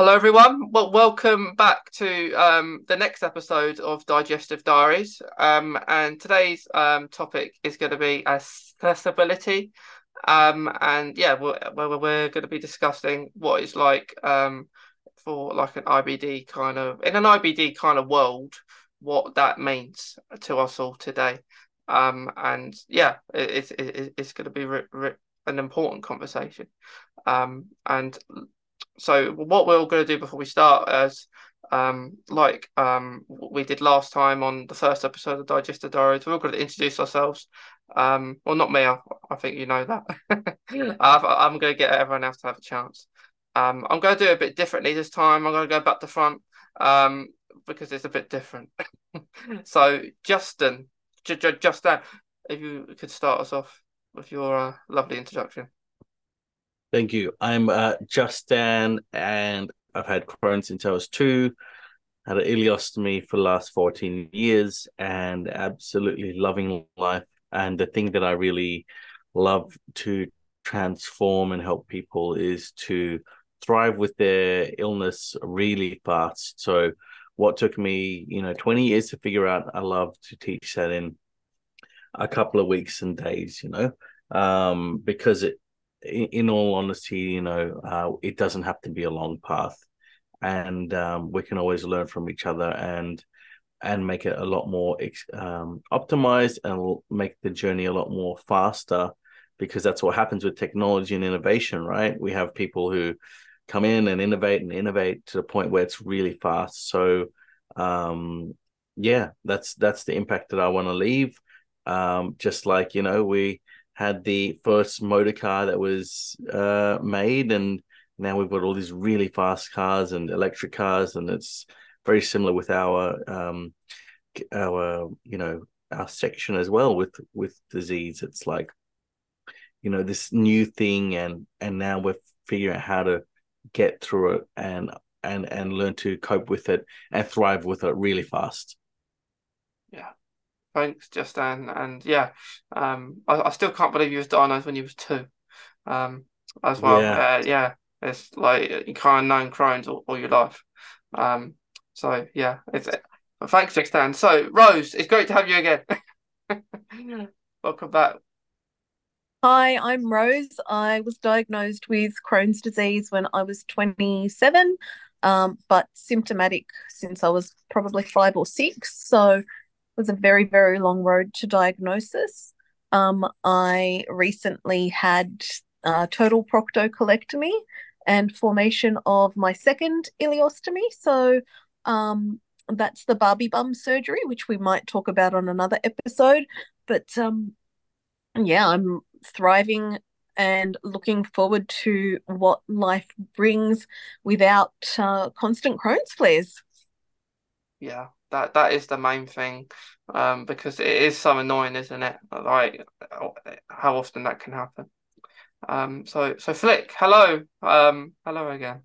Hello, 0.00 0.14
everyone. 0.14 0.70
Well, 0.70 0.92
welcome 0.92 1.56
back 1.56 1.90
to 1.94 2.32
um, 2.34 2.84
the 2.86 2.96
next 2.96 3.24
episode 3.24 3.80
of 3.80 4.06
Digestive 4.06 4.62
Diaries. 4.62 5.20
Um, 5.36 5.76
and 5.88 6.20
today's 6.20 6.68
um, 6.72 7.08
topic 7.08 7.56
is 7.64 7.78
going 7.78 7.90
to 7.90 7.98
be 7.98 8.24
accessibility. 8.24 9.72
Um, 10.28 10.70
and 10.80 11.18
yeah, 11.18 11.34
we're, 11.34 11.58
we're, 11.74 12.28
going 12.28 12.42
to 12.42 12.46
be 12.46 12.60
discussing 12.60 13.30
what 13.34 13.60
it's 13.60 13.74
like 13.74 14.14
um, 14.22 14.68
for 15.24 15.52
like 15.52 15.74
an 15.74 15.82
IBD 15.82 16.46
kind 16.46 16.78
of 16.78 17.02
in 17.02 17.16
an 17.16 17.24
IBD 17.24 17.76
kind 17.76 17.98
of 17.98 18.06
world, 18.06 18.54
what 19.00 19.34
that 19.34 19.58
means 19.58 20.16
to 20.42 20.58
us 20.58 20.78
all 20.78 20.94
today. 20.94 21.40
Um, 21.88 22.30
and 22.36 22.72
yeah, 22.88 23.16
it, 23.34 23.50
it's 23.50 23.70
it, 23.72 24.14
it's 24.16 24.32
going 24.32 24.44
to 24.44 24.50
be 24.50 24.64
re- 24.64 24.86
re- 24.92 25.16
an 25.48 25.58
important 25.58 26.04
conversation. 26.04 26.68
And 27.26 28.16
so 28.98 29.32
what 29.32 29.66
we're 29.66 29.78
all 29.78 29.86
going 29.86 30.04
to 30.06 30.12
do 30.14 30.18
before 30.18 30.38
we 30.38 30.44
start 30.44 30.88
is 31.06 31.28
um, 31.70 32.16
like 32.28 32.68
um, 32.76 33.24
we 33.28 33.64
did 33.64 33.80
last 33.80 34.12
time 34.12 34.42
on 34.42 34.66
the 34.66 34.74
first 34.74 35.04
episode 35.04 35.40
of 35.40 35.46
Digestive 35.46 35.90
Diaries, 35.90 36.26
we're 36.26 36.32
all 36.32 36.38
going 36.38 36.54
to 36.54 36.60
introduce 36.60 36.98
ourselves. 36.98 37.48
Um, 37.94 38.36
well, 38.44 38.54
not 38.54 38.72
me. 38.72 38.80
I, 38.80 38.98
I 39.30 39.36
think 39.36 39.56
you 39.56 39.66
know 39.66 39.84
that. 39.84 40.56
i 41.00 41.46
am 41.46 41.58
going 41.58 41.72
to 41.72 41.78
get 41.78 41.92
everyone 41.92 42.24
else 42.24 42.38
to 42.38 42.48
have 42.48 42.58
a 42.58 42.62
chance. 42.62 43.06
Um, 43.54 43.86
I'm 43.88 44.00
going 44.00 44.16
to 44.16 44.24
do 44.24 44.30
it 44.30 44.34
a 44.34 44.38
bit 44.38 44.56
differently 44.56 44.94
this 44.94 45.10
time. 45.10 45.46
I'm 45.46 45.52
going 45.52 45.68
to 45.68 45.74
go 45.74 45.80
back 45.80 46.00
to 46.00 46.06
front 46.06 46.42
um, 46.80 47.28
because 47.66 47.92
it's 47.92 48.04
a 48.04 48.10
bit 48.10 48.30
different. 48.30 48.70
so, 49.64 50.02
Justan, 50.26 50.86
j- 51.24 51.36
j- 51.36 51.58
just 51.60 51.82
that, 51.82 52.04
if 52.48 52.60
you 52.60 52.86
could 52.98 53.10
start 53.10 53.40
us 53.40 53.52
off 53.52 53.82
with 54.14 54.30
your 54.32 54.56
uh, 54.56 54.74
lovely 54.88 55.18
introduction. 55.18 55.68
Thank 56.90 57.12
you. 57.12 57.32
I'm 57.38 57.68
uh, 57.68 57.94
Justan, 58.06 59.00
and 59.12 59.70
I've 59.94 60.06
had 60.06 60.24
Crohn's 60.24 60.68
since 60.68 60.86
I 60.86 60.90
was 60.90 61.08
two. 61.08 61.52
Had 62.26 62.38
an 62.38 62.46
ileostomy 62.46 63.26
for 63.26 63.36
the 63.36 63.42
last 63.42 63.72
14 63.74 64.30
years, 64.32 64.88
and 64.98 65.48
absolutely 65.48 66.32
loving 66.38 66.86
life. 66.96 67.24
And 67.52 67.78
the 67.78 67.84
thing 67.84 68.12
that 68.12 68.24
I 68.24 68.30
really 68.30 68.86
love 69.34 69.76
to 69.96 70.28
transform 70.64 71.52
and 71.52 71.60
help 71.60 71.88
people 71.88 72.36
is 72.36 72.72
to 72.86 73.20
thrive 73.62 73.98
with 73.98 74.16
their 74.16 74.70
illness 74.78 75.36
really 75.42 76.00
fast. 76.06 76.58
So, 76.58 76.92
what 77.36 77.58
took 77.58 77.76
me, 77.76 78.24
you 78.28 78.40
know, 78.40 78.54
20 78.54 78.86
years 78.86 79.10
to 79.10 79.18
figure 79.18 79.46
out, 79.46 79.70
I 79.74 79.80
love 79.80 80.16
to 80.30 80.36
teach 80.36 80.74
that 80.76 80.90
in 80.90 81.16
a 82.14 82.26
couple 82.26 82.60
of 82.60 82.66
weeks 82.66 83.02
and 83.02 83.14
days, 83.14 83.60
you 83.62 83.68
know, 83.68 83.92
um, 84.30 85.02
because 85.04 85.42
it 85.42 85.60
in, 86.02 86.50
all 86.50 86.74
honesty, 86.74 87.18
you 87.18 87.42
know, 87.42 87.80
uh, 87.84 88.12
it 88.22 88.36
doesn't 88.36 88.62
have 88.62 88.80
to 88.82 88.90
be 88.90 89.04
a 89.04 89.10
long 89.10 89.38
path, 89.44 89.76
and 90.40 90.92
um, 90.94 91.32
we 91.32 91.42
can 91.42 91.58
always 91.58 91.84
learn 91.84 92.06
from 92.06 92.30
each 92.30 92.46
other 92.46 92.70
and 92.70 93.24
and 93.80 94.06
make 94.06 94.26
it 94.26 94.36
a 94.36 94.44
lot 94.44 94.68
more 94.68 94.96
um, 95.32 95.80
optimized 95.92 96.58
and 96.64 96.98
make 97.10 97.36
the 97.42 97.50
journey 97.50 97.84
a 97.84 97.92
lot 97.92 98.10
more 98.10 98.36
faster 98.48 99.10
because 99.58 99.82
that's 99.82 100.02
what 100.02 100.14
happens 100.14 100.44
with 100.44 100.56
technology 100.56 101.14
and 101.14 101.24
innovation, 101.24 101.84
right? 101.84 102.20
We 102.20 102.32
have 102.32 102.54
people 102.54 102.90
who 102.92 103.14
come 103.66 103.84
in 103.84 104.08
and 104.08 104.20
innovate 104.20 104.62
and 104.62 104.72
innovate 104.72 105.26
to 105.26 105.38
the 105.38 105.42
point 105.42 105.70
where 105.70 105.82
it's 105.82 106.00
really 106.00 106.38
fast. 106.40 106.88
So, 106.88 107.26
um, 107.76 108.54
yeah, 108.96 109.30
that's 109.44 109.74
that's 109.74 110.04
the 110.04 110.14
impact 110.14 110.50
that 110.50 110.60
I 110.60 110.68
want 110.68 110.88
to 110.88 110.94
leave. 110.94 111.38
Um, 111.86 112.36
just 112.38 112.66
like 112.66 112.94
you 112.94 113.02
know, 113.02 113.24
we 113.24 113.60
had 113.98 114.22
the 114.22 114.60
first 114.62 115.02
motor 115.02 115.32
car 115.32 115.66
that 115.66 115.80
was 115.80 116.36
uh, 116.52 117.00
made, 117.02 117.50
and 117.50 117.82
now 118.16 118.36
we've 118.36 118.48
got 118.48 118.62
all 118.62 118.72
these 118.72 118.92
really 118.92 119.26
fast 119.26 119.72
cars 119.72 120.12
and 120.12 120.30
electric 120.30 120.70
cars, 120.70 121.16
and 121.16 121.28
it's 121.28 121.66
very 122.06 122.22
similar 122.22 122.52
with 122.52 122.70
our 122.70 123.18
um, 123.28 123.74
our 124.52 125.10
you 125.24 125.36
know 125.36 125.62
our 125.90 126.06
section 126.06 126.54
as 126.54 126.70
well 126.70 126.94
with 126.94 127.12
with 127.34 127.60
disease. 127.72 128.22
It's 128.22 128.46
like 128.46 128.70
you 129.82 129.90
know 129.90 130.04
this 130.04 130.32
new 130.32 130.64
thing, 130.64 131.16
and 131.16 131.48
and 131.60 131.76
now 131.76 131.98
we're 131.98 132.22
figuring 132.46 132.76
out 132.76 132.82
how 132.82 133.02
to 133.02 133.24
get 133.72 134.00
through 134.00 134.34
it 134.34 134.42
and 134.56 134.92
and 135.24 135.52
and 135.52 135.72
learn 135.72 135.94
to 135.94 136.18
cope 136.18 136.48
with 136.48 136.68
it 136.68 136.84
and 137.10 137.26
thrive 137.26 137.64
with 137.64 137.82
it 137.82 137.96
really 137.96 138.22
fast. 138.22 138.76
Yeah, 140.74 140.80
Thanks, 140.82 141.08
Justan. 141.08 141.74
And 141.74 142.04
yeah, 142.04 142.30
um, 142.74 143.22
I, 143.26 143.42
I 143.42 143.50
still 143.50 143.70
can't 143.70 143.92
believe 143.92 144.12
you 144.12 144.18
was 144.18 144.26
diagnosed 144.26 144.66
when 144.66 144.76
you 144.76 144.82
was 144.82 144.94
two, 144.94 145.26
um, 145.86 146.24
as 146.62 146.80
well. 146.80 147.00
Yeah, 147.00 147.18
uh, 147.18 147.42
yeah. 147.44 147.74
It's 148.00 148.34
like 148.36 148.86
you 148.86 148.94
kind 148.94 149.24
of 149.24 149.28
known 149.28 149.50
Crohn's 149.50 149.88
all, 149.88 150.04
all 150.06 150.18
your 150.18 150.28
life. 150.28 150.62
Um, 151.14 151.54
so 151.94 152.26
yeah, 152.34 152.58
it's 152.72 152.88
thanks, 153.46 153.74
Justan. 153.74 154.14
So 154.14 154.48
Rose, 154.52 154.94
it's 154.94 155.08
great 155.08 155.28
to 155.28 155.34
have 155.34 155.48
you 155.48 155.56
again. 155.56 155.80
Welcome 157.64 157.90
back. 157.90 158.16
Hi, 159.44 159.76
I'm 159.76 160.10
Rose. 160.12 160.58
I 160.68 161.00
was 161.00 161.16
diagnosed 161.16 161.88
with 161.88 162.12
Crohn's 162.28 162.60
disease 162.60 163.10
when 163.10 163.28
I 163.32 163.44
was 163.44 163.62
27, 163.64 164.76
um, 165.22 165.58
but 165.68 165.86
symptomatic 165.94 166.66
since 166.88 167.22
I 167.22 167.28
was 167.28 167.54
probably 167.70 168.02
five 168.02 168.36
or 168.36 168.46
six. 168.46 169.06
So 169.06 169.42
was 169.98 170.08
a 170.08 170.14
very, 170.14 170.44
very 170.44 170.78
long 170.78 171.02
road 171.02 171.34
to 171.34 171.46
diagnosis. 171.46 172.54
Um, 172.92 173.26
I 173.44 174.04
recently 174.08 174.88
had 174.88 175.44
uh, 175.84 176.06
total 176.10 176.44
proctocolectomy 176.44 177.52
and 178.06 178.34
formation 178.34 178.96
of 179.04 179.36
my 179.36 179.52
second 179.52 180.08
ileostomy. 180.22 180.86
So 180.98 181.42
um, 181.84 182.40
that's 182.68 183.04
the 183.04 183.14
Barbie 183.14 183.48
bum 183.48 183.74
surgery, 183.74 184.20
which 184.24 184.48
we 184.48 184.56
might 184.56 184.86
talk 184.86 185.08
about 185.08 185.34
on 185.34 185.48
another 185.48 185.78
episode. 185.84 186.46
But 186.86 187.18
um, 187.18 187.52
yeah, 188.34 188.68
I'm 188.68 189.00
thriving 189.24 189.98
and 190.36 190.76
looking 190.84 191.24
forward 191.24 191.68
to 191.68 192.18
what 192.26 192.60
life 192.68 193.08
brings 193.36 193.86
without 194.22 194.72
uh, 194.96 195.30
constant 195.30 195.80
Crohn's 195.80 196.12
flares. 196.12 196.62
Yeah, 197.80 198.08
that 198.30 198.54
that 198.54 198.72
is 198.72 198.86
the 198.86 198.98
main 198.98 199.26
thing, 199.26 199.66
um, 200.12 200.44
because 200.44 200.80
it 200.80 200.86
is 200.86 201.16
so 201.18 201.38
annoying, 201.38 201.76
isn't 201.76 202.02
it? 202.02 202.16
Like 202.32 202.86
how 203.68 203.96
often 203.96 204.24
that 204.24 204.40
can 204.40 204.52
happen. 204.52 204.86
Um, 205.68 206.06
so 206.06 206.36
so 206.38 206.52
Flic, 206.52 206.90
hello, 206.98 207.42
um, 207.62 208.12
hello 208.24 208.50
again. 208.50 208.82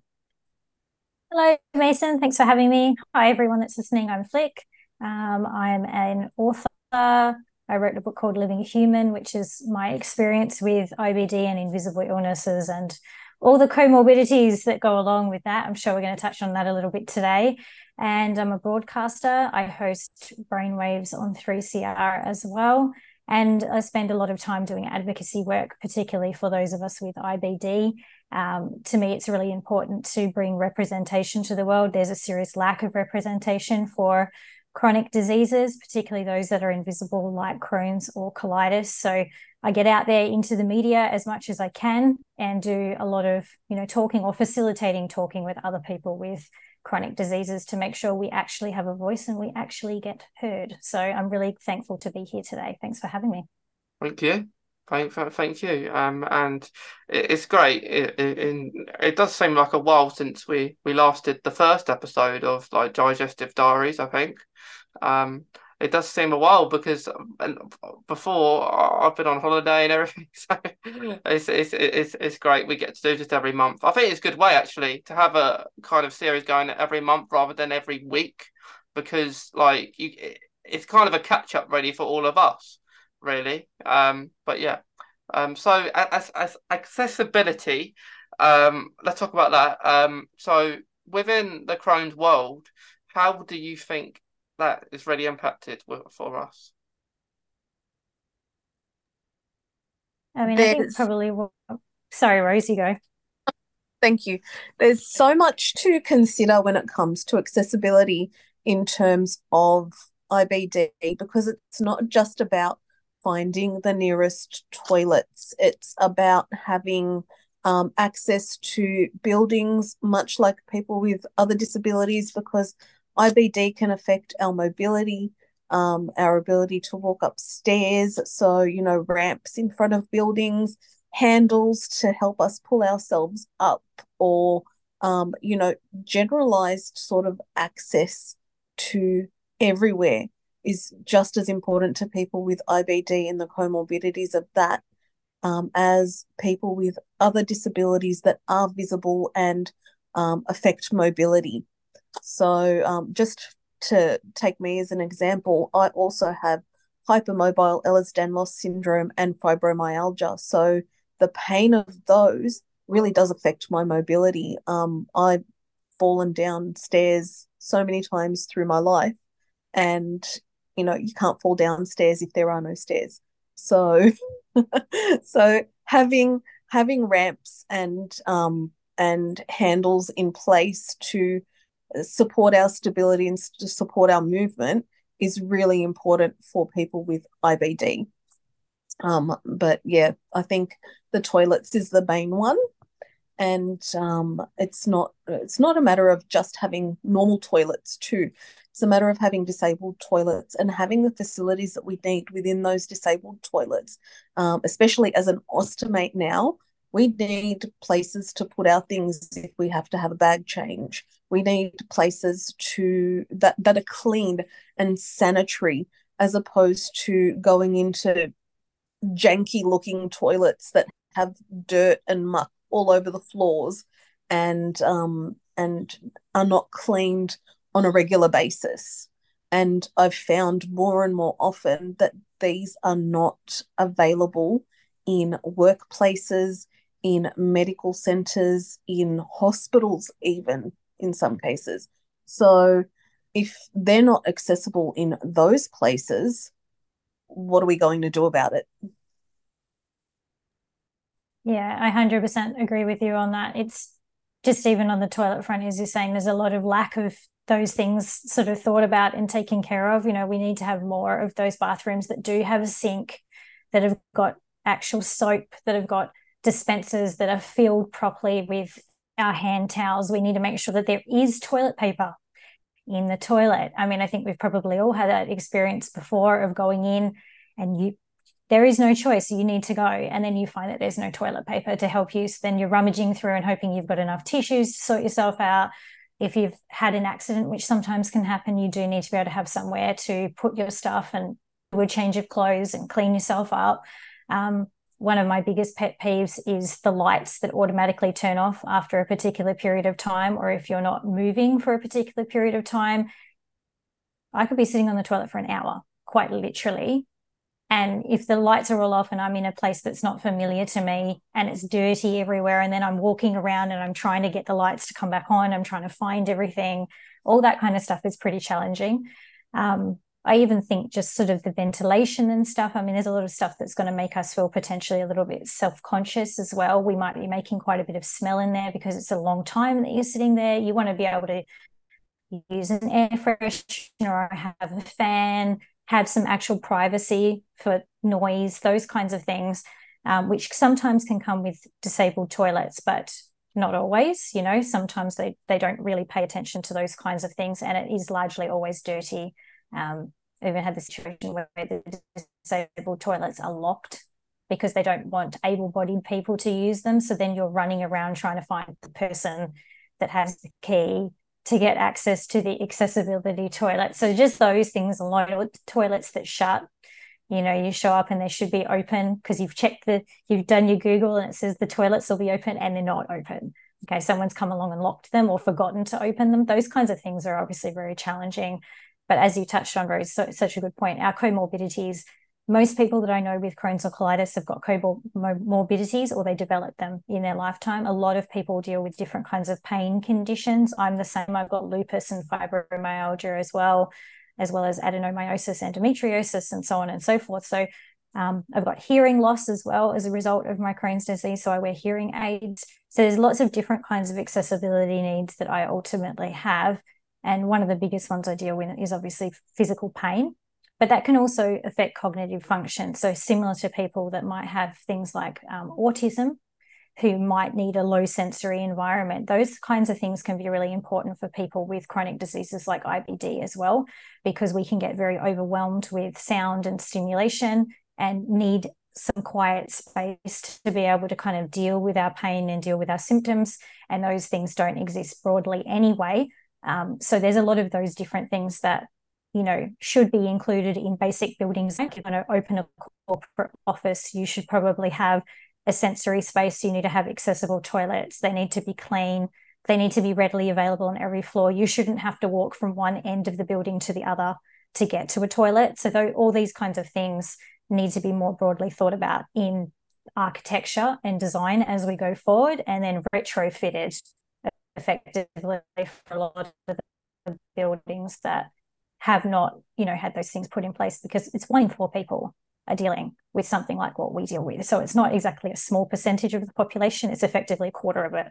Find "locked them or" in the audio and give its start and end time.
374.80-375.38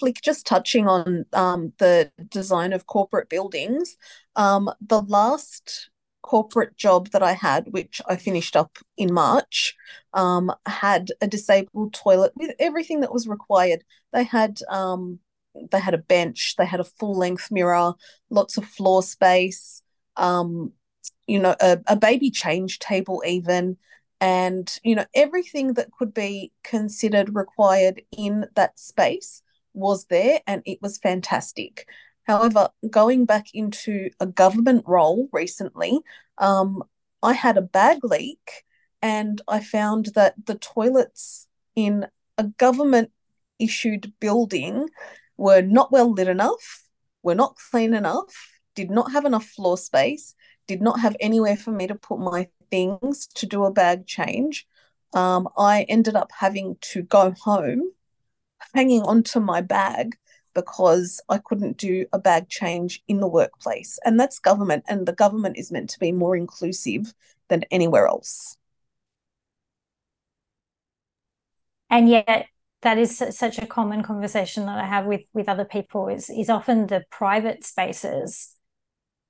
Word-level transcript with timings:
Flic, 0.00 0.20
just 0.22 0.46
touching 0.46 0.86
on 0.86 1.24
um, 1.32 1.72
the 1.78 2.10
design 2.28 2.72
of 2.72 2.86
corporate 2.86 3.28
buildings, 3.28 3.96
um, 4.36 4.70
the 4.80 5.00
last 5.00 5.90
corporate 6.22 6.76
job 6.76 7.10
that 7.10 7.22
I 7.22 7.32
had, 7.32 7.68
which 7.70 8.02
I 8.06 8.16
finished 8.16 8.56
up 8.56 8.78
in 8.96 9.14
March, 9.14 9.74
um, 10.12 10.52
had 10.66 11.12
a 11.20 11.26
disabled 11.26 11.94
toilet 11.94 12.32
with 12.36 12.52
everything 12.58 13.00
that 13.00 13.12
was 13.12 13.26
required. 13.26 13.84
They 14.12 14.24
had 14.24 14.58
um, 14.68 15.20
they 15.70 15.80
had 15.80 15.94
a 15.94 15.98
bench, 15.98 16.54
they 16.58 16.66
had 16.66 16.80
a 16.80 16.84
full 16.84 17.16
length 17.16 17.50
mirror, 17.50 17.94
lots 18.30 18.56
of 18.56 18.64
floor 18.64 19.02
space, 19.02 19.82
um, 20.16 20.72
you 21.26 21.38
know, 21.38 21.54
a, 21.60 21.78
a 21.86 21.96
baby 21.96 22.30
change 22.30 22.78
table, 22.78 23.22
even, 23.26 23.76
and, 24.20 24.78
you 24.82 24.94
know, 24.94 25.04
everything 25.14 25.74
that 25.74 25.90
could 25.92 26.14
be 26.14 26.52
considered 26.62 27.34
required 27.34 28.02
in 28.16 28.46
that 28.54 28.78
space 28.78 29.42
was 29.74 30.06
there 30.06 30.40
and 30.46 30.62
it 30.64 30.80
was 30.80 30.98
fantastic. 30.98 31.86
However, 32.26 32.70
going 32.90 33.24
back 33.24 33.46
into 33.54 34.10
a 34.18 34.26
government 34.26 34.84
role 34.86 35.28
recently, 35.32 36.00
um, 36.38 36.82
I 37.22 37.34
had 37.34 37.56
a 37.56 37.62
bag 37.62 37.98
leak 38.02 38.64
and 39.02 39.40
I 39.46 39.60
found 39.60 40.06
that 40.14 40.34
the 40.46 40.56
toilets 40.56 41.46
in 41.76 42.06
a 42.38 42.44
government 42.44 43.12
issued 43.58 44.12
building 44.18 44.88
were 45.36 45.62
not 45.62 45.92
well 45.92 46.12
lit 46.12 46.28
enough, 46.28 46.82
were 47.22 47.34
not 47.34 47.56
clean 47.70 47.94
enough, 47.94 48.50
did 48.74 48.90
not 48.90 49.12
have 49.12 49.24
enough 49.24 49.44
floor 49.44 49.76
space, 49.76 50.34
did 50.66 50.80
not 50.80 51.00
have 51.00 51.16
anywhere 51.20 51.56
for 51.56 51.70
me 51.70 51.86
to 51.86 51.94
put 51.94 52.18
my 52.18 52.48
things 52.70 53.26
to 53.34 53.46
do 53.46 53.64
a 53.64 53.72
bag 53.72 54.06
change. 54.06 54.66
Um, 55.14 55.48
I 55.56 55.82
ended 55.88 56.16
up 56.16 56.30
having 56.38 56.76
to 56.92 57.02
go 57.02 57.34
home 57.42 57.92
hanging 58.74 59.02
onto 59.02 59.40
my 59.40 59.60
bag 59.60 60.16
because 60.54 61.20
I 61.28 61.38
couldn't 61.38 61.76
do 61.76 62.06
a 62.12 62.18
bag 62.18 62.48
change 62.48 63.02
in 63.08 63.20
the 63.20 63.28
workplace. 63.28 63.98
And 64.04 64.18
that's 64.18 64.38
government, 64.38 64.84
and 64.88 65.06
the 65.06 65.12
government 65.12 65.58
is 65.58 65.70
meant 65.70 65.90
to 65.90 65.98
be 65.98 66.12
more 66.12 66.34
inclusive 66.34 67.12
than 67.48 67.64
anywhere 67.70 68.06
else. 68.06 68.56
And 71.90 72.08
yet, 72.08 72.46
that 72.86 72.98
is 72.98 73.20
such 73.30 73.58
a 73.58 73.66
common 73.66 74.04
conversation 74.04 74.64
that 74.66 74.78
I 74.78 74.86
have 74.86 75.06
with 75.06 75.22
with 75.34 75.48
other 75.48 75.64
people 75.64 76.06
is 76.06 76.30
is 76.30 76.48
often 76.48 76.86
the 76.86 77.02
private 77.10 77.64
spaces. 77.64 78.52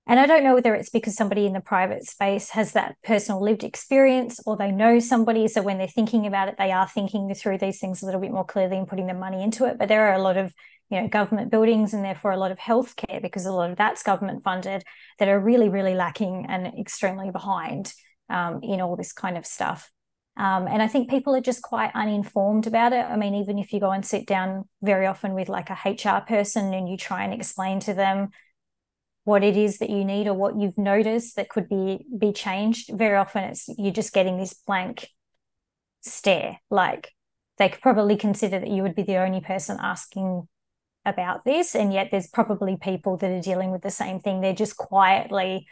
And 0.06 0.20
I 0.20 0.26
don't 0.26 0.44
know 0.44 0.54
whether 0.54 0.75
it's 0.75 0.90
because 0.90 1.16
somebody 1.16 1.46
in 1.46 1.54
the 1.54 1.60
private 1.60 2.04
space 2.04 2.50
has 2.50 2.75
that 2.75 2.96
personal 3.02 3.42
lived 3.42 3.64
experience 3.64 4.40
or 4.44 4.58
they 4.58 4.70
know 4.70 4.98
somebody. 4.98 5.48
So 5.48 5.62
when 5.62 5.78
they're 5.78 5.88
thinking 5.88 6.26
about 6.26 6.48
it, 6.48 6.56
they 6.58 6.70
are 6.70 6.86
thinking 6.86 7.34
through 7.34 7.56
these 7.58 7.80
things 7.80 8.02
a 8.02 8.06
little 8.06 8.20
bit 8.20 8.30
more 8.30 8.44
clearly 8.44 8.76
and 8.76 8.86
putting 8.86 9.06
the 9.06 9.14
money 9.14 9.42
into 9.42 9.64
it. 9.64 9.78
But 9.78 9.88
there 9.88 10.06
are 10.08 10.14
a 10.14 10.22
lot 10.22 10.36
of 10.36 10.52
you 10.90 11.00
know 11.00 11.08
government 11.08 11.50
buildings 11.50 11.94
and 11.94 12.04
therefore 12.04 12.32
a 12.32 12.36
lot 12.36 12.52
of 12.52 12.58
healthcare 12.58 13.22
because 13.22 13.46
a 13.46 13.52
lot 13.52 13.70
of 13.70 13.78
that's 13.78 14.02
government 14.02 14.44
funded 14.44 14.84
that 15.18 15.28
are 15.28 15.40
really 15.40 15.70
really 15.70 15.94
lacking 15.94 16.44
and 16.46 16.78
extremely 16.78 17.30
behind 17.30 17.94
um, 18.28 18.60
in 18.62 18.82
all 18.82 18.96
this 18.96 19.14
kind 19.14 19.38
of 19.38 19.46
stuff 19.46 19.90
um, 20.36 20.68
and 20.68 20.82
I 20.82 20.86
think 20.86 21.08
people 21.08 21.34
are 21.34 21.40
just 21.40 21.62
quite 21.62 21.90
uninformed 21.94 22.66
about 22.66 22.92
it. 22.92 23.04
I 23.06 23.16
mean, 23.16 23.34
even 23.34 23.58
if 23.58 23.72
you 23.72 23.80
go 23.80 23.90
and 23.90 24.04
sit 24.04 24.26
down 24.26 24.68
very 24.82 25.06
often 25.06 25.32
with 25.32 25.48
like 25.48 25.70
a 25.70 25.78
HR 25.84 26.20
person 26.20 26.74
and 26.74 26.88
you 26.88 26.98
try 26.98 27.24
and 27.24 27.32
explain 27.32 27.80
to 27.80 27.94
them 27.94 28.28
what 29.24 29.42
it 29.42 29.56
is 29.56 29.78
that 29.78 29.88
you 29.88 30.04
need 30.04 30.26
or 30.26 30.34
what 30.34 30.58
you've 30.58 30.76
noticed 30.76 31.36
that 31.36 31.48
could 31.48 31.68
be 31.68 32.04
be 32.18 32.32
changed, 32.32 32.90
very 32.92 33.16
often 33.16 33.44
it's 33.44 33.68
you're 33.78 33.92
just 33.92 34.12
getting 34.12 34.36
this 34.36 34.52
blank 34.52 35.08
stare. 36.02 36.58
Like 36.70 37.12
they 37.56 37.70
could 37.70 37.80
probably 37.80 38.16
consider 38.16 38.60
that 38.60 38.70
you 38.70 38.82
would 38.82 38.94
be 38.94 39.04
the 39.04 39.16
only 39.16 39.40
person 39.40 39.78
asking 39.80 40.46
about 41.06 41.44
this, 41.44 41.74
and 41.74 41.94
yet 41.94 42.08
there's 42.10 42.28
probably 42.28 42.76
people 42.76 43.16
that 43.16 43.30
are 43.30 43.40
dealing 43.40 43.70
with 43.70 43.80
the 43.80 43.90
same 43.90 44.20
thing. 44.20 44.42
They're 44.42 44.52
just 44.52 44.76
quietly 44.76 45.66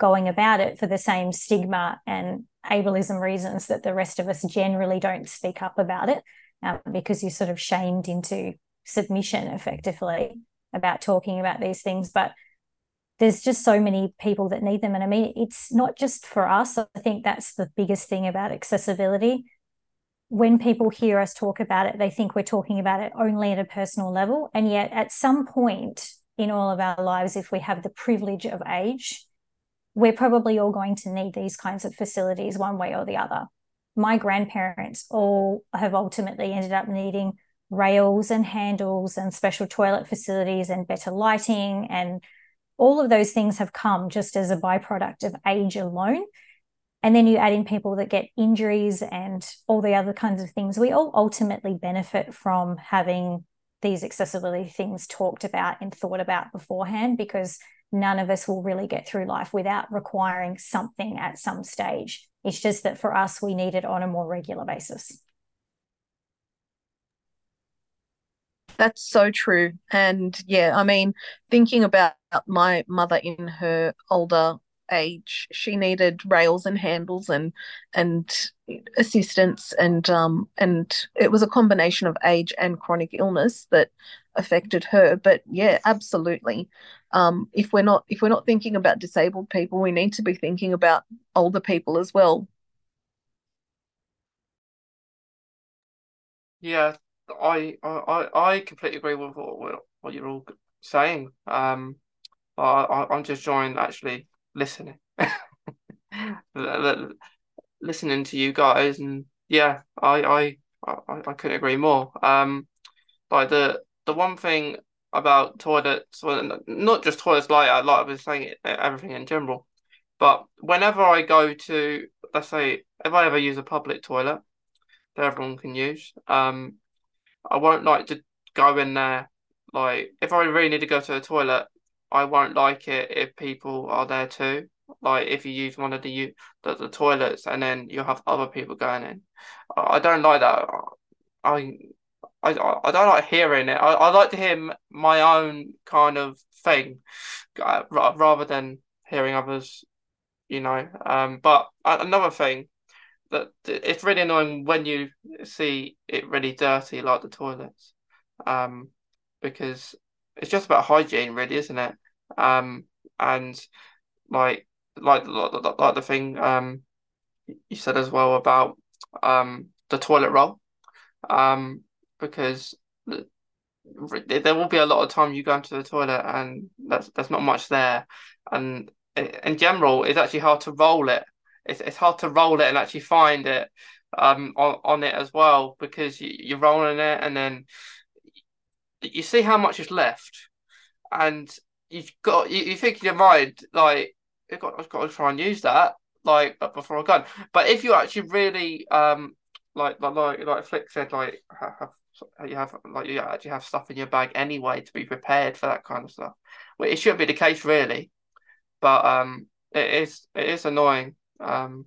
going 0.00 0.26
about 0.26 0.60
it 0.60 0.78
for 0.78 0.86
the 0.86 0.98
same 0.98 1.30
stigma 1.30 2.00
and 2.06 2.44
ableism 2.68 3.20
reasons 3.20 3.66
that 3.66 3.82
the 3.82 3.94
rest 3.94 4.18
of 4.18 4.28
us 4.28 4.42
generally 4.42 4.98
don't 4.98 5.28
speak 5.28 5.62
up 5.62 5.78
about 5.78 6.08
it 6.08 6.22
um, 6.62 6.80
because 6.90 7.22
you're 7.22 7.30
sort 7.30 7.50
of 7.50 7.60
shamed 7.60 8.08
into 8.08 8.54
submission 8.84 9.46
effectively 9.48 10.34
about 10.72 11.00
talking 11.00 11.38
about 11.38 11.60
these 11.60 11.82
things. 11.82 12.10
But 12.10 12.32
there's 13.18 13.42
just 13.42 13.62
so 13.62 13.78
many 13.78 14.14
people 14.18 14.48
that 14.48 14.62
need 14.62 14.80
them. 14.80 14.94
And 14.94 15.04
I 15.04 15.06
mean, 15.06 15.34
it's 15.36 15.72
not 15.72 15.96
just 15.96 16.26
for 16.26 16.48
us. 16.48 16.78
I 16.78 16.86
think 16.98 17.22
that's 17.22 17.54
the 17.54 17.70
biggest 17.76 18.08
thing 18.08 18.26
about 18.26 18.52
accessibility. 18.52 19.44
When 20.28 20.58
people 20.58 20.90
hear 20.90 21.18
us 21.18 21.34
talk 21.34 21.60
about 21.60 21.86
it, 21.86 21.98
they 21.98 22.08
think 22.08 22.34
we're 22.34 22.42
talking 22.42 22.78
about 22.78 23.00
it 23.00 23.12
only 23.18 23.52
at 23.52 23.58
a 23.58 23.64
personal 23.64 24.12
level. 24.12 24.48
And 24.54 24.70
yet, 24.70 24.90
at 24.92 25.12
some 25.12 25.46
point 25.46 26.08
in 26.38 26.50
all 26.50 26.70
of 26.70 26.80
our 26.80 27.02
lives, 27.02 27.36
if 27.36 27.52
we 27.52 27.58
have 27.58 27.82
the 27.82 27.90
privilege 27.90 28.46
of 28.46 28.62
age, 28.66 29.26
we're 30.00 30.12
probably 30.12 30.58
all 30.58 30.72
going 30.72 30.96
to 30.96 31.12
need 31.12 31.34
these 31.34 31.56
kinds 31.56 31.84
of 31.84 31.94
facilities 31.94 32.58
one 32.58 32.78
way 32.78 32.94
or 32.94 33.04
the 33.04 33.16
other. 33.16 33.46
My 33.94 34.16
grandparents 34.16 35.04
all 35.10 35.62
have 35.74 35.94
ultimately 35.94 36.52
ended 36.52 36.72
up 36.72 36.88
needing 36.88 37.34
rails 37.70 38.30
and 38.30 38.44
handles 38.44 39.16
and 39.16 39.32
special 39.32 39.66
toilet 39.66 40.08
facilities 40.08 40.70
and 40.70 40.86
better 40.86 41.10
lighting 41.10 41.86
and 41.90 42.22
all 42.78 42.98
of 42.98 43.10
those 43.10 43.32
things 43.32 43.58
have 43.58 43.72
come 43.72 44.08
just 44.08 44.36
as 44.36 44.50
a 44.50 44.56
byproduct 44.56 45.22
of 45.22 45.36
age 45.46 45.76
alone 45.76 46.24
and 47.02 47.14
then 47.14 47.26
you 47.26 47.36
add 47.36 47.52
in 47.52 47.64
people 47.64 47.96
that 47.96 48.08
get 48.08 48.26
injuries 48.36 49.02
and 49.02 49.48
all 49.68 49.80
the 49.80 49.94
other 49.94 50.12
kinds 50.12 50.42
of 50.42 50.50
things 50.50 50.78
we 50.78 50.90
all 50.90 51.12
ultimately 51.14 51.74
benefit 51.80 52.34
from 52.34 52.76
having 52.76 53.44
these 53.82 54.02
accessibility 54.02 54.68
things 54.68 55.06
talked 55.06 55.44
about 55.44 55.76
and 55.80 55.94
thought 55.94 56.20
about 56.20 56.50
beforehand 56.50 57.16
because 57.16 57.58
none 57.92 58.18
of 58.18 58.30
us 58.30 58.46
will 58.46 58.62
really 58.62 58.86
get 58.86 59.06
through 59.08 59.26
life 59.26 59.52
without 59.52 59.92
requiring 59.92 60.58
something 60.58 61.18
at 61.18 61.38
some 61.38 61.64
stage. 61.64 62.28
It's 62.44 62.60
just 62.60 62.84
that 62.84 62.98
for 62.98 63.14
us, 63.14 63.42
we 63.42 63.54
need 63.54 63.74
it 63.74 63.84
on 63.84 64.02
a 64.02 64.06
more 64.06 64.26
regular 64.26 64.64
basis. 64.64 65.20
That's 68.78 69.02
so 69.02 69.30
true. 69.30 69.72
And 69.92 70.38
yeah, 70.46 70.72
I 70.76 70.84
mean, 70.84 71.12
thinking 71.50 71.84
about 71.84 72.14
my 72.46 72.84
mother 72.88 73.16
in 73.16 73.48
her 73.48 73.94
older 74.10 74.56
age. 74.92 75.46
She 75.52 75.76
needed 75.76 76.20
rails 76.26 76.66
and 76.66 76.76
handles 76.78 77.28
and 77.28 77.52
and 77.94 78.28
assistance 78.96 79.72
and 79.74 80.08
um 80.10 80.48
and 80.58 80.92
it 81.14 81.30
was 81.30 81.42
a 81.42 81.46
combination 81.46 82.08
of 82.08 82.16
age 82.24 82.52
and 82.58 82.80
chronic 82.80 83.10
illness 83.12 83.68
that 83.70 83.90
affected 84.34 84.84
her. 84.84 85.14
But 85.16 85.42
yeah, 85.50 85.78
absolutely. 85.84 86.68
Um, 87.12 87.48
if 87.52 87.72
we're 87.72 87.82
not 87.82 88.04
if 88.08 88.22
we're 88.22 88.28
not 88.28 88.46
thinking 88.46 88.76
about 88.76 88.98
disabled 88.98 89.50
people, 89.50 89.80
we 89.80 89.92
need 89.92 90.12
to 90.14 90.22
be 90.22 90.34
thinking 90.34 90.72
about 90.72 91.04
older 91.34 91.60
people 91.60 91.98
as 91.98 92.14
well. 92.14 92.48
Yeah, 96.60 96.96
I 97.40 97.76
I 97.82 98.28
I 98.34 98.60
completely 98.60 98.98
agree 98.98 99.14
with 99.14 99.34
what 99.36 99.80
what 100.00 100.14
you're 100.14 100.26
all 100.28 100.46
saying. 100.80 101.32
Um, 101.46 101.96
I, 102.58 103.06
I'm 103.10 103.24
just 103.24 103.42
enjoying 103.42 103.78
actually 103.78 104.28
listening, 104.54 104.98
listening 107.80 108.24
to 108.24 108.36
you 108.38 108.52
guys, 108.52 108.98
and 108.98 109.24
yeah, 109.48 109.82
I 110.00 110.22
I 110.22 110.58
I, 110.86 111.22
I 111.28 111.32
couldn't 111.34 111.56
agree 111.56 111.76
more. 111.76 112.12
Um, 112.24 112.66
like 113.30 113.50
the 113.50 113.82
the 114.06 114.14
one 114.14 114.36
thing 114.36 114.78
about 115.12 115.58
toilets, 115.58 116.22
well, 116.22 116.60
not 116.66 117.02
just 117.02 117.18
toilets, 117.18 117.50
like 117.50 117.68
I, 117.68 117.80
like 117.80 117.98
I 117.98 118.02
was 118.02 118.22
saying, 118.22 118.54
everything 118.64 119.12
in 119.12 119.26
general. 119.26 119.66
But 120.18 120.44
whenever 120.60 121.02
I 121.02 121.22
go 121.22 121.54
to, 121.54 122.06
let's 122.34 122.48
say, 122.48 122.82
if 123.04 123.12
I 123.12 123.26
ever 123.26 123.38
use 123.38 123.56
a 123.56 123.62
public 123.62 124.02
toilet 124.02 124.40
that 125.16 125.24
everyone 125.24 125.56
can 125.56 125.74
use, 125.74 126.12
um, 126.28 126.74
I 127.50 127.56
won't 127.56 127.84
like 127.84 128.06
to 128.06 128.22
go 128.54 128.76
in 128.78 128.94
there. 128.94 129.30
Like, 129.72 130.12
if 130.20 130.32
I 130.32 130.44
really 130.44 130.68
need 130.68 130.80
to 130.80 130.86
go 130.86 131.00
to 131.00 131.12
the 131.12 131.20
toilet, 131.20 131.66
I 132.12 132.24
won't 132.24 132.54
like 132.54 132.88
it 132.88 133.10
if 133.16 133.36
people 133.36 133.86
are 133.88 134.06
there 134.06 134.26
too. 134.26 134.68
Like, 135.00 135.28
if 135.28 135.46
you 135.46 135.52
use 135.52 135.78
one 135.78 135.92
of 135.92 136.02
the 136.02 136.34
the, 136.62 136.74
the 136.74 136.88
toilets 136.88 137.46
and 137.46 137.62
then 137.62 137.88
you 137.88 138.02
have 138.02 138.22
other 138.26 138.46
people 138.46 138.74
going 138.74 139.04
in, 139.04 139.22
I 139.76 139.98
don't 140.00 140.22
like 140.22 140.40
that. 140.40 140.68
I 141.42 141.78
I 142.42 142.50
I 142.50 142.90
don't 142.90 143.08
like 143.08 143.26
hearing 143.26 143.68
it. 143.68 143.74
I, 143.74 143.92
I 143.94 144.10
like 144.10 144.30
to 144.30 144.36
hear 144.36 144.74
my 144.90 145.20
own 145.20 145.74
kind 145.84 146.16
of 146.18 146.38
thing, 146.64 147.00
uh, 147.60 147.82
rather 147.90 148.44
than 148.44 148.78
hearing 149.06 149.34
others. 149.34 149.84
You 150.48 150.60
know. 150.60 150.88
Um. 151.04 151.38
But 151.38 151.68
another 151.84 152.30
thing 152.30 152.68
that 153.30 153.48
it's 153.66 154.04
really 154.04 154.22
annoying 154.22 154.64
when 154.64 154.86
you 154.86 155.10
see 155.44 155.96
it 156.08 156.28
really 156.28 156.52
dirty, 156.52 157.02
like 157.02 157.22
the 157.22 157.28
toilets. 157.28 157.92
Um. 158.46 158.88
Because 159.42 159.94
it's 160.36 160.50
just 160.50 160.66
about 160.66 160.84
hygiene, 160.84 161.32
really, 161.34 161.56
isn't 161.56 161.78
it? 161.78 161.94
Um. 162.36 162.84
And 163.18 163.60
like 164.30 164.66
like 164.96 165.26
like, 165.26 165.78
like 165.78 165.94
the 165.94 166.02
thing 166.02 166.38
um 166.38 166.82
you 167.68 167.76
said 167.76 167.96
as 167.96 168.10
well 168.10 168.36
about 168.36 168.78
um 169.22 169.66
the 169.88 169.98
toilet 169.98 170.30
roll. 170.30 170.60
Um 171.28 171.82
because 172.20 172.74
there 174.26 174.54
will 174.54 174.68
be 174.68 174.76
a 174.76 174.86
lot 174.86 175.02
of 175.02 175.10
time 175.10 175.32
you 175.32 175.42
go 175.42 175.54
into 175.54 175.74
the 175.74 175.82
toilet 175.82 176.22
and 176.24 176.70
that's 176.86 177.08
there's 177.10 177.30
not 177.30 177.42
much 177.42 177.68
there. 177.68 178.06
And 178.50 178.90
in 179.16 179.56
general 179.58 180.04
it's 180.04 180.18
actually 180.18 180.40
hard 180.40 180.60
to 180.62 180.72
roll 180.72 181.08
it. 181.08 181.24
It's, 181.64 181.80
it's 181.80 181.96
hard 181.96 182.18
to 182.20 182.30
roll 182.30 182.60
it 182.60 182.68
and 182.68 182.76
actually 182.76 183.00
find 183.00 183.46
it 183.46 183.68
um 184.18 184.54
on, 184.56 184.78
on 184.84 185.02
it 185.04 185.14
as 185.14 185.32
well 185.32 185.76
because 185.78 186.20
you, 186.20 186.34
you're 186.36 186.58
rolling 186.58 186.98
it 186.98 187.20
and 187.22 187.36
then 187.36 187.64
you 189.02 189.22
see 189.22 189.42
how 189.42 189.56
much 189.56 189.80
is 189.80 189.90
left. 189.90 190.48
And 191.12 191.50
you've 191.88 192.12
got 192.22 192.50
you, 192.50 192.62
you 192.64 192.76
think 192.76 192.98
in 192.98 193.06
your 193.06 193.14
mind 193.14 193.58
like 193.72 194.14
I've 194.52 194.60
got, 194.60 194.78
I've 194.78 194.88
got 194.88 195.02
to 195.02 195.08
try 195.08 195.30
and 195.30 195.40
use 195.40 195.62
that 195.62 195.94
like 196.24 196.58
before 196.74 196.98
I 196.98 197.02
go 197.02 197.24
but 197.52 197.68
if 197.68 197.82
you 197.82 197.94
actually 197.94 198.28
really 198.28 198.86
um 198.88 199.34
like 199.74 200.00
like 200.00 200.12
like 200.14 200.66
Flic 200.66 200.90
said 200.90 201.12
like 201.12 201.42
have 201.58 201.88
you 202.46 202.56
have 202.56 202.74
like 202.84 203.06
you 203.06 203.18
actually 203.18 203.50
have 203.50 203.64
stuff 203.64 203.90
in 203.90 203.96
your 203.96 204.06
bag 204.06 204.32
anyway 204.34 204.80
to 204.80 204.92
be 204.92 205.04
prepared 205.04 205.56
for 205.56 205.66
that 205.66 205.84
kind 205.84 206.04
of 206.04 206.10
stuff. 206.10 206.32
Well, 206.78 206.90
it 206.90 206.98
shouldn't 206.98 207.18
be 207.18 207.24
the 207.26 207.34
case 207.34 207.64
really, 207.64 208.10
but 208.80 209.04
um, 209.04 209.46
it 209.72 210.02
is 210.02 210.26
it 210.34 210.48
is 210.48 210.64
annoying 210.64 211.14
um 211.38 211.86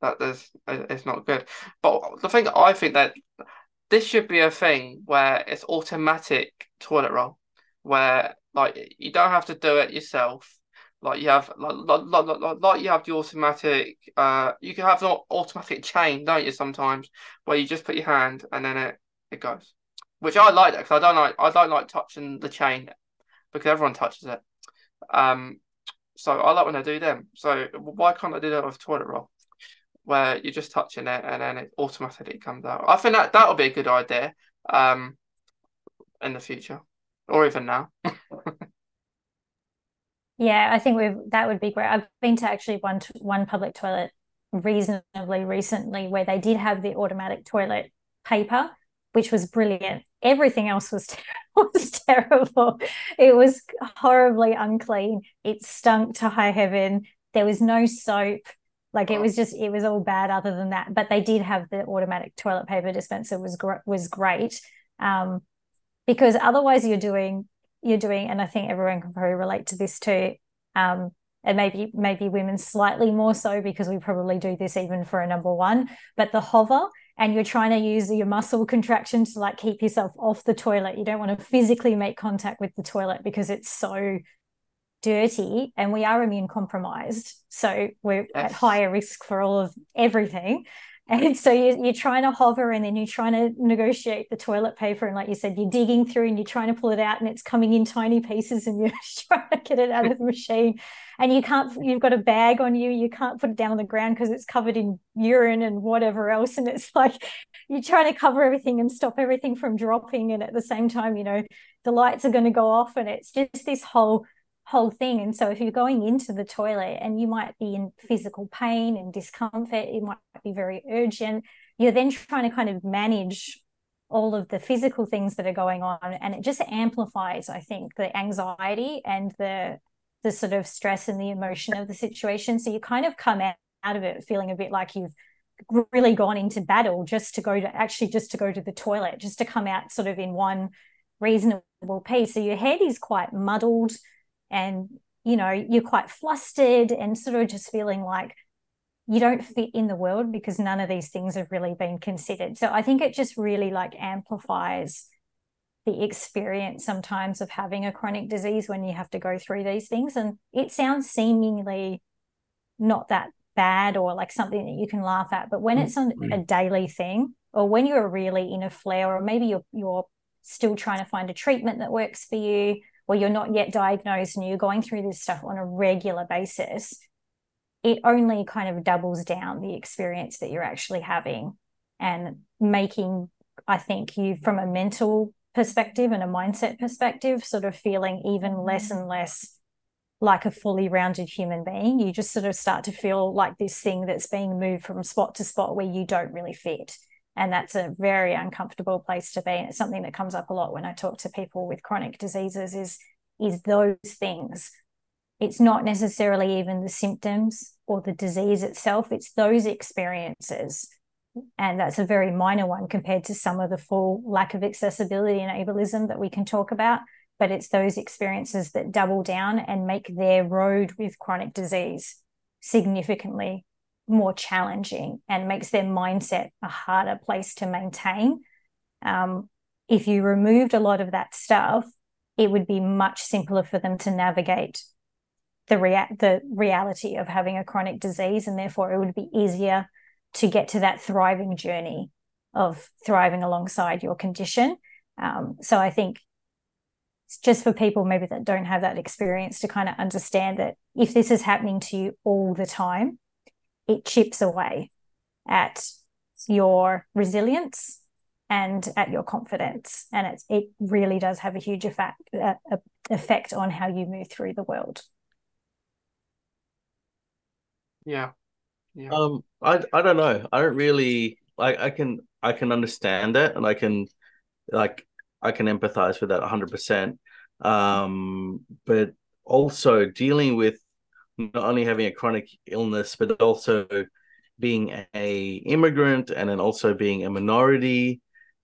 that 0.00 0.18
there's 0.18 0.50
it's 0.68 1.06
not 1.06 1.26
good. 1.26 1.46
But 1.82 2.20
the 2.20 2.28
thing 2.28 2.48
I 2.48 2.72
think 2.72 2.94
that 2.94 3.14
this 3.90 4.04
should 4.06 4.28
be 4.28 4.40
a 4.40 4.50
thing 4.50 5.02
where 5.06 5.44
it's 5.46 5.64
automatic 5.64 6.52
toilet 6.80 7.12
roll, 7.12 7.38
where 7.82 8.34
like 8.54 8.96
you 8.98 9.12
don't 9.12 9.30
have 9.30 9.46
to 9.46 9.54
do 9.54 9.78
it 9.78 9.92
yourself. 9.92 10.58
Like 11.00 11.20
you 11.20 11.28
have 11.28 11.52
like, 11.58 11.74
like, 11.76 12.26
like, 12.26 12.60
like 12.60 12.82
you 12.82 12.88
have 12.88 13.04
the 13.04 13.12
automatic 13.12 13.98
uh 14.16 14.52
you 14.60 14.74
can 14.74 14.84
have 14.84 15.02
an 15.02 15.16
automatic 15.30 15.82
chain, 15.84 16.24
don't 16.24 16.44
you, 16.44 16.50
sometimes, 16.52 17.10
where 17.44 17.56
you 17.58 17.66
just 17.66 17.84
put 17.84 17.94
your 17.94 18.06
hand 18.06 18.44
and 18.52 18.64
then 18.64 18.76
it 18.76 18.98
it 19.34 19.40
goes. 19.40 19.74
Which 20.20 20.36
I 20.36 20.50
like 20.50 20.72
that 20.72 20.80
because 20.84 21.02
I 21.02 21.06
don't 21.06 21.16
like 21.16 21.34
I 21.38 21.50
don't 21.50 21.70
like 21.70 21.88
touching 21.88 22.40
the 22.40 22.48
chain 22.48 22.90
because 23.52 23.70
everyone 23.70 23.94
touches 23.94 24.24
it. 24.24 24.40
Um, 25.12 25.60
so 26.16 26.40
I 26.40 26.52
like 26.52 26.66
when 26.66 26.76
I 26.76 26.82
do 26.82 26.98
them. 26.98 27.28
So 27.34 27.66
why 27.78 28.12
can't 28.12 28.34
I 28.34 28.38
do 28.38 28.50
that 28.50 28.64
with 28.64 28.78
toilet 28.78 29.06
roll, 29.06 29.30
where 30.04 30.38
you're 30.38 30.52
just 30.52 30.72
touching 30.72 31.06
it 31.06 31.24
and 31.24 31.42
then 31.42 31.58
it 31.58 31.72
automatically 31.76 32.38
comes 32.38 32.64
out? 32.64 32.84
I 32.88 32.96
think 32.96 33.14
that 33.14 33.32
that 33.34 33.48
would 33.48 33.58
be 33.58 33.64
a 33.64 33.70
good 33.70 33.88
idea. 33.88 34.34
Um, 34.70 35.18
in 36.24 36.32
the 36.32 36.40
future, 36.40 36.80
or 37.28 37.46
even 37.46 37.66
now. 37.66 37.90
yeah, 40.38 40.70
I 40.72 40.78
think 40.78 40.96
we 40.96 41.14
that 41.28 41.48
would 41.48 41.60
be 41.60 41.70
great. 41.70 41.86
I've 41.86 42.06
been 42.20 42.36
to 42.36 42.50
actually 42.50 42.78
one 42.78 43.00
one 43.20 43.46
public 43.46 43.74
toilet 43.74 44.10
reasonably 44.52 45.44
recently 45.44 46.08
where 46.08 46.24
they 46.24 46.38
did 46.38 46.56
have 46.56 46.82
the 46.82 46.94
automatic 46.94 47.44
toilet 47.44 47.92
paper 48.24 48.70
which 49.14 49.30
was 49.30 49.46
brilliant. 49.46 50.02
Everything 50.22 50.68
else 50.68 50.90
was 50.90 51.06
ter- 51.06 51.22
was 51.56 51.90
terrible. 51.90 52.80
It 53.16 53.34
was 53.34 53.62
horribly 53.80 54.52
unclean. 54.52 55.22
It 55.44 55.64
stunk 55.64 56.16
to 56.18 56.28
high 56.28 56.50
heaven. 56.50 57.04
There 57.32 57.46
was 57.46 57.60
no 57.60 57.86
soap. 57.86 58.40
Like 58.92 59.10
it 59.10 59.20
was 59.20 59.34
just 59.34 59.54
it 59.54 59.70
was 59.70 59.84
all 59.84 60.00
bad. 60.00 60.30
Other 60.30 60.54
than 60.54 60.70
that, 60.70 60.92
but 60.92 61.08
they 61.08 61.20
did 61.20 61.42
have 61.42 61.68
the 61.70 61.84
automatic 61.84 62.34
toilet 62.36 62.66
paper 62.66 62.92
dispenser 62.92 63.40
was 63.40 63.56
gr- 63.56 63.82
was 63.86 64.08
great. 64.08 64.60
Um, 64.98 65.42
because 66.06 66.36
otherwise 66.40 66.86
you're 66.86 66.96
doing 66.98 67.48
you're 67.82 67.98
doing, 67.98 68.28
and 68.28 68.40
I 68.42 68.46
think 68.46 68.70
everyone 68.70 69.00
can 69.00 69.12
probably 69.12 69.34
relate 69.34 69.66
to 69.66 69.76
this 69.76 69.98
too. 69.98 70.34
Um, 70.74 71.10
and 71.44 71.56
maybe 71.56 71.90
maybe 71.94 72.28
women 72.28 72.58
slightly 72.58 73.10
more 73.10 73.34
so 73.34 73.60
because 73.60 73.88
we 73.88 73.98
probably 73.98 74.38
do 74.38 74.56
this 74.56 74.76
even 74.76 75.04
for 75.04 75.20
a 75.20 75.26
number 75.26 75.52
one. 75.52 75.88
But 76.16 76.32
the 76.32 76.40
hover 76.40 76.88
and 77.16 77.34
you're 77.34 77.44
trying 77.44 77.70
to 77.70 77.78
use 77.78 78.10
your 78.10 78.26
muscle 78.26 78.66
contraction 78.66 79.24
to 79.24 79.38
like 79.38 79.56
keep 79.56 79.82
yourself 79.82 80.12
off 80.18 80.44
the 80.44 80.54
toilet. 80.54 80.98
You 80.98 81.04
don't 81.04 81.20
want 81.20 81.38
to 81.38 81.44
physically 81.44 81.94
make 81.94 82.16
contact 82.16 82.60
with 82.60 82.74
the 82.76 82.82
toilet 82.82 83.22
because 83.22 83.50
it's 83.50 83.70
so 83.70 84.18
dirty 85.02 85.72
and 85.76 85.92
we 85.92 86.04
are 86.04 86.22
immune 86.22 86.48
compromised. 86.48 87.34
So 87.50 87.90
we're 88.02 88.26
yes. 88.34 88.44
at 88.46 88.52
higher 88.52 88.90
risk 88.90 89.24
for 89.24 89.40
all 89.40 89.60
of 89.60 89.74
everything. 89.94 90.64
And 91.06 91.36
so 91.36 91.52
you, 91.52 91.86
are 91.86 91.92
trying 91.92 92.22
to 92.22 92.30
hover 92.30 92.70
and 92.70 92.82
then 92.82 92.96
you're 92.96 93.06
trying 93.06 93.32
to 93.32 93.50
negotiate 93.58 94.30
the 94.30 94.36
toilet 94.36 94.76
paper. 94.76 95.06
And 95.06 95.14
like 95.14 95.28
you 95.28 95.34
said, 95.34 95.54
you're 95.58 95.68
digging 95.68 96.06
through 96.06 96.28
and 96.28 96.38
you're 96.38 96.46
trying 96.46 96.74
to 96.74 96.80
pull 96.80 96.90
it 96.90 96.98
out 96.98 97.20
and 97.20 97.28
it's 97.28 97.42
coming 97.42 97.74
in 97.74 97.84
tiny 97.84 98.20
pieces 98.20 98.66
and 98.66 98.80
you're 98.80 98.90
trying 99.28 99.50
to 99.52 99.58
get 99.58 99.78
it 99.78 99.90
out 99.90 100.10
of 100.10 100.16
the 100.16 100.24
machine. 100.24 100.80
And 101.18 101.30
you 101.30 101.42
can't, 101.42 101.76
you've 101.84 102.00
got 102.00 102.14
a 102.14 102.18
bag 102.18 102.62
on 102.62 102.74
you, 102.74 102.90
you 102.90 103.10
can't 103.10 103.38
put 103.38 103.50
it 103.50 103.56
down 103.56 103.70
on 103.70 103.76
the 103.76 103.84
ground 103.84 104.14
because 104.14 104.30
it's 104.30 104.46
covered 104.46 104.78
in 104.78 104.98
urine 105.14 105.60
and 105.60 105.82
whatever 105.82 106.30
else. 106.30 106.56
And 106.56 106.66
it's 106.66 106.90
like 106.94 107.22
you're 107.68 107.82
trying 107.82 108.10
to 108.10 108.18
cover 108.18 108.42
everything 108.42 108.80
and 108.80 108.90
stop 108.90 109.18
everything 109.18 109.56
from 109.56 109.76
dropping. 109.76 110.32
And 110.32 110.42
at 110.42 110.54
the 110.54 110.62
same 110.62 110.88
time, 110.88 111.18
you 111.18 111.24
know, 111.24 111.42
the 111.84 111.92
lights 111.92 112.24
are 112.24 112.30
going 112.30 112.44
to 112.44 112.50
go 112.50 112.70
off 112.70 112.96
and 112.96 113.10
it's 113.10 113.30
just 113.30 113.66
this 113.66 113.82
whole 113.82 114.24
whole 114.64 114.90
thing. 114.90 115.20
And 115.20 115.36
so 115.36 115.50
if 115.50 115.60
you're 115.60 115.70
going 115.70 116.06
into 116.06 116.32
the 116.32 116.44
toilet 116.44 116.98
and 117.00 117.20
you 117.20 117.26
might 117.26 117.56
be 117.58 117.74
in 117.74 117.92
physical 117.98 118.48
pain 118.48 118.96
and 118.96 119.12
discomfort, 119.12 119.88
it 119.88 120.02
might 120.02 120.18
be 120.42 120.52
very 120.52 120.82
urgent. 120.90 121.44
You're 121.78 121.92
then 121.92 122.10
trying 122.10 122.48
to 122.48 122.54
kind 122.54 122.70
of 122.70 122.82
manage 122.82 123.60
all 124.08 124.34
of 124.34 124.48
the 124.48 124.58
physical 124.58 125.06
things 125.06 125.36
that 125.36 125.46
are 125.46 125.52
going 125.52 125.82
on. 125.82 125.98
And 126.02 126.34
it 126.34 126.42
just 126.42 126.60
amplifies, 126.60 127.48
I 127.48 127.60
think, 127.60 127.94
the 127.96 128.16
anxiety 128.16 129.02
and 129.04 129.32
the 129.38 129.78
the 130.22 130.32
sort 130.32 130.54
of 130.54 130.66
stress 130.66 131.06
and 131.06 131.20
the 131.20 131.30
emotion 131.30 131.76
of 131.76 131.86
the 131.86 131.92
situation. 131.92 132.58
So 132.58 132.72
you 132.72 132.80
kind 132.80 133.04
of 133.04 133.14
come 133.18 133.42
out, 133.42 133.56
out 133.84 133.96
of 133.96 134.02
it 134.02 134.24
feeling 134.26 134.50
a 134.50 134.56
bit 134.56 134.72
like 134.72 134.96
you've 134.96 135.12
really 135.92 136.14
gone 136.14 136.38
into 136.38 136.62
battle 136.62 137.04
just 137.04 137.34
to 137.34 137.42
go 137.42 137.60
to 137.60 137.76
actually 137.76 138.08
just 138.08 138.30
to 138.30 138.38
go 138.38 138.50
to 138.50 138.62
the 138.62 138.72
toilet, 138.72 139.18
just 139.18 139.36
to 139.38 139.44
come 139.44 139.66
out 139.66 139.92
sort 139.92 140.08
of 140.08 140.18
in 140.18 140.32
one 140.32 140.70
reasonable 141.20 142.02
piece. 142.04 142.32
So 142.32 142.40
your 142.40 142.56
head 142.56 142.80
is 142.80 142.98
quite 142.98 143.34
muddled 143.34 143.92
and 144.50 144.88
you 145.24 145.36
know 145.36 145.50
you're 145.50 145.82
quite 145.82 146.10
flustered 146.10 146.92
and 146.92 147.16
sort 147.18 147.40
of 147.40 147.48
just 147.48 147.70
feeling 147.70 148.02
like 148.02 148.34
you 149.06 149.20
don't 149.20 149.44
fit 149.44 149.70
in 149.74 149.86
the 149.86 149.96
world 149.96 150.32
because 150.32 150.58
none 150.58 150.80
of 150.80 150.88
these 150.88 151.10
things 151.10 151.34
have 151.34 151.50
really 151.50 151.74
been 151.78 151.98
considered 151.98 152.56
so 152.56 152.68
i 152.72 152.82
think 152.82 153.02
it 153.02 153.14
just 153.14 153.36
really 153.36 153.70
like 153.70 153.94
amplifies 153.98 155.08
the 155.86 156.02
experience 156.02 156.84
sometimes 156.84 157.40
of 157.40 157.50
having 157.50 157.84
a 157.84 157.92
chronic 157.92 158.28
disease 158.28 158.68
when 158.68 158.84
you 158.84 158.94
have 158.94 159.10
to 159.10 159.18
go 159.18 159.38
through 159.38 159.64
these 159.64 159.88
things. 159.88 160.16
And 160.16 160.38
it 160.52 160.72
sounds 160.72 161.10
seemingly 161.10 162.00
not 162.78 163.08
that 163.08 163.28
bad 163.54 163.96
or 163.96 164.14
like 164.14 164.32
something 164.32 164.64
that 164.64 164.80
you 164.80 164.88
can 164.88 165.02
laugh 165.02 165.32
at. 165.32 165.50
But 165.50 165.60
when 165.60 165.78
it's 165.78 165.96
on 165.96 166.10
mm-hmm. 166.10 166.32
a 166.32 166.38
daily 166.38 166.88
thing, 166.88 167.34
or 167.52 167.68
when 167.68 167.86
you're 167.86 168.08
really 168.08 168.52
in 168.52 168.62
a 168.62 168.70
flare, 168.70 169.14
or 169.14 169.20
maybe 169.20 169.46
you're 169.46 169.64
you're 169.72 170.06
still 170.42 170.74
trying 170.74 170.98
to 170.98 171.04
find 171.04 171.30
a 171.30 171.34
treatment 171.34 171.78
that 171.78 171.92
works 171.92 172.24
for 172.24 172.36
you, 172.36 172.80
or 173.06 173.14
you're 173.14 173.28
not 173.28 173.54
yet 173.54 173.72
diagnosed 173.72 174.36
and 174.36 174.46
you're 174.46 174.56
going 174.56 174.82
through 174.82 175.02
this 175.02 175.20
stuff 175.20 175.42
on 175.44 175.58
a 175.58 175.64
regular 175.64 176.26
basis, 176.28 176.98
it 177.82 177.98
only 178.04 178.44
kind 178.44 178.74
of 178.74 178.82
doubles 178.82 179.24
down 179.24 179.60
the 179.60 179.76
experience 179.76 180.38
that 180.38 180.50
you're 180.50 180.62
actually 180.62 181.00
having 181.00 181.52
and 182.00 182.38
making, 182.58 183.28
I 183.68 183.76
think, 183.76 184.16
you 184.16 184.36
from 184.36 184.58
a 184.58 184.66
mental 184.66 185.34
perspective 185.54 186.10
and 186.10 186.22
a 186.22 186.26
mindset 186.26 186.78
perspective, 186.78 187.44
sort 187.44 187.64
of 187.64 187.76
feeling 187.76 188.22
even 188.24 188.52
mm-hmm. 188.52 188.66
less 188.66 188.90
and 188.90 189.06
less 189.06 189.58
like 190.20 190.46
a 190.46 190.50
fully 190.50 190.88
rounded 190.88 191.28
human 191.28 191.62
being. 191.62 192.00
You 192.00 192.12
just 192.12 192.32
sort 192.32 192.46
of 192.46 192.56
start 192.56 192.84
to 192.84 192.92
feel 192.92 193.34
like 193.34 193.58
this 193.58 193.78
thing 193.80 194.06
that's 194.06 194.26
being 194.26 194.58
moved 194.58 194.84
from 194.84 195.02
spot 195.02 195.34
to 195.36 195.44
spot 195.44 195.76
where 195.76 195.86
you 195.86 196.06
don't 196.06 196.32
really 196.32 196.54
fit. 196.54 196.96
And 197.36 197.52
that's 197.52 197.74
a 197.74 197.94
very 197.98 198.34
uncomfortable 198.34 199.00
place 199.00 199.32
to 199.32 199.42
be. 199.42 199.50
And 199.50 199.68
it's 199.68 199.78
something 199.78 200.02
that 200.02 200.14
comes 200.14 200.34
up 200.34 200.50
a 200.50 200.54
lot 200.54 200.72
when 200.72 200.84
I 200.84 200.92
talk 200.92 201.18
to 201.18 201.28
people 201.28 201.66
with 201.66 201.82
chronic 201.82 202.18
diseases 202.18 202.74
is, 202.74 202.98
is 203.40 203.62
those 203.62 203.96
things 204.06 204.70
it's 205.40 205.60
not 205.60 205.84
necessarily 205.84 206.58
even 206.58 206.82
the 206.82 206.88
symptoms 206.88 207.74
or 207.86 208.00
the 208.00 208.12
disease 208.12 208.62
itself, 208.62 209.10
it's 209.10 209.32
those 209.32 209.66
experiences. 209.66 210.88
And 211.58 211.80
that's 211.80 211.98
a 211.98 212.06
very 212.06 212.30
minor 212.30 212.66
one 212.66 212.86
compared 212.86 213.24
to 213.24 213.34
some 213.34 213.58
of 213.58 213.70
the 213.70 213.78
full 213.78 214.22
lack 214.24 214.54
of 214.54 214.62
accessibility 214.62 215.40
and 215.40 215.50
ableism 215.50 216.08
that 216.08 216.20
we 216.20 216.30
can 216.30 216.44
talk 216.44 216.70
about. 216.70 217.00
But 217.38 217.50
it's 217.50 217.68
those 217.68 217.98
experiences 217.98 218.70
that 218.72 218.92
double 218.92 219.24
down 219.24 219.58
and 219.58 219.86
make 219.86 220.06
their 220.14 220.44
road 220.44 220.92
with 220.96 221.18
chronic 221.18 221.52
disease 221.52 222.16
significantly 222.60 223.64
more 224.06 224.32
challenging 224.32 225.20
and 225.28 225.48
makes 225.48 225.70
their 225.70 225.84
mindset 225.84 226.50
a 226.62 226.68
harder 226.68 227.18
place 227.24 227.54
to 227.56 227.66
maintain. 227.66 228.40
Um, 229.02 229.48
if 229.88 230.06
you 230.08 230.22
removed 230.22 230.74
a 230.74 230.80
lot 230.80 231.00
of 231.00 231.12
that 231.12 231.34
stuff, 231.34 231.86
it 232.36 232.50
would 232.50 232.66
be 232.66 232.80
much 232.80 233.22
simpler 233.22 233.62
for 233.62 233.78
them 233.78 233.98
to 233.98 234.10
navigate 234.10 234.82
the 235.68 235.78
rea- 235.78 236.14
the 236.18 236.40
reality 236.50 237.16
of 237.16 237.28
having 237.28 237.56
a 237.56 237.64
chronic 237.64 238.00
disease 238.00 238.46
and 238.46 238.58
therefore 238.58 238.92
it 238.92 238.98
would 238.98 239.14
be 239.14 239.28
easier 239.32 239.88
to 240.34 240.48
get 240.48 240.68
to 240.68 240.80
that 240.80 241.00
thriving 241.00 241.56
journey 241.56 242.10
of 242.54 242.90
thriving 243.04 243.42
alongside 243.42 244.02
your 244.02 244.14
condition 244.14 244.76
um, 245.20 245.56
so 245.62 245.78
i 245.78 245.88
think 245.88 246.20
it's 247.26 247.38
just 247.38 247.64
for 247.64 247.72
people 247.72 248.04
maybe 248.04 248.26
that 248.26 248.44
don't 248.44 248.66
have 248.66 248.82
that 248.82 248.98
experience 248.98 249.60
to 249.60 249.68
kind 249.68 249.88
of 249.88 249.94
understand 249.98 250.58
that 250.58 250.74
if 250.94 251.14
this 251.14 251.30
is 251.30 251.42
happening 251.42 251.80
to 251.80 251.96
you 251.96 252.12
all 252.24 252.52
the 252.54 252.66
time 252.66 253.18
it 253.88 254.04
chips 254.04 254.42
away 254.42 254.90
at 255.48 255.86
your 256.48 257.06
resilience 257.14 258.00
and 258.50 258.88
at 258.96 259.10
your 259.10 259.22
confidence 259.22 260.06
and 260.12 260.26
it, 260.26 260.42
it 260.48 260.64
really 260.78 261.18
does 261.18 261.38
have 261.40 261.56
a 261.56 261.60
huge 261.60 261.84
effect, 261.84 262.20
uh, 262.40 262.54
effect 263.10 263.52
on 263.52 263.70
how 263.70 263.88
you 263.88 264.06
move 264.06 264.28
through 264.30 264.52
the 264.52 264.62
world 264.62 265.02
yeah. 268.04 268.30
Yeah. 268.94 269.10
Um, 269.10 269.44
I 269.62 269.82
I 269.92 270.02
don't 270.02 270.16
know. 270.16 270.46
I 270.52 270.60
don't 270.60 270.76
really 270.76 271.38
like. 271.58 271.78
I 271.80 271.90
can 271.90 272.20
I 272.42 272.52
can 272.52 272.70
understand 272.70 273.36
it, 273.36 273.56
and 273.56 273.66
I 273.66 273.74
can 273.74 274.06
like 274.70 275.06
I 275.42 275.52
can 275.52 275.66
empathize 275.66 276.20
with 276.20 276.30
that 276.30 276.42
hundred 276.42 276.70
percent. 276.70 277.18
Um, 277.60 278.60
but 278.86 279.14
also 279.44 280.06
dealing 280.06 280.56
with 280.56 280.78
not 281.38 281.64
only 281.64 281.84
having 281.84 282.06
a 282.06 282.12
chronic 282.12 282.48
illness, 282.66 283.16
but 283.16 283.40
also 283.42 283.86
being 284.58 285.04
a 285.14 285.54
immigrant 285.66 286.30
and 286.30 286.48
then 286.48 286.60
also 286.60 286.94
being 286.94 287.24
a 287.24 287.30
minority 287.30 288.20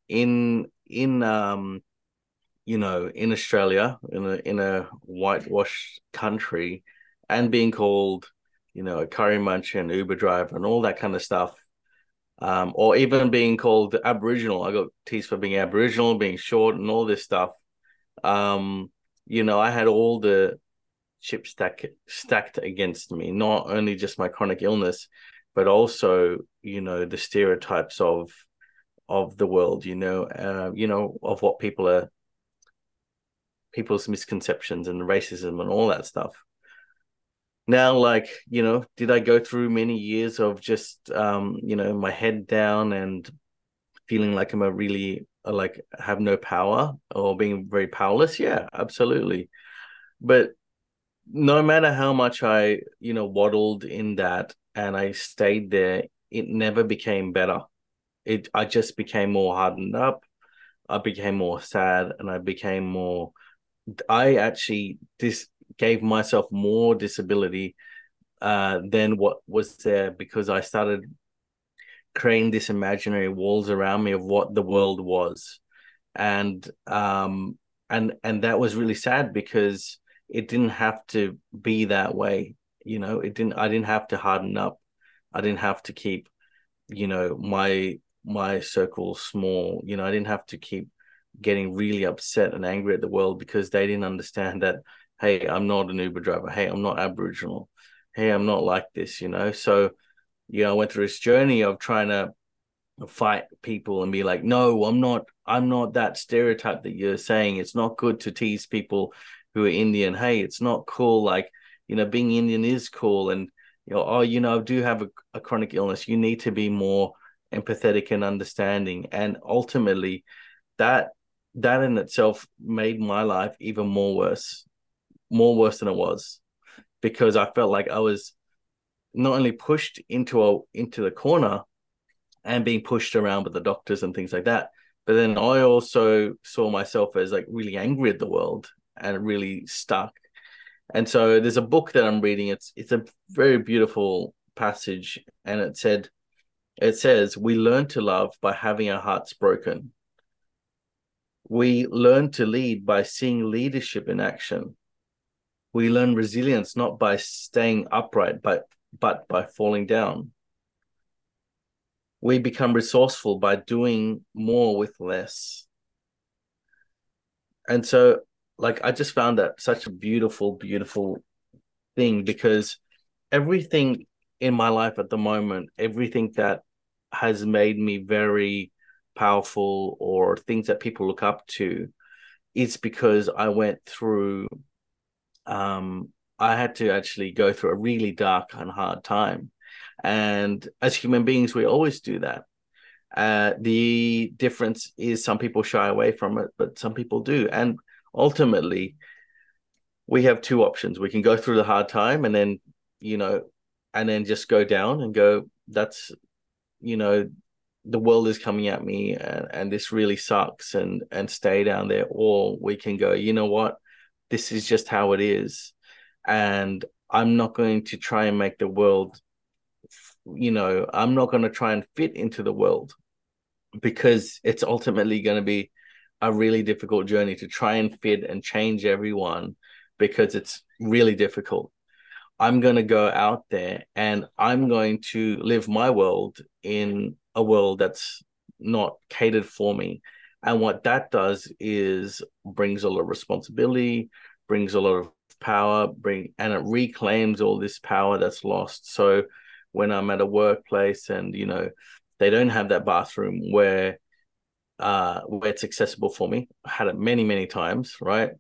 in 0.09 0.67
in 0.87 1.23
um 1.23 1.83
you 2.65 2.79
know 2.79 3.11
in 3.13 3.33
Australia 3.33 3.99
in 4.09 4.25
a 4.25 4.35
in 4.37 4.59
a 4.61 4.89
whitewashed 5.03 6.01
country 6.13 6.85
and 7.29 7.51
being 7.51 7.73
called 7.73 8.27
you 8.75 8.83
know, 8.83 9.01
a 9.01 9.07
curry 9.07 9.39
muncher 9.39 9.81
and 9.81 9.91
Uber 9.91 10.15
driver 10.15 10.57
and 10.57 10.65
all 10.65 10.83
that 10.83 10.99
kind 10.99 11.15
of 11.15 11.23
stuff. 11.23 11.55
Um, 12.41 12.73
or 12.75 12.97
even 12.97 13.31
being 13.31 13.57
called 13.59 13.97
Aboriginal. 14.03 14.63
I 14.63 14.73
got 14.73 14.89
teased 15.05 15.29
for 15.29 15.37
being 15.37 15.57
Aboriginal, 15.57 16.17
being 16.17 16.39
short, 16.39 16.77
and 16.77 16.89
all 16.89 17.05
this 17.05 17.23
stuff. 17.23 17.51
Um, 18.25 18.91
you 19.27 19.45
know, 19.45 19.61
I 19.61 19.71
had 19.71 19.89
all 19.89 20.21
the 20.21 20.59
chips 21.21 21.51
stack, 21.51 21.85
stacked 22.07 22.59
against 22.59 23.13
me, 23.13 23.31
not 23.31 23.71
only 23.71 23.95
just 23.95 24.19
my 24.19 24.29
chronic 24.29 24.63
illness, 24.63 25.09
but 25.55 25.67
also, 25.67 26.39
you 26.63 26.81
know, 26.81 27.05
the 27.05 27.19
stereotypes 27.19 28.01
of 28.01 28.31
of 29.09 29.37
the 29.37 29.47
world, 29.47 29.85
you 29.85 29.97
know, 29.97 30.23
uh, 30.23 30.71
you 30.73 30.87
know, 30.87 31.19
of 31.23 31.43
what 31.43 31.59
people 31.59 31.89
are 31.89 32.09
people's 33.73 34.09
misconceptions 34.09 34.89
and 34.89 35.03
racism 35.03 35.61
and 35.61 35.71
all 35.71 35.89
that 35.89 36.07
stuff. 36.07 36.35
Now 37.67 37.97
like 37.97 38.29
you 38.49 38.65
know 38.65 38.85
did 38.97 39.13
i 39.13 39.21
go 39.21 39.39
through 39.39 39.71
many 39.71 39.97
years 39.97 40.41
of 40.41 40.61
just 40.61 41.09
um 41.13 41.57
you 41.63 41.77
know 41.77 41.93
my 41.93 42.11
head 42.11 42.49
down 42.49 42.93
and 42.93 43.31
feeling 44.09 44.35
like 44.35 44.53
i'm 44.53 44.63
a 44.63 44.73
really 44.73 45.29
like 45.45 45.81
have 45.97 46.19
no 46.19 46.37
power 46.37 46.95
or 47.15 47.37
being 47.37 47.69
very 47.71 47.87
powerless? 47.87 48.41
Yeah 48.41 48.67
absolutely. 48.73 49.51
But 50.21 50.51
no 51.33 51.63
matter 51.63 51.93
how 51.93 52.13
much 52.13 52.43
i 52.43 52.79
you 52.99 53.15
know 53.15 53.27
waddled 53.27 53.85
in 53.85 54.17
that 54.17 54.55
and 54.75 54.97
i 54.97 55.13
stayed 55.13 55.71
there 55.71 56.05
it 56.31 56.47
never 56.47 56.85
became 56.85 57.33
better. 57.33 57.61
It 58.25 58.49
i 58.55 58.65
just 58.65 58.97
became 58.97 59.33
more 59.33 59.55
hardened 59.57 59.97
up. 59.97 60.23
I 60.89 60.99
became 60.99 61.37
more 61.37 61.61
sad 61.61 62.13
and 62.19 62.31
i 62.31 62.39
became 62.39 62.87
more 62.87 63.33
i 64.09 64.37
actually 64.37 64.99
this 65.19 65.49
gave 65.77 66.03
myself 66.03 66.47
more 66.53 66.95
disability 66.95 67.75
uh, 68.41 68.81
than 68.89 69.17
what 69.17 69.39
was 69.47 69.77
there 69.79 70.11
because 70.11 70.49
I 70.49 70.61
started 70.61 71.05
creating 72.15 72.51
this 72.51 72.71
imaginary 72.71 73.29
walls 73.29 73.71
around 73.71 74.03
me 74.03 74.13
of 74.13 74.23
what 74.23 74.55
the 74.55 74.63
world 74.63 75.01
was, 75.01 75.61
and 76.15 76.69
um, 76.87 77.59
and 77.89 78.15
and 78.25 78.45
that 78.45 78.59
was 78.59 78.75
really 78.75 78.95
sad 78.95 79.33
because 79.33 79.99
it 80.31 80.49
didn't 80.49 80.71
have 80.71 81.07
to 81.09 81.39
be 81.59 81.87
that 81.87 82.15
way. 82.15 82.55
You 82.85 82.99
know, 82.99 83.21
it 83.21 83.35
didn't. 83.35 83.55
I 83.55 83.69
didn't 83.69 83.87
have 83.87 84.09
to 84.09 84.17
harden 84.17 84.57
up. 84.57 84.81
I 85.33 85.41
didn't 85.41 85.59
have 85.59 85.83
to 85.85 85.93
keep, 85.93 86.29
you 86.89 87.07
know, 87.07 87.37
my 87.37 87.99
my 88.25 88.61
circle 88.61 89.15
small. 89.15 89.83
You 89.85 89.97
know, 89.97 90.05
I 90.05 90.11
didn't 90.11 90.29
have 90.29 90.47
to 90.47 90.59
keep 90.59 90.89
getting 91.41 91.75
really 91.75 92.05
upset 92.05 92.55
and 92.55 92.65
angry 92.65 92.95
at 92.95 93.01
the 93.01 93.09
world 93.09 93.39
because 93.39 93.71
they 93.71 93.87
didn't 93.87 94.05
understand 94.05 94.63
that 94.63 94.77
hey, 95.21 95.47
I'm 95.47 95.67
not 95.67 95.91
an 95.91 95.99
Uber 95.99 96.21
driver. 96.21 96.49
Hey, 96.49 96.67
I'm 96.67 96.83
not 96.83 96.99
Aboriginal. 96.99 97.69
Hey, 98.15 98.31
I'm 98.31 98.47
not 98.47 98.63
like 98.63 98.87
this, 98.95 99.21
you 99.21 99.29
know? 99.29 99.53
So, 99.53 99.91
you 100.49 100.65
know, 100.65 100.71
I 100.71 100.73
went 100.73 100.93
through 100.93 101.05
this 101.05 101.19
journey 101.19 101.63
of 101.63 101.79
trying 101.79 102.09
to 102.09 102.31
fight 103.07 103.45
people 103.63 104.03
and 104.03 104.11
be 104.11 104.23
like, 104.23 104.43
no, 104.43 104.85
I'm 104.85 105.01
not, 105.01 105.27
I'm 105.47 105.69
not 105.69 105.95
that 105.95 106.17
stereotype 106.17 106.85
that 106.85 106.97
you're 106.97 107.19
saying. 107.19 107.59
It's 107.59 107.75
not 107.75 107.99
good 107.99 108.21
to 108.21 108.33
tease 108.33 108.67
people 108.67 109.13
who 109.55 109.65
are 109.65 109.69
Indian. 109.69 110.15
Hey, 110.15 110.41
it's 110.41 110.61
not 110.61 110.87
cool. 110.87 111.23
Like, 111.23 111.49
you 111.89 111.97
know, 111.97 112.07
being 112.07 112.33
Indian 112.33 112.65
is 112.65 112.89
cool. 112.89 113.31
And, 113.31 113.49
you 113.87 113.95
know, 113.95 114.05
oh, 114.05 114.21
you 114.21 114.41
know, 114.41 114.59
I 114.59 114.63
do 114.63 114.83
have 114.83 115.03
a, 115.03 115.09
a 115.35 115.41
chronic 115.41 115.75
illness. 115.75 116.09
You 116.09 116.17
need 116.17 116.41
to 116.41 116.53
be 116.53 116.69
more 116.69 117.13
empathetic 117.53 118.11
and 118.11 118.23
understanding. 118.23 119.07
And 119.13 119.39
ultimately, 119.45 120.25
that 120.79 121.09
that 121.57 121.83
in 121.83 121.99
itself 121.99 122.47
made 122.61 123.01
my 123.01 123.23
life 123.23 123.57
even 123.61 123.89
more 123.89 124.17
worse 124.17 124.65
more 125.31 125.57
worse 125.57 125.79
than 125.79 125.89
it 125.89 125.95
was 125.95 126.41
because 127.01 127.37
I 127.37 127.51
felt 127.55 127.71
like 127.71 127.89
I 127.89 128.01
was 128.01 128.33
not 129.15 129.35
only 129.35 129.53
pushed 129.53 130.01
into 130.09 130.43
a 130.43 130.59
into 130.75 131.03
the 131.03 131.11
corner 131.11 131.63
and 132.45 132.65
being 132.65 132.83
pushed 132.83 133.17
around 133.17 133.45
with 133.45 133.53
the 133.53 133.61
doctors 133.61 134.03
and 134.03 134.15
things 134.15 134.33
like 134.33 134.45
that, 134.45 134.71
but 135.07 135.15
then 135.15 135.37
I 135.37 135.63
also 135.63 136.35
saw 136.45 136.71
myself 136.71 137.17
as 137.17 137.33
like 137.33 137.47
really 137.49 137.77
angry 137.77 138.11
at 138.11 138.19
the 138.19 138.29
world 138.29 138.69
and 139.01 139.25
really 139.25 139.67
stuck. 139.67 140.13
And 140.95 141.09
so 141.09 141.41
there's 141.41 141.57
a 141.57 141.63
book 141.63 141.93
that 141.93 142.05
I'm 142.05 142.21
reading. 142.21 142.49
It's 142.49 142.73
it's 142.77 142.93
a 142.93 143.05
very 143.31 143.59
beautiful 143.59 144.35
passage, 144.57 145.19
and 145.45 145.61
it 145.61 145.77
said, 145.77 146.11
it 146.81 146.95
says, 146.99 147.37
"We 147.37 147.55
learn 147.57 147.87
to 147.89 148.01
love 148.01 148.35
by 148.41 148.53
having 148.53 148.91
our 148.91 149.01
hearts 149.01 149.33
broken. 149.33 149.93
We 151.49 151.87
learn 151.87 152.31
to 152.33 152.47
lead 152.47 152.87
by 152.87 153.03
seeing 153.05 153.51
leadership 153.51 154.09
in 154.09 154.21
action." 154.21 154.77
We 155.73 155.89
learn 155.89 156.15
resilience 156.17 156.77
not 156.77 156.99
by 156.99 157.17
staying 157.17 157.87
upright, 157.93 158.43
but 158.43 158.67
but 158.99 159.29
by 159.29 159.47
falling 159.47 159.87
down. 159.87 160.33
We 162.21 162.39
become 162.39 162.73
resourceful 162.75 163.39
by 163.39 163.57
doing 163.57 164.25
more 164.35 164.77
with 164.77 164.95
less. 165.01 165.67
and 167.69 167.87
so 167.87 168.21
like 168.61 168.81
I 168.85 168.93
just 168.93 169.13
found 169.13 169.39
that 169.39 169.61
such 169.61 169.87
a 169.87 169.91
beautiful, 169.91 170.53
beautiful 170.53 171.19
thing 171.97 172.25
because 172.25 172.79
everything 173.33 174.07
in 174.41 174.55
my 174.55 174.69
life 174.69 174.99
at 174.99 175.11
the 175.11 175.19
moment, 175.19 175.71
everything 175.79 176.33
that 176.37 176.61
has 177.13 177.45
made 177.45 177.79
me 177.79 177.99
very 177.99 178.73
powerful 179.17 179.97
or 180.01 180.37
things 180.37 180.69
that 180.69 180.81
people 180.81 181.07
look 181.07 181.23
up 181.23 181.47
to, 181.47 181.89
it's 182.55 182.77
because 182.77 183.29
I 183.29 183.49
went 183.49 183.79
through 183.87 184.49
um 185.47 186.11
I 186.39 186.57
had 186.57 186.77
to 186.77 186.91
actually 186.91 187.33
go 187.33 187.53
through 187.53 187.71
a 187.71 187.77
really 187.77 188.13
dark 188.13 188.51
and 188.55 188.71
hard 188.71 189.05
time. 189.05 189.51
And 190.03 190.67
as 190.81 190.95
human 190.97 191.25
beings, 191.25 191.55
we 191.55 191.67
always 191.67 192.01
do 192.01 192.21
that. 192.21 192.45
Uh, 193.15 193.53
the 193.61 194.33
difference 194.37 194.93
is 194.97 195.23
some 195.23 195.39
people 195.39 195.63
shy 195.63 195.89
away 195.89 196.13
from 196.13 196.39
it, 196.39 196.49
but 196.57 196.79
some 196.79 196.95
people 196.95 197.21
do. 197.21 197.49
And 197.53 197.79
ultimately, 198.15 198.97
we 200.07 200.25
have 200.25 200.41
two 200.41 200.65
options. 200.65 200.99
We 200.99 201.11
can 201.11 201.23
go 201.23 201.37
through 201.37 201.57
the 201.57 201.65
hard 201.65 201.89
time 201.89 202.25
and 202.25 202.35
then, 202.35 202.61
you 202.99 203.17
know, 203.17 203.43
and 203.95 204.09
then 204.09 204.25
just 204.25 204.49
go 204.49 204.65
down 204.65 205.01
and 205.03 205.15
go, 205.15 205.45
that's, 205.69 206.11
you 206.81 206.97
know, 206.97 207.29
the 207.85 207.99
world 207.99 208.29
is 208.29 208.39
coming 208.39 208.69
at 208.69 208.85
me 208.85 209.15
and, 209.15 209.47
and 209.53 209.73
this 209.73 209.91
really 209.91 210.17
sucks 210.17 210.75
and 210.75 211.03
and 211.11 211.31
stay 211.31 211.65
down 211.65 211.89
there. 211.89 212.07
Or 212.11 212.59
we 212.61 212.77
can 212.77 212.97
go, 212.97 213.13
you 213.13 213.33
know 213.33 213.47
what? 213.47 213.77
This 214.29 214.53
is 214.53 214.67
just 214.67 214.89
how 214.89 215.13
it 215.13 215.21
is. 215.21 215.73
And 216.27 216.85
I'm 217.11 217.37
not 217.37 217.55
going 217.55 217.85
to 217.87 217.97
try 217.97 218.27
and 218.27 218.39
make 218.39 218.59
the 218.59 218.69
world 218.69 219.21
you 220.27 220.51
know, 220.51 220.87
I'm 220.93 221.15
not 221.15 221.31
going 221.31 221.43
to 221.43 221.51
try 221.51 221.73
and 221.73 221.85
fit 221.97 222.17
into 222.17 222.43
the 222.43 222.53
world 222.53 222.93
because 223.81 224.41
it's 224.45 224.63
ultimately 224.63 225.23
going 225.23 225.37
to 225.37 225.43
be 225.45 225.71
a 226.21 226.33
really 226.33 226.63
difficult 226.63 227.07
journey 227.07 227.35
to 227.37 227.49
try 227.49 227.77
and 227.77 227.99
fit 228.01 228.25
and 228.25 228.43
change 228.43 228.85
everyone 228.85 229.57
because 229.99 230.35
it's 230.35 230.63
really 230.81 231.15
difficult. 231.15 231.73
I'm 232.39 232.61
going 232.61 232.77
to 232.77 232.83
go 232.83 233.09
out 233.09 233.45
there 233.51 233.85
and 233.95 234.25
I'm 234.39 234.69
going 234.69 235.03
to 235.11 235.37
live 235.37 235.69
my 235.69 235.91
world 235.91 236.39
in 236.63 237.17
a 237.35 237.43
world 237.43 237.79
that's 237.79 238.23
not 238.59 238.97
catered 239.09 239.47
for 239.47 239.75
me. 239.75 240.01
And 240.43 240.61
what 240.61 240.85
that 240.85 241.11
does 241.11 241.53
is 241.61 242.23
brings 242.47 242.85
a 242.85 242.89
lot 242.89 243.01
of 243.03 243.09
responsibility, 243.09 244.09
brings 244.49 244.75
a 244.75 244.81
lot 244.81 244.97
of 244.97 245.11
power, 245.41 245.87
bring 245.87 246.33
and 246.39 246.53
it 246.53 246.63
reclaims 246.65 247.41
all 247.41 247.59
this 247.59 247.79
power 247.79 248.17
that's 248.17 248.45
lost. 248.45 248.93
So 248.93 249.25
when 249.73 249.93
I'm 249.93 250.11
at 250.11 250.21
a 250.21 250.27
workplace 250.27 251.11
and 251.11 251.35
you 251.35 251.47
know 251.47 251.69
they 252.19 252.31
don't 252.31 252.49
have 252.49 252.71
that 252.71 252.85
bathroom 252.85 253.53
where 253.53 253.99
uh 254.81 255.21
where 255.23 255.51
it's 255.51 255.65
accessible 255.65 256.11
for 256.11 256.29
me. 256.29 256.49
I 256.65 256.71
had 256.71 256.89
it 256.89 256.99
many, 256.99 257.25
many 257.25 257.47
times, 257.47 257.97
right? 258.01 258.31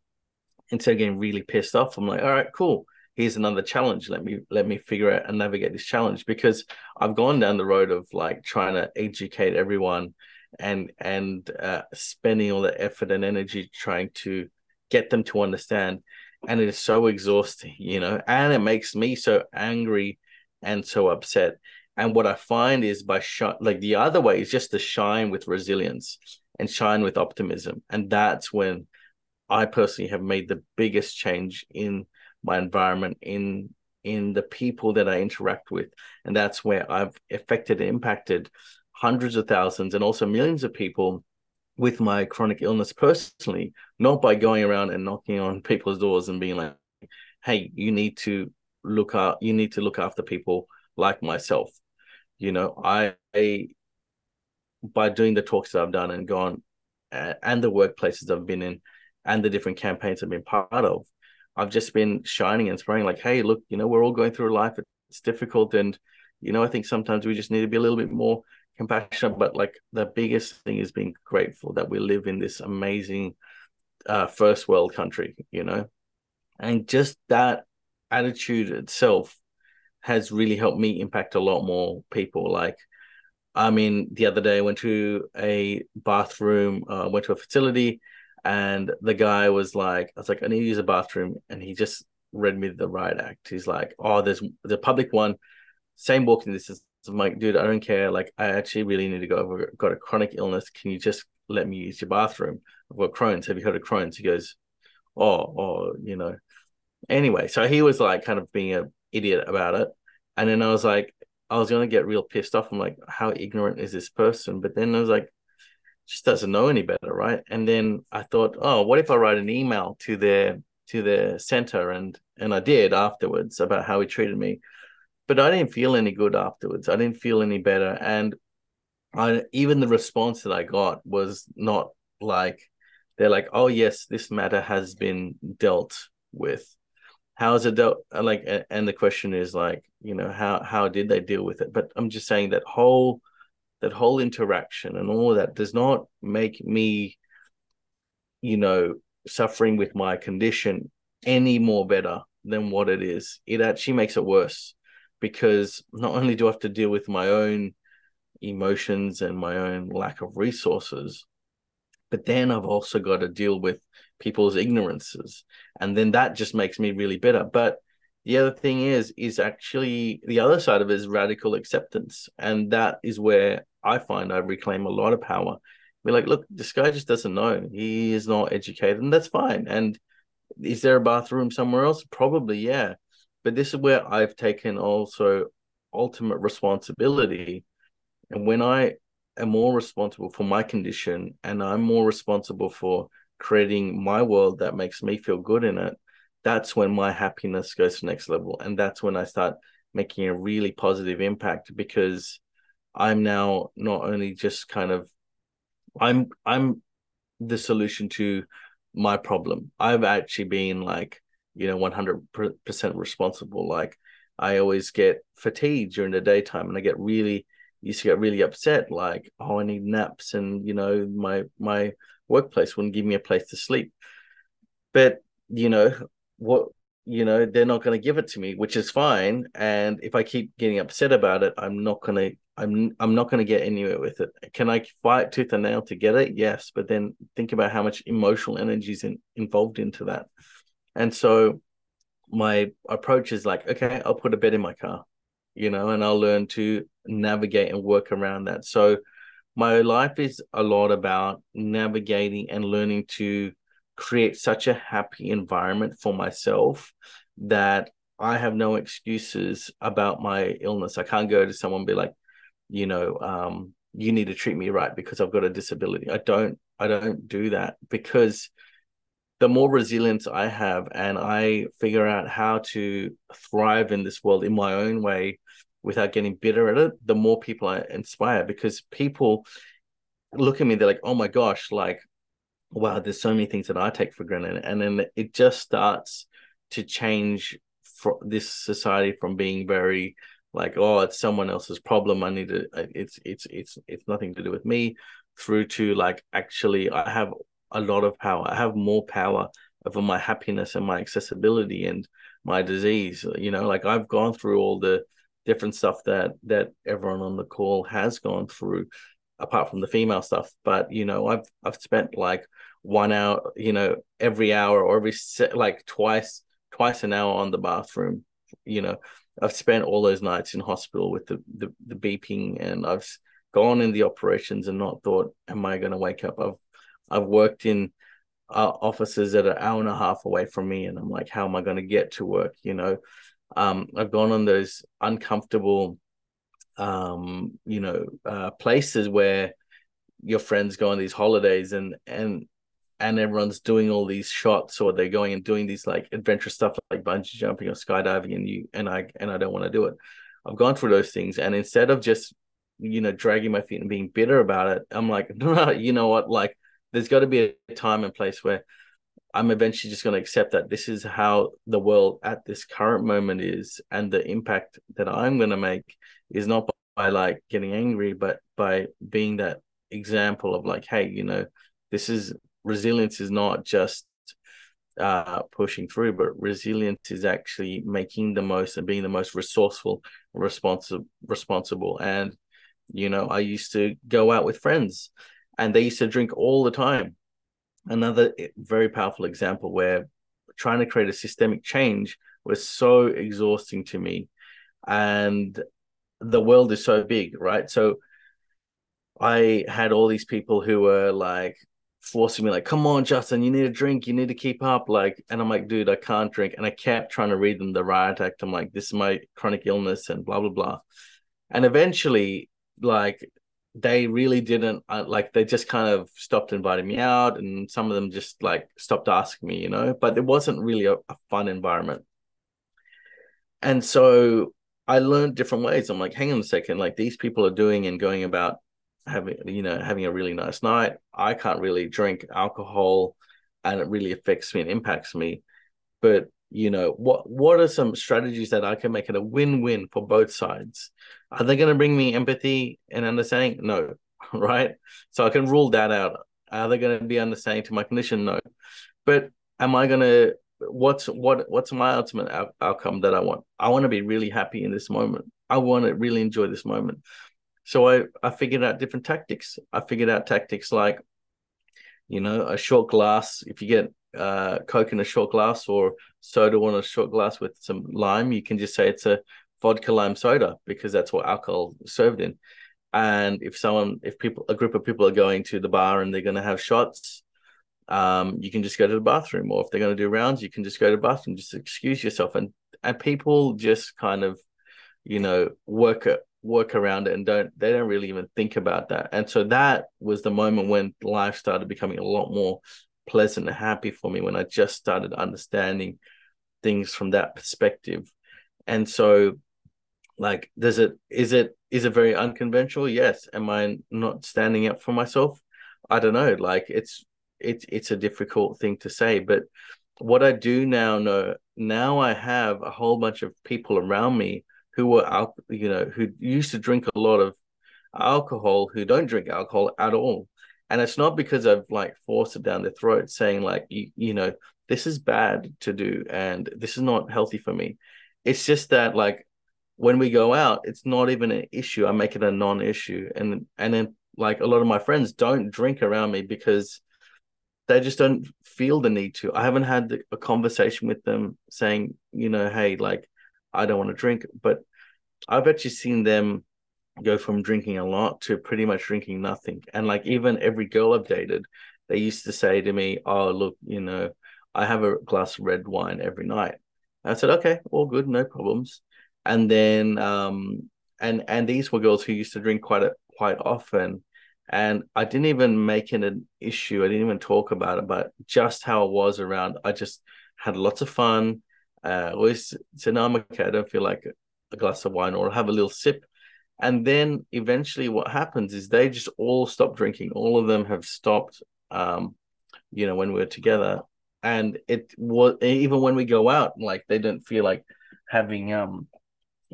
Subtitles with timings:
[0.70, 2.84] Instead of getting really pissed off, I'm like, all right, cool.
[3.16, 4.08] Here's another challenge.
[4.08, 6.64] Let me let me figure out and navigate this challenge because
[6.96, 10.14] I've gone down the road of like trying to educate everyone
[10.58, 14.48] and and uh, spending all the effort and energy trying to
[14.90, 16.00] get them to understand
[16.48, 20.18] and it is so exhausting you know and it makes me so angry
[20.62, 21.54] and so upset.
[22.00, 23.22] And what I find is by
[23.60, 26.18] like the other way is just to shine with resilience
[26.58, 27.82] and shine with optimism.
[27.90, 28.86] And that's when
[29.50, 32.06] I personally have made the biggest change in
[32.42, 35.88] my environment, in in the people that I interact with.
[36.24, 38.48] And that's where I've affected and impacted
[38.92, 41.22] hundreds of thousands and also millions of people
[41.76, 46.40] with my chronic illness personally, not by going around and knocking on people's doors and
[46.40, 46.76] being like,
[47.44, 48.50] hey, you need to
[48.82, 51.70] look out you need to look after people like myself
[52.40, 53.14] you know i,
[54.82, 56.62] by doing the talks that i've done and gone
[57.12, 58.80] and the workplaces i've been in
[59.24, 61.06] and the different campaigns i've been part of
[61.56, 64.52] i've just been shining and spraying like hey look you know we're all going through
[64.52, 64.72] life.
[65.10, 65.96] It's difficult and
[66.40, 68.42] you know i think sometimes we just need to be a little bit more
[68.78, 73.34] compassionate but like the biggest thing is being grateful that we live in this amazing
[74.06, 75.86] uh, first world country you know?
[76.58, 77.64] And just that
[78.10, 79.36] attitude itself
[80.00, 82.50] has really helped me impact a lot more people.
[82.50, 82.76] Like,
[83.54, 88.00] I mean, the other day I went to a bathroom, uh, went to a facility,
[88.44, 91.36] and the guy was like, I was like, I need to use a bathroom.
[91.48, 93.48] And he just read me the right act.
[93.48, 95.36] He's like, Oh, there's the public one,
[95.96, 96.82] same walking distance.
[97.08, 98.10] I'm like, dude, I don't care.
[98.10, 99.58] Like, I actually really need to go.
[99.70, 100.68] I've got a chronic illness.
[100.70, 102.60] Can you just let me use your bathroom?
[102.90, 103.46] I've got Crohn's.
[103.46, 104.18] Have you heard of Crohn's?
[104.18, 104.56] He goes,
[105.16, 106.36] Oh, oh, you know,
[107.08, 109.88] Anyway, so he was like kind of being an idiot about it.
[110.36, 111.14] And then I was like,
[111.48, 112.68] I was gonna get real pissed off.
[112.70, 114.60] I'm like, how ignorant is this person?
[114.60, 115.28] But then I was like,
[116.06, 117.40] just doesn't know any better, right?
[117.48, 120.58] And then I thought, oh, what if I write an email to their
[120.90, 124.60] to their center and and I did afterwards about how he treated me.
[125.28, 126.88] But I didn't feel any good afterwards.
[126.88, 127.96] I didn't feel any better.
[128.00, 128.34] And
[129.14, 132.60] I even the response that I got was not like
[133.18, 135.96] they're like, oh yes, this matter has been dealt
[136.32, 136.64] with
[137.40, 140.88] how is it dealt uh, like and the question is like you know how how
[140.88, 141.72] did they deal with it?
[141.72, 143.20] But i'm just saying that whole
[143.80, 147.16] that whole interaction and all of that does not make me
[148.42, 148.94] you know
[149.26, 150.90] suffering with my condition
[151.24, 153.40] any more better than what it is.
[153.46, 154.74] It actually makes it worse
[155.20, 157.74] because not only do i have to deal with my own
[158.42, 161.26] emotions and my own lack of resources
[162.10, 163.78] but then i've also got to deal with
[164.20, 165.44] people's ignorances.
[165.80, 167.44] And then that just makes me really bitter.
[167.44, 167.78] But
[168.24, 172.28] the other thing is is actually the other side of it is radical acceptance.
[172.38, 175.56] And that is where i find i reclaim a lot of power.
[176.04, 177.66] Be like look this guy just doesn't know.
[177.72, 179.66] He is not educated and that's fine.
[179.68, 179.98] And
[180.62, 182.04] is there a bathroom somewhere else?
[182.10, 182.94] Probably yeah.
[183.42, 185.46] But this is where i've taken also
[185.92, 187.64] ultimate responsibility.
[188.30, 188.94] And when i
[189.38, 193.08] am more responsible for my condition and i'm more responsible for
[193.40, 195.94] creating my world that makes me feel good in it,
[196.44, 198.60] that's when my happiness goes to next level.
[198.60, 199.56] And that's when I start
[199.92, 202.38] making a really positive impact because
[202.94, 205.08] I'm now not only just kind of
[206.00, 206.82] I'm I'm
[207.40, 208.44] the solution to
[208.94, 209.72] my problem.
[209.80, 211.20] I've actually been like,
[211.54, 213.68] you know, 100% responsible.
[213.68, 213.96] Like
[214.38, 217.46] I always get fatigued during the daytime and I get really
[217.82, 221.92] used to get really upset like oh i need naps and you know my my
[222.30, 223.92] workplace wouldn't give me a place to sleep.
[224.92, 225.92] But you know
[226.38, 226.68] what
[227.06, 229.46] you know they're not going to give it to me which is fine.
[229.54, 233.30] And if i keep getting upset about it i'm not going to i'm i'm not
[233.30, 234.30] going to get anywhere with it.
[234.52, 236.36] Can i fight tooth and nail to get it?
[236.36, 240.26] Yes but then think about how much emotional energy is in, involved into that.
[240.94, 241.60] And so
[242.30, 245.02] my approach is like okay i'll put a bed in my car
[245.56, 248.64] you know and i'll learn to navigate and work around that.
[248.64, 248.98] So
[249.56, 253.52] my life is a lot about navigating and learning to
[253.96, 256.92] create such a happy environment for myself
[257.38, 260.98] that I have no excuses about my illness.
[260.98, 262.12] I can't go to someone be like,
[262.68, 266.10] you know, um, you need to treat me right because I've got a disability.
[266.10, 268.50] I don't I don't do that because
[269.40, 274.44] the more resilience I have and I figure out how to thrive in this world
[274.44, 275.38] in my own way
[275.82, 279.46] without getting bitter at it, the more people I inspire because people
[280.32, 282.00] look at me, they're like, oh my gosh, like
[282.72, 284.64] wow, there's so many things that I take for granted.
[284.64, 286.26] And then it just starts
[286.70, 287.58] to change
[287.96, 290.16] for this society from being very
[290.52, 292.22] like, oh, it's someone else's problem.
[292.22, 294.96] I need to it's it's it's it's nothing to do with me,
[295.38, 297.32] through to like actually I have
[297.72, 298.46] a lot of power.
[298.48, 299.48] I have more power
[299.86, 302.06] over my happiness and my accessibility and
[302.44, 303.24] my disease.
[303.36, 305.04] You know, like I've gone through all the
[305.46, 308.86] different stuff that that everyone on the call has gone through
[309.38, 310.50] apart from the female stuff.
[310.64, 312.44] But you know i've i've spent like
[312.82, 315.14] one hour you know every hour or every
[315.54, 318.24] like twice twice an hour on the bathroom.
[318.64, 318.96] You know
[319.40, 323.06] i've spent all those nights in hospital with the the, the beeping and i've
[323.52, 326.38] gone in the operations and not thought am i going to wake up?
[326.38, 326.54] I've
[327.10, 327.92] i've worked in
[328.48, 331.28] uh, offices that are an hour and a half away from me and i'm like
[331.28, 332.54] how am i going to get to work?
[332.62, 332.98] You know
[333.56, 335.98] um, i've gone on those uncomfortable
[336.80, 339.52] um, you know, uh, places where
[340.22, 342.46] your friends go on these holidays and and
[342.98, 346.78] and everyone's doing all these shots or they're going and doing these like adventure stuff
[346.90, 349.86] like bungee jumping or skydiving and you and I and I don't want to do
[349.86, 349.94] it.
[350.46, 352.34] I've gone through those things and instead of just
[352.78, 356.08] you know dragging my feet and being bitter about it, I'm like, no, you know
[356.08, 356.30] what?
[356.30, 356.56] Like
[356.92, 358.64] there's got to be a time and place where
[359.32, 363.04] I'm eventually just going to accept that this is how the world at this current
[363.04, 365.96] moment is, and the impact that I'm going to make
[366.30, 371.24] is not by like getting angry, but by being that example of like, hey, you
[371.24, 371.46] know,
[371.90, 372.32] this is
[372.64, 374.06] resilience is not just
[374.98, 380.02] uh, pushing through, but resilience is actually making the most and being the most resourceful,
[380.34, 381.98] responsible, responsible.
[381.98, 382.36] And
[382.92, 385.10] you know, I used to go out with friends,
[385.56, 387.16] and they used to drink all the time
[387.86, 390.08] another very powerful example where
[390.56, 394.28] trying to create a systemic change was so exhausting to me.
[394.86, 395.58] And
[396.20, 397.68] the world is so big right?
[397.70, 397.96] So
[399.20, 401.56] i had all these people who were like
[402.00, 404.88] forcing me like come on Justan you need a drink you need to keep up
[404.88, 407.72] like and i'm like dude i can't drink and i kept trying to read them
[407.72, 408.42] the riot act.
[408.42, 410.78] I'm like this is my chronic illness and blah blah blah.
[411.50, 412.48] And eventually
[412.80, 413.20] like
[413.74, 417.88] they really didn't uh, like they just kind of stopped inviting me out and some
[417.88, 419.94] of them just like stopped asking me you know?
[419.98, 422.04] But it wasn't really a, a fun environment.
[423.62, 424.52] And so
[424.88, 425.88] i learned different ways.
[425.88, 428.58] I'm like hang on a second like these people are doing and going about
[429.06, 430.94] having you know having a really nice night.
[431.14, 433.16] I can't really drink alcohol
[433.64, 435.42] and it really affects me and impacts me.
[436.00, 439.86] But you know what what are some strategies that i can make it a win-win
[439.92, 440.90] for both sides?
[441.30, 443.60] Are they going to bring me empathy and understanding?
[443.62, 443.94] No
[444.32, 444.72] right?
[445.10, 446.26] So i can rule that out.
[446.50, 448.24] Are they going to be understanding to my condition?
[448.24, 448.40] No.
[449.06, 453.44] But am i going to what's what what's my ultimate out- outcome that i want?
[453.58, 455.26] I want to be really happy in this moment.
[455.48, 456.98] I want to really enjoy this moment.
[457.64, 459.58] So i i figured out different tactics.
[459.72, 460.98] I figured out tactics like
[462.08, 465.94] you know a short glass if you get uh, Coke in a short glass or
[466.20, 469.20] soda in a short glass with some lime, you can just say it's a
[469.62, 472.38] vodka lime soda because that's what alcohol is served in.
[472.92, 476.12] And if someone, if people, a group of people are going to the bar and
[476.12, 477.22] they're going to have shots,
[477.88, 479.52] um, you can just go to the bathroom.
[479.52, 481.54] Or if they're going to do rounds, you can just go to the bathroom, just
[481.54, 482.34] excuse yourself.
[482.34, 484.40] And and people just kind of,
[485.04, 488.88] you know, work it work around it and don't they don't really even think about
[488.88, 489.10] that.
[489.12, 492.60] And so that was the moment when life started becoming a lot more
[493.10, 495.98] pleasant and happy for me when I just started understanding
[496.62, 498.10] things from that perspective.
[498.66, 499.38] And so
[500.18, 502.88] like does it is it is it very unconventional?
[502.88, 503.28] Yes.
[503.32, 505.40] Am I not standing up for myself?
[505.88, 506.36] I don't know.
[506.38, 507.04] Like it's
[507.40, 509.18] it's it's a difficult thing to say.
[509.18, 509.42] But
[509.98, 514.44] what I do now know now I have a whole bunch of people around me
[514.76, 517.34] who were out, you know who used to drink a lot of
[517.98, 520.28] alcohol who don't drink alcohol at all
[520.70, 524.14] and it's not because I've like forced it down their throat saying like you, you
[524.14, 524.32] know
[524.68, 527.76] this is bad to do and this is not healthy for me.
[528.24, 529.26] It's just that like
[529.76, 531.86] when we go out it's not even an issue.
[531.86, 533.10] I make it a non-issue.
[533.16, 536.80] And and then like a lot of my friends don't drink around me because
[537.66, 539.34] they just don't feel the need to.
[539.34, 543.10] I haven't had a conversation with them saying you know hey like
[543.52, 544.24] I don't want to drink.
[544.40, 544.60] But
[545.28, 546.44] I've actually seen them
[547.02, 549.62] go from drinking a lot to pretty much drinking nothing.
[549.72, 551.44] And like even every girl I've dated,
[551.88, 554.10] they used to say to me, "Oh, look, you know,
[554.54, 556.54] I have a glass of red wine every night."
[557.04, 558.82] And I said, "Okay, all good, no problems."
[559.24, 560.70] And then, um,
[561.00, 564.02] and and these were girls who used to drink quite a, quite often,
[564.48, 566.84] and I didn't even make it an issue.
[566.84, 569.58] I didn't even talk about it, but just how it was around.
[569.64, 570.02] I just
[570.36, 571.42] had lots of fun.
[571.84, 573.44] Uh, always said, "No, I'm okay.
[573.44, 574.04] I don't feel like
[574.52, 576.04] a glass of wine or have a little sip."
[576.62, 580.12] And then eventually what happens is they just all stop drinking.
[580.12, 582.14] All of them have stopped um
[582.72, 583.80] you know when we're together.
[584.22, 587.64] And it was even when we go out like they don't feel like
[588.08, 588.88] having um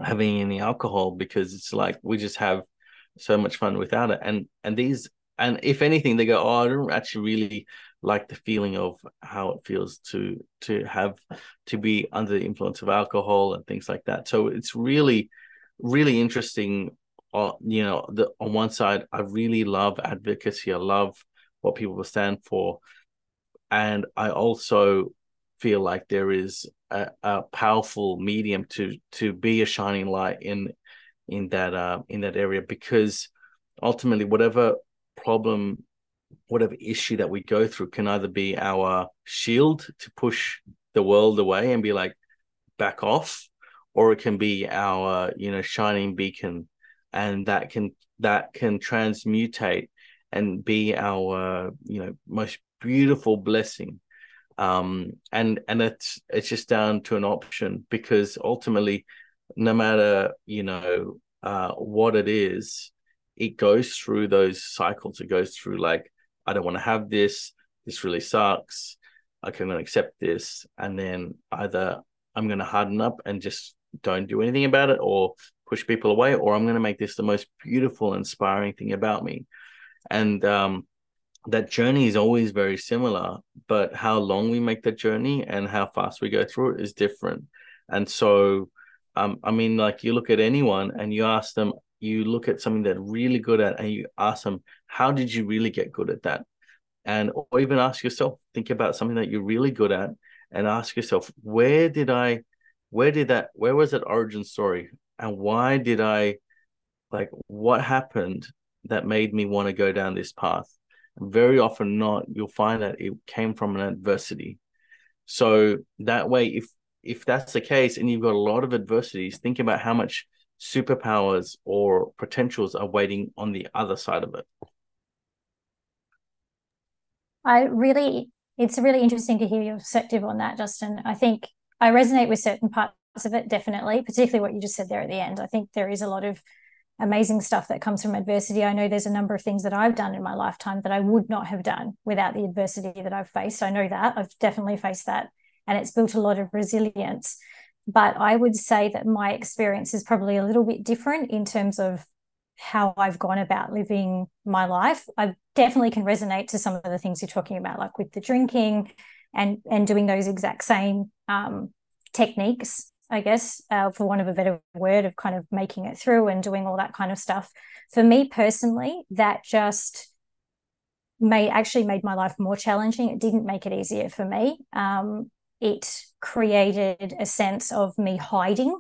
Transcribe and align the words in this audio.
having 0.02 0.40
any 0.40 0.60
alcohol 0.60 1.12
because 1.12 1.54
it's 1.54 1.72
like 1.72 1.98
we 2.02 2.16
just 2.16 2.36
have 2.38 2.62
so 3.18 3.38
much 3.38 3.56
fun 3.56 3.78
without 3.78 4.10
it. 4.10 4.20
And 4.22 4.46
and 4.64 4.76
these 4.76 5.08
and 5.38 5.60
if 5.62 5.82
anything 5.82 6.16
they 6.16 6.24
go 6.24 6.42
oh 6.42 6.64
i 6.64 6.68
don't 6.68 6.90
actually 6.90 7.24
really 7.24 7.66
like 8.02 8.28
the 8.28 8.36
feeling 8.36 8.76
of 8.76 8.98
how 9.20 9.50
it 9.50 9.64
feels 9.64 9.98
to 9.98 10.42
to 10.60 10.84
have 10.84 11.14
to 11.66 11.76
be 11.76 12.06
under 12.12 12.32
the 12.32 12.44
influence 12.44 12.82
of 12.82 12.88
alcohol 12.88 13.54
and 13.54 13.66
things 13.66 13.88
like 13.88 14.04
that. 14.04 14.28
So 14.28 14.46
it's 14.46 14.74
really 14.74 15.30
really 15.78 16.20
interesting. 16.20 16.96
Uh, 17.32 17.52
you 17.60 17.82
know, 17.82 18.06
the, 18.12 18.30
on 18.40 18.52
one 18.52 18.70
side, 18.70 19.04
I 19.12 19.20
really 19.20 19.64
love 19.64 19.98
advocacy. 20.02 20.72
I 20.72 20.76
love 20.76 21.16
what 21.60 21.74
people 21.74 22.02
stand 22.04 22.44
for, 22.44 22.78
and 23.70 24.06
I 24.16 24.30
also 24.30 25.12
feel 25.60 25.80
like 25.80 26.08
there 26.08 26.30
is 26.30 26.66
a, 26.90 27.08
a 27.22 27.42
powerful 27.42 28.18
medium 28.18 28.64
to 28.70 28.96
to 29.12 29.32
be 29.32 29.62
a 29.62 29.66
shining 29.66 30.06
light 30.06 30.38
in 30.40 30.72
in 31.28 31.48
that 31.50 31.74
uh, 31.74 32.02
in 32.08 32.20
that 32.22 32.36
area 32.36 32.62
because 32.66 33.28
ultimately, 33.82 34.24
whatever 34.24 34.76
problem 35.16 35.82
whatever 36.48 36.74
issue 36.80 37.16
that 37.16 37.30
we 37.30 37.42
go 37.42 37.66
through 37.66 37.88
can 37.88 38.06
either 38.06 38.28
be 38.28 38.56
our 38.56 39.08
shield 39.24 39.86
to 39.98 40.10
push 40.12 40.58
the 40.94 41.02
world 41.02 41.38
away 41.38 41.72
and 41.72 41.82
be 41.82 41.92
like 41.92 42.14
back 42.78 43.02
off 43.02 43.48
or 43.96 44.12
it 44.12 44.18
can 44.18 44.36
be 44.36 44.68
our 44.68 45.32
you 45.36 45.50
know 45.50 45.62
shining 45.62 46.14
beacon 46.14 46.68
and 47.12 47.46
that 47.46 47.70
can 47.70 47.90
that 48.20 48.52
can 48.52 48.78
transmutate 48.78 49.88
and 50.30 50.64
be 50.64 50.94
our 50.94 51.72
you 51.84 52.04
know 52.04 52.12
most 52.28 52.58
beautiful 52.80 53.36
blessing. 53.36 54.00
Um 54.58 55.12
and 55.32 55.60
and 55.66 55.82
it's 55.82 56.20
it's 56.28 56.48
just 56.48 56.68
down 56.68 57.02
to 57.04 57.16
an 57.16 57.24
option 57.24 57.86
because 57.90 58.38
ultimately 58.42 59.06
no 59.56 59.74
matter 59.74 60.32
you 60.44 60.62
know 60.62 61.18
uh 61.42 61.72
what 61.72 62.16
it 62.16 62.28
is 62.28 62.92
it 63.36 63.56
goes 63.58 63.96
through 63.96 64.28
those 64.28 64.62
cycles. 64.64 65.20
It 65.20 65.28
goes 65.28 65.56
through 65.56 65.78
like 65.78 66.12
i 66.46 66.52
don't 66.52 66.64
want 66.64 66.76
to 66.76 66.82
have 66.92 67.08
this. 67.10 67.52
This 67.86 68.04
really 68.04 68.20
sucks. 68.20 68.96
I 69.42 69.50
can't 69.50 69.72
accept 69.72 70.20
this. 70.20 70.66
And 70.76 70.98
then 70.98 71.34
either 71.50 72.00
i'm 72.36 72.48
going 72.48 72.58
to 72.60 72.64
harden 72.64 73.00
up 73.00 73.20
and 73.24 73.40
just 73.40 73.74
don't 74.02 74.26
do 74.26 74.42
anything 74.42 74.64
about 74.64 74.90
it 74.90 74.98
or 75.00 75.34
push 75.68 75.86
people 75.86 76.10
away, 76.10 76.34
or 76.34 76.54
I'm 76.54 76.64
going 76.64 76.74
to 76.74 76.80
make 76.80 76.98
this 76.98 77.16
the 77.16 77.22
most 77.22 77.46
beautiful, 77.62 78.14
inspiring 78.14 78.72
thing 78.74 78.92
about 78.92 79.24
me. 79.24 79.46
And 80.10 80.44
um, 80.44 80.86
that 81.48 81.70
journey 81.70 82.06
is 82.06 82.16
always 82.16 82.52
very 82.52 82.76
similar, 82.76 83.38
but 83.66 83.94
how 83.94 84.18
long 84.18 84.50
we 84.50 84.60
make 84.60 84.82
the 84.82 84.92
journey 84.92 85.44
and 85.44 85.66
how 85.68 85.86
fast 85.86 86.20
we 86.20 86.28
go 86.28 86.44
through 86.44 86.74
it 86.74 86.80
is 86.80 86.92
different. 86.92 87.44
And 87.88 88.08
so, 88.08 88.68
um, 89.16 89.38
I 89.42 89.50
mean, 89.50 89.76
like 89.76 90.04
you 90.04 90.12
look 90.12 90.30
at 90.30 90.40
anyone 90.40 90.92
and 90.98 91.12
you 91.12 91.24
ask 91.24 91.54
them, 91.54 91.72
you 91.98 92.24
look 92.24 92.48
at 92.48 92.60
something 92.60 92.82
they're 92.82 93.00
really 93.00 93.38
good 93.38 93.60
at, 93.60 93.80
and 93.80 93.90
you 93.90 94.06
ask 94.18 94.44
them, 94.44 94.62
how 94.86 95.10
did 95.12 95.32
you 95.32 95.46
really 95.46 95.70
get 95.70 95.90
good 95.92 96.10
at 96.10 96.22
that? 96.24 96.44
And 97.04 97.30
or 97.34 97.60
even 97.60 97.78
ask 97.78 98.04
yourself, 98.04 98.38
think 98.54 98.70
about 98.70 98.96
something 98.96 99.16
that 99.16 99.30
you're 99.30 99.42
really 99.42 99.70
good 99.70 99.92
at, 99.92 100.10
and 100.50 100.66
ask 100.66 100.94
yourself, 100.94 101.32
where 101.42 101.88
did 101.88 102.10
I 102.10 102.42
where 102.96 103.10
did 103.10 103.28
that 103.28 103.50
where 103.52 103.76
was 103.76 103.90
that 103.90 104.06
origin 104.06 104.42
story? 104.42 104.88
And 105.18 105.36
why 105.36 105.76
did 105.76 106.00
i 106.00 106.36
like 107.10 107.28
what 107.46 107.84
happened 107.84 108.46
that 108.84 109.04
made 109.06 109.34
me 109.34 109.44
want 109.44 109.68
to 109.68 109.74
go 109.74 109.92
down 109.92 110.14
this 110.14 110.32
path? 110.32 110.66
Very 111.18 111.58
often 111.58 111.98
not 111.98 112.24
you'll 112.32 112.48
find 112.48 112.80
that 112.80 112.98
it 112.98 113.12
came 113.26 113.52
from 113.52 113.76
an 113.76 113.82
adversity. 113.82 114.58
So 115.26 115.76
that 115.98 116.30
way 116.30 116.46
if 116.46 116.68
if 117.02 117.26
that's 117.26 117.52
the 117.52 117.60
case 117.60 117.98
and 117.98 118.08
you've 118.08 118.22
got 118.22 118.32
a 118.32 118.48
lot 118.50 118.64
of 118.64 118.72
adversities 118.72 119.36
think 119.36 119.58
about 119.58 119.82
how 119.82 119.92
much 119.92 120.26
superpowers 120.58 121.58
or 121.66 122.12
potentials 122.16 122.74
are 122.74 122.88
waiting 122.88 123.30
on 123.36 123.52
the 123.52 123.68
other 123.74 123.96
side 123.96 124.24
of 124.24 124.34
it. 124.34 124.46
I 127.44 127.64
really 127.64 128.30
it's 128.56 128.78
really 128.78 129.02
interesting 129.02 129.38
to 129.40 129.46
hear 129.46 129.60
your 129.60 129.76
perspective 129.76 130.24
on 130.24 130.38
that 130.38 130.56
Justan. 130.56 131.02
I 131.04 131.12
think 131.12 131.46
I 131.80 131.90
resonate 131.90 132.28
with 132.28 132.38
certain 132.38 132.68
parts 132.68 132.94
of 133.24 133.34
it, 133.34 133.48
definitely, 133.48 134.02
particularly 134.02 134.40
what 134.40 134.54
you 134.54 134.60
just 134.60 134.74
said 134.74 134.88
there 134.88 135.00
at 135.00 135.08
the 135.08 135.20
end. 135.20 135.40
I 135.40 135.46
think 135.46 135.70
there 135.74 135.88
is 135.88 136.02
a 136.02 136.08
lot 136.08 136.24
of 136.24 136.42
amazing 136.98 137.42
stuff 137.42 137.68
that 137.68 137.82
comes 137.82 138.02
from 138.02 138.14
adversity. 138.14 138.64
I 138.64 138.72
know 138.72 138.88
there's 138.88 139.06
a 139.06 139.12
number 139.12 139.34
of 139.34 139.42
things 139.42 139.62
that 139.64 139.74
I've 139.74 139.94
done 139.94 140.14
in 140.14 140.22
my 140.22 140.34
lifetime 140.34 140.80
that 140.82 140.92
I 140.92 141.00
would 141.00 141.28
not 141.28 141.46
have 141.48 141.62
done 141.62 141.96
without 142.04 142.34
the 142.34 142.44
adversity 142.44 143.02
that 143.02 143.12
I've 143.12 143.28
faced. 143.28 143.62
I 143.62 143.70
know 143.70 143.86
that 143.86 144.16
I've 144.16 144.38
definitely 144.38 144.78
faced 144.78 145.06
that, 145.06 145.28
and 145.66 145.76
it's 145.78 145.90
built 145.90 146.14
a 146.14 146.20
lot 146.20 146.38
of 146.38 146.48
resilience. 146.52 147.36
But 147.86 148.16
I 148.16 148.34
would 148.34 148.56
say 148.56 148.90
that 148.94 149.06
my 149.06 149.32
experience 149.32 149.94
is 149.94 150.02
probably 150.02 150.36
a 150.36 150.44
little 150.44 150.64
bit 150.64 150.82
different 150.84 151.30
in 151.30 151.44
terms 151.44 151.78
of 151.78 152.04
how 152.56 152.94
I've 152.96 153.18
gone 153.18 153.38
about 153.38 153.72
living 153.72 154.26
my 154.46 154.64
life. 154.64 155.06
I 155.18 155.34
definitely 155.54 155.90
can 155.90 156.04
resonate 156.04 156.48
to 156.48 156.58
some 156.58 156.74
of 156.74 156.82
the 156.82 156.98
things 156.98 157.20
you're 157.20 157.28
talking 157.28 157.58
about, 157.58 157.78
like 157.78 157.98
with 157.98 158.12
the 158.12 158.20
drinking 158.20 158.90
and 159.36 159.58
and 159.70 159.86
doing 159.86 160.06
those 160.06 160.26
exact 160.26 160.64
same 160.64 161.12
um, 161.28 161.72
techniques 162.12 162.90
I 163.08 163.20
guess, 163.20 163.62
uh, 163.70 163.90
for 163.90 164.06
want 164.06 164.20
of 164.20 164.28
a 164.28 164.32
better 164.32 164.60
word, 164.74 165.04
of 165.04 165.14
kind 165.16 165.36
of 165.36 165.46
making 165.50 165.84
it 165.84 165.96
through 165.96 166.28
and 166.28 166.42
doing 166.42 166.66
all 166.66 166.76
that 166.76 166.92
kind 166.92 167.12
of 167.12 167.18
stuff. 167.18 167.50
For 167.92 168.02
me 168.02 168.28
personally, 168.28 169.02
that 169.10 169.44
just 169.44 170.12
made 171.20 171.50
actually 171.50 171.84
made 171.84 172.02
my 172.02 172.14
life 172.14 172.34
more 172.38 172.56
challenging. 172.56 173.10
It 173.10 173.20
didn't 173.20 173.46
make 173.46 173.64
it 173.64 173.72
easier 173.72 174.08
for 174.08 174.24
me. 174.24 174.58
Um, 174.72 175.30
it 175.60 176.02
created 176.20 177.14
a 177.18 177.26
sense 177.26 177.72
of 177.72 177.96
me 177.96 178.16
hiding 178.16 178.78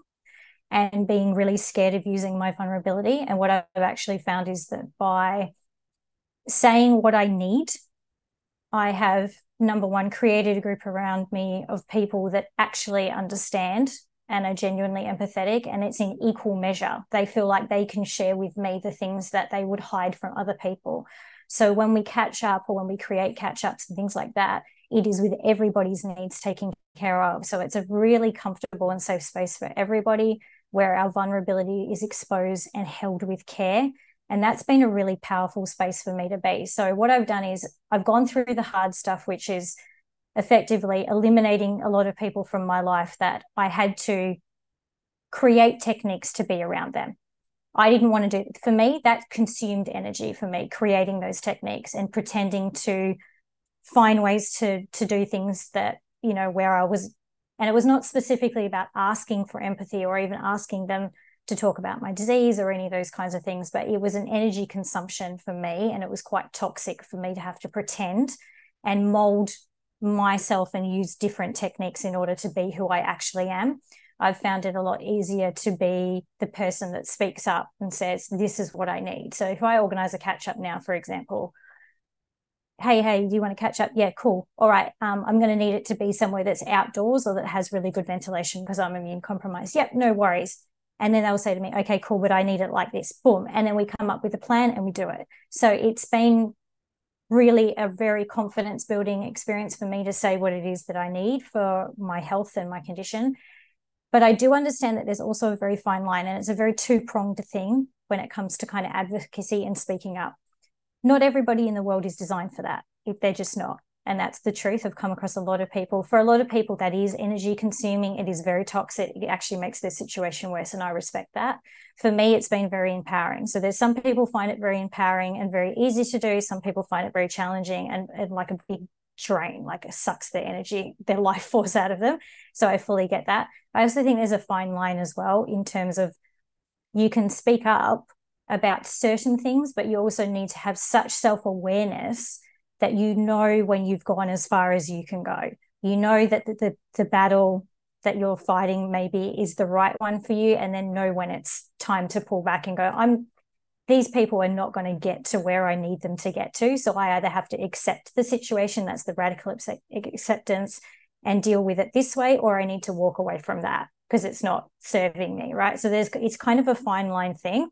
and 0.70 1.06
being 1.06 1.34
really 1.34 1.56
scared 1.56 1.94
of 1.94 2.04
using 2.04 2.38
my 2.38 2.52
vulnerability. 2.52 3.20
And 3.20 3.38
what 3.38 3.50
I've 3.50 3.64
actually 3.76 4.18
found 4.18 4.48
is 4.48 4.66
that 4.66 4.86
by 4.98 5.52
saying 6.48 7.00
what 7.00 7.14
I 7.14 7.26
need, 7.28 7.68
I 8.72 8.90
have 8.90 9.32
number 9.58 9.86
one, 9.86 10.10
created 10.10 10.56
a 10.56 10.60
group 10.60 10.86
around 10.86 11.26
me 11.32 11.64
of 11.68 11.86
people 11.88 12.30
that 12.30 12.46
actually 12.58 13.10
understand 13.10 13.90
and 14.28 14.44
are 14.44 14.54
genuinely 14.54 15.02
empathetic 15.02 15.66
and 15.66 15.84
it's 15.84 16.00
in 16.00 16.18
equal 16.22 16.56
measure. 16.56 17.04
They 17.10 17.26
feel 17.26 17.46
like 17.46 17.68
they 17.68 17.84
can 17.84 18.04
share 18.04 18.36
with 18.36 18.56
me 18.56 18.80
the 18.82 18.90
things 18.90 19.30
that 19.30 19.50
they 19.50 19.64
would 19.64 19.80
hide 19.80 20.16
from 20.16 20.36
other 20.36 20.56
people. 20.60 21.06
So 21.48 21.72
when 21.72 21.94
we 21.94 22.02
catch 22.02 22.42
up 22.42 22.64
or 22.68 22.76
when 22.76 22.88
we 22.88 22.96
create 22.96 23.36
catch 23.36 23.64
ups 23.64 23.88
and 23.88 23.96
things 23.96 24.16
like 24.16 24.34
that, 24.34 24.64
it 24.90 25.06
is 25.06 25.20
with 25.20 25.34
everybody's 25.44 26.04
needs 26.04 26.40
taken 26.40 26.72
care 26.96 27.22
of. 27.22 27.46
So 27.46 27.60
it's 27.60 27.76
a 27.76 27.84
really 27.88 28.32
comfortable 28.32 28.90
and 28.90 29.00
safe 29.00 29.22
space 29.22 29.56
for 29.56 29.72
everybody 29.76 30.40
where 30.70 30.94
our 30.94 31.10
vulnerability 31.10 31.88
is 31.92 32.02
exposed 32.02 32.68
and 32.74 32.86
held 32.86 33.22
with 33.22 33.46
care 33.46 33.90
And 34.28 34.42
that's 34.42 34.62
been 34.62 34.82
a 34.82 34.88
really 34.88 35.16
powerful 35.16 35.66
space 35.66 36.02
for 36.02 36.14
me 36.14 36.28
to 36.28 36.38
be. 36.38 36.66
So, 36.66 36.94
what 36.94 37.10
I've 37.10 37.26
done 37.26 37.44
is 37.44 37.68
I've 37.90 38.04
gone 38.04 38.26
through 38.26 38.54
the 38.54 38.62
hard 38.62 38.94
stuff, 38.94 39.28
which 39.28 39.48
is 39.48 39.76
effectively 40.34 41.06
eliminating 41.08 41.82
a 41.82 41.88
lot 41.88 42.06
of 42.06 42.16
people 42.16 42.44
from 42.44 42.66
my 42.66 42.80
life 42.80 43.16
that 43.20 43.44
I 43.56 43.68
had 43.68 43.96
to 43.98 44.34
create 45.30 45.80
techniques 45.80 46.32
to 46.34 46.44
be 46.44 46.62
around 46.62 46.92
them. 46.92 47.16
I 47.74 47.90
didn't 47.90 48.10
want 48.10 48.30
to 48.30 48.42
do 48.42 48.50
for 48.62 48.72
me 48.72 49.00
that 49.04 49.28
consumed 49.30 49.88
energy 49.88 50.32
for 50.32 50.48
me 50.48 50.68
creating 50.70 51.20
those 51.20 51.40
techniques 51.40 51.94
and 51.94 52.10
pretending 52.10 52.72
to 52.72 53.14
find 53.84 54.22
ways 54.22 54.54
to 54.58 54.86
to 54.92 55.04
do 55.04 55.24
things 55.26 55.70
that 55.74 55.98
you 56.22 56.34
know 56.34 56.50
where 56.50 56.74
I 56.74 56.84
was 56.84 57.14
and 57.58 57.68
it 57.68 57.74
was 57.74 57.86
not 57.86 58.04
specifically 58.04 58.66
about 58.66 58.88
asking 58.94 59.46
for 59.46 59.60
empathy 59.62 60.04
or 60.04 60.18
even 60.18 60.38
asking 60.42 60.86
them 60.86 61.10
to 61.46 61.56
talk 61.56 61.78
about 61.78 62.02
my 62.02 62.12
disease 62.12 62.58
or 62.58 62.70
any 62.70 62.86
of 62.86 62.92
those 62.92 63.10
kinds 63.10 63.34
of 63.34 63.42
things, 63.42 63.70
but 63.70 63.88
it 63.88 64.00
was 64.00 64.14
an 64.14 64.28
energy 64.28 64.66
consumption 64.66 65.38
for 65.38 65.54
me. 65.54 65.92
And 65.92 66.02
it 66.02 66.10
was 66.10 66.22
quite 66.22 66.52
toxic 66.52 67.04
for 67.04 67.20
me 67.20 67.34
to 67.34 67.40
have 67.40 67.58
to 67.60 67.68
pretend 67.68 68.36
and 68.84 69.12
mold 69.12 69.50
myself 70.00 70.70
and 70.74 70.92
use 70.92 71.14
different 71.14 71.56
techniques 71.56 72.04
in 72.04 72.14
order 72.14 72.34
to 72.36 72.50
be 72.50 72.72
who 72.72 72.88
I 72.88 72.98
actually 72.98 73.48
am. 73.48 73.80
I've 74.18 74.38
found 74.38 74.64
it 74.64 74.74
a 74.74 74.82
lot 74.82 75.02
easier 75.02 75.52
to 75.52 75.76
be 75.76 76.24
the 76.40 76.46
person 76.46 76.92
that 76.92 77.06
speaks 77.06 77.46
up 77.46 77.68
and 77.80 77.92
says, 77.92 78.28
This 78.30 78.58
is 78.58 78.72
what 78.72 78.88
I 78.88 79.00
need. 79.00 79.34
So 79.34 79.46
if 79.46 79.62
I 79.62 79.78
organize 79.78 80.14
a 80.14 80.18
catch 80.18 80.48
up 80.48 80.58
now, 80.58 80.78
for 80.78 80.94
example, 80.94 81.52
hey, 82.80 83.02
hey, 83.02 83.26
do 83.26 83.34
you 83.34 83.40
want 83.40 83.56
to 83.56 83.60
catch 83.60 83.80
up? 83.80 83.90
Yeah, 83.94 84.10
cool. 84.10 84.48
All 84.58 84.68
right. 84.68 84.92
Um, 85.00 85.24
I'm 85.26 85.38
going 85.38 85.50
to 85.50 85.56
need 85.56 85.74
it 85.74 85.86
to 85.86 85.94
be 85.94 86.12
somewhere 86.12 86.44
that's 86.44 86.66
outdoors 86.66 87.26
or 87.26 87.34
that 87.34 87.46
has 87.46 87.72
really 87.72 87.90
good 87.90 88.06
ventilation 88.06 88.62
because 88.62 88.78
I'm 88.78 88.96
immune 88.96 89.20
compromised. 89.20 89.74
Yep, 89.74 89.90
no 89.94 90.12
worries. 90.12 90.62
And 90.98 91.14
then 91.14 91.22
they'll 91.22 91.38
say 91.38 91.54
to 91.54 91.60
me, 91.60 91.72
okay, 91.78 91.98
cool, 91.98 92.18
but 92.18 92.32
I 92.32 92.42
need 92.42 92.60
it 92.60 92.70
like 92.70 92.90
this. 92.92 93.12
Boom. 93.24 93.46
And 93.52 93.66
then 93.66 93.74
we 93.74 93.84
come 93.84 94.08
up 94.08 94.22
with 94.22 94.34
a 94.34 94.38
plan 94.38 94.70
and 94.70 94.84
we 94.84 94.92
do 94.92 95.08
it. 95.10 95.26
So 95.50 95.70
it's 95.70 96.06
been 96.06 96.54
really 97.28 97.74
a 97.76 97.88
very 97.88 98.24
confidence 98.24 98.84
building 98.84 99.24
experience 99.24 99.76
for 99.76 99.86
me 99.86 100.04
to 100.04 100.12
say 100.12 100.36
what 100.36 100.52
it 100.52 100.64
is 100.64 100.84
that 100.84 100.96
I 100.96 101.10
need 101.10 101.42
for 101.42 101.90
my 101.98 102.20
health 102.20 102.56
and 102.56 102.70
my 102.70 102.80
condition. 102.80 103.34
But 104.12 104.22
I 104.22 104.32
do 104.32 104.54
understand 104.54 104.96
that 104.96 105.04
there's 105.04 105.20
also 105.20 105.52
a 105.52 105.56
very 105.56 105.76
fine 105.76 106.04
line 106.04 106.26
and 106.26 106.38
it's 106.38 106.48
a 106.48 106.54
very 106.54 106.72
two 106.72 107.00
pronged 107.00 107.44
thing 107.44 107.88
when 108.08 108.20
it 108.20 108.30
comes 108.30 108.56
to 108.58 108.66
kind 108.66 108.86
of 108.86 108.92
advocacy 108.94 109.66
and 109.66 109.76
speaking 109.76 110.16
up 110.16 110.36
not 111.06 111.22
everybody 111.22 111.68
in 111.68 111.74
the 111.74 111.84
world 111.84 112.04
is 112.04 112.16
designed 112.16 112.52
for 112.52 112.62
that. 112.62 112.84
If 113.04 113.20
they're 113.20 113.32
just 113.32 113.56
not. 113.56 113.78
And 114.06 114.20
that's 114.20 114.38
the 114.38 114.52
truth. 114.52 114.86
I've 114.86 114.94
come 114.94 115.10
across 115.10 115.36
a 115.36 115.40
lot 115.40 115.60
of 115.60 115.70
people. 115.70 116.04
For 116.04 116.20
a 116.20 116.24
lot 116.24 116.40
of 116.40 116.48
people, 116.48 116.76
that 116.76 116.94
is 116.94 117.16
energy 117.18 117.56
consuming. 117.56 118.16
It 118.16 118.28
is 118.28 118.40
very 118.42 118.64
toxic. 118.64 119.10
It 119.16 119.26
actually 119.26 119.60
makes 119.60 119.80
their 119.80 119.90
situation 119.90 120.50
worse. 120.50 120.72
And 120.72 120.82
I 120.82 120.90
respect 120.90 121.34
that. 121.34 121.58
For 121.98 122.12
me, 122.12 122.34
it's 122.34 122.48
been 122.48 122.70
very 122.70 122.94
empowering. 122.94 123.48
So 123.48 123.58
there's 123.58 123.76
some 123.76 123.96
people 123.96 124.24
find 124.26 124.52
it 124.52 124.60
very 124.60 124.80
empowering 124.80 125.38
and 125.38 125.50
very 125.50 125.74
easy 125.76 126.04
to 126.04 126.18
do. 126.20 126.40
Some 126.40 126.60
people 126.60 126.84
find 126.84 127.06
it 127.06 127.12
very 127.12 127.26
challenging 127.26 127.90
and, 127.90 128.08
and 128.16 128.30
like 128.30 128.52
a 128.52 128.58
big 128.68 128.86
drain, 129.18 129.64
like 129.64 129.84
it 129.84 129.94
sucks 129.94 130.30
their 130.30 130.44
energy, 130.44 130.94
their 131.04 131.20
life 131.20 131.42
force 131.42 131.74
out 131.74 131.90
of 131.90 131.98
them. 131.98 132.18
So 132.52 132.68
I 132.68 132.78
fully 132.78 133.08
get 133.08 133.26
that. 133.26 133.48
I 133.74 133.82
also 133.82 134.04
think 134.04 134.18
there's 134.18 134.30
a 134.30 134.38
fine 134.38 134.70
line 134.70 134.98
as 134.98 135.14
well 135.16 135.44
in 135.44 135.64
terms 135.64 135.98
of 135.98 136.14
you 136.94 137.10
can 137.10 137.28
speak 137.28 137.66
up 137.66 138.06
about 138.48 138.86
certain 138.86 139.36
things, 139.36 139.72
but 139.74 139.86
you 139.86 139.98
also 139.98 140.26
need 140.26 140.50
to 140.50 140.58
have 140.58 140.78
such 140.78 141.10
self 141.10 141.44
awareness 141.44 142.40
that 142.80 142.94
you 142.94 143.14
know 143.14 143.64
when 143.64 143.86
you've 143.86 144.04
gone 144.04 144.28
as 144.28 144.46
far 144.46 144.72
as 144.72 144.88
you 144.88 145.04
can 145.06 145.22
go. 145.22 145.50
You 145.82 145.96
know 145.96 146.26
that 146.26 146.46
the, 146.46 146.54
the, 146.54 146.76
the 146.96 147.04
battle 147.04 147.66
that 148.04 148.18
you're 148.18 148.36
fighting 148.36 148.90
maybe 148.90 149.34
is 149.38 149.54
the 149.54 149.66
right 149.66 149.94
one 149.98 150.20
for 150.20 150.32
you, 150.32 150.54
and 150.54 150.74
then 150.74 150.92
know 150.92 151.12
when 151.12 151.30
it's 151.30 151.68
time 151.78 152.08
to 152.08 152.20
pull 152.20 152.42
back 152.42 152.66
and 152.66 152.76
go, 152.76 152.84
I'm 152.84 153.26
these 153.88 154.08
people 154.08 154.42
are 154.42 154.48
not 154.48 154.72
going 154.72 154.92
to 154.92 154.98
get 154.98 155.26
to 155.26 155.38
where 155.38 155.68
I 155.68 155.76
need 155.76 156.00
them 156.02 156.16
to 156.18 156.32
get 156.32 156.54
to. 156.54 156.76
So 156.76 156.94
I 156.94 157.16
either 157.16 157.28
have 157.28 157.48
to 157.50 157.62
accept 157.62 158.14
the 158.16 158.24
situation, 158.24 158.84
that's 158.84 159.04
the 159.04 159.14
radical 159.16 159.56
acceptance, 159.92 160.80
and 161.24 161.42
deal 161.42 161.62
with 161.62 161.78
it 161.78 161.92
this 161.94 162.16
way, 162.16 162.38
or 162.38 162.60
I 162.60 162.64
need 162.64 162.84
to 162.84 162.92
walk 162.92 163.18
away 163.18 163.38
from 163.38 163.62
that 163.62 163.88
because 164.08 164.24
it's 164.24 164.42
not 164.42 164.68
serving 164.80 165.36
me, 165.36 165.52
right? 165.54 165.78
So 165.78 165.88
there's 165.88 166.08
it's 166.14 166.36
kind 166.36 166.60
of 166.60 166.68
a 166.68 166.74
fine 166.74 167.08
line 167.08 167.34
thing. 167.34 167.68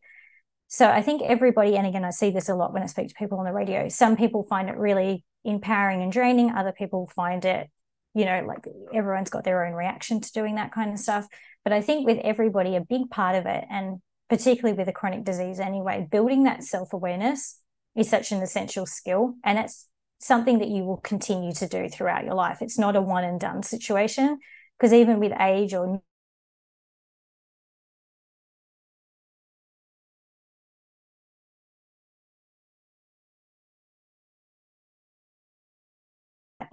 So 0.74 0.88
I 0.88 1.02
think 1.02 1.22
everybody, 1.22 1.76
and 1.76 1.86
again, 1.86 2.04
I 2.04 2.10
see 2.10 2.30
this 2.30 2.48
a 2.48 2.54
lot 2.56 2.72
when 2.72 2.82
I 2.82 2.86
speak 2.86 3.06
to 3.06 3.14
people 3.14 3.38
on 3.38 3.44
the 3.44 3.52
radio. 3.52 3.88
Some 3.88 4.16
people 4.16 4.42
find 4.42 4.68
it 4.68 4.76
really 4.76 5.24
empowering 5.44 6.02
and 6.02 6.10
draining. 6.10 6.50
Other 6.50 6.72
people 6.72 7.08
find 7.14 7.44
it, 7.44 7.70
you 8.12 8.24
know, 8.24 8.44
like 8.44 8.66
everyone's 8.92 9.30
got 9.30 9.44
their 9.44 9.64
own 9.64 9.74
reaction 9.74 10.20
to 10.20 10.32
doing 10.32 10.56
that 10.56 10.72
kind 10.72 10.92
of 10.92 10.98
stuff. 10.98 11.28
But 11.62 11.74
I 11.74 11.80
think 11.80 12.04
with 12.04 12.18
everybody, 12.24 12.74
a 12.74 12.80
big 12.80 13.08
part 13.08 13.36
of 13.36 13.46
it, 13.46 13.64
and 13.70 14.02
particularly 14.28 14.76
with 14.76 14.88
a 14.88 14.92
chronic 14.92 15.22
disease 15.22 15.60
anyway, 15.60 16.08
building 16.10 16.42
that 16.42 16.64
self 16.64 16.92
awareness 16.92 17.60
is 17.94 18.10
such 18.10 18.32
an 18.32 18.42
essential 18.42 18.84
skill. 18.84 19.34
And 19.44 19.60
it's 19.60 19.86
something 20.18 20.58
that 20.58 20.70
you 20.70 20.82
will 20.82 20.96
continue 20.96 21.52
to 21.52 21.68
do 21.68 21.88
throughout 21.88 22.24
your 22.24 22.34
life. 22.34 22.62
It's 22.62 22.80
not 22.80 22.96
a 22.96 23.00
one 23.00 23.22
and 23.22 23.38
done 23.38 23.62
situation 23.62 24.40
because 24.76 24.92
even 24.92 25.20
with 25.20 25.34
age 25.38 25.72
or 25.72 26.02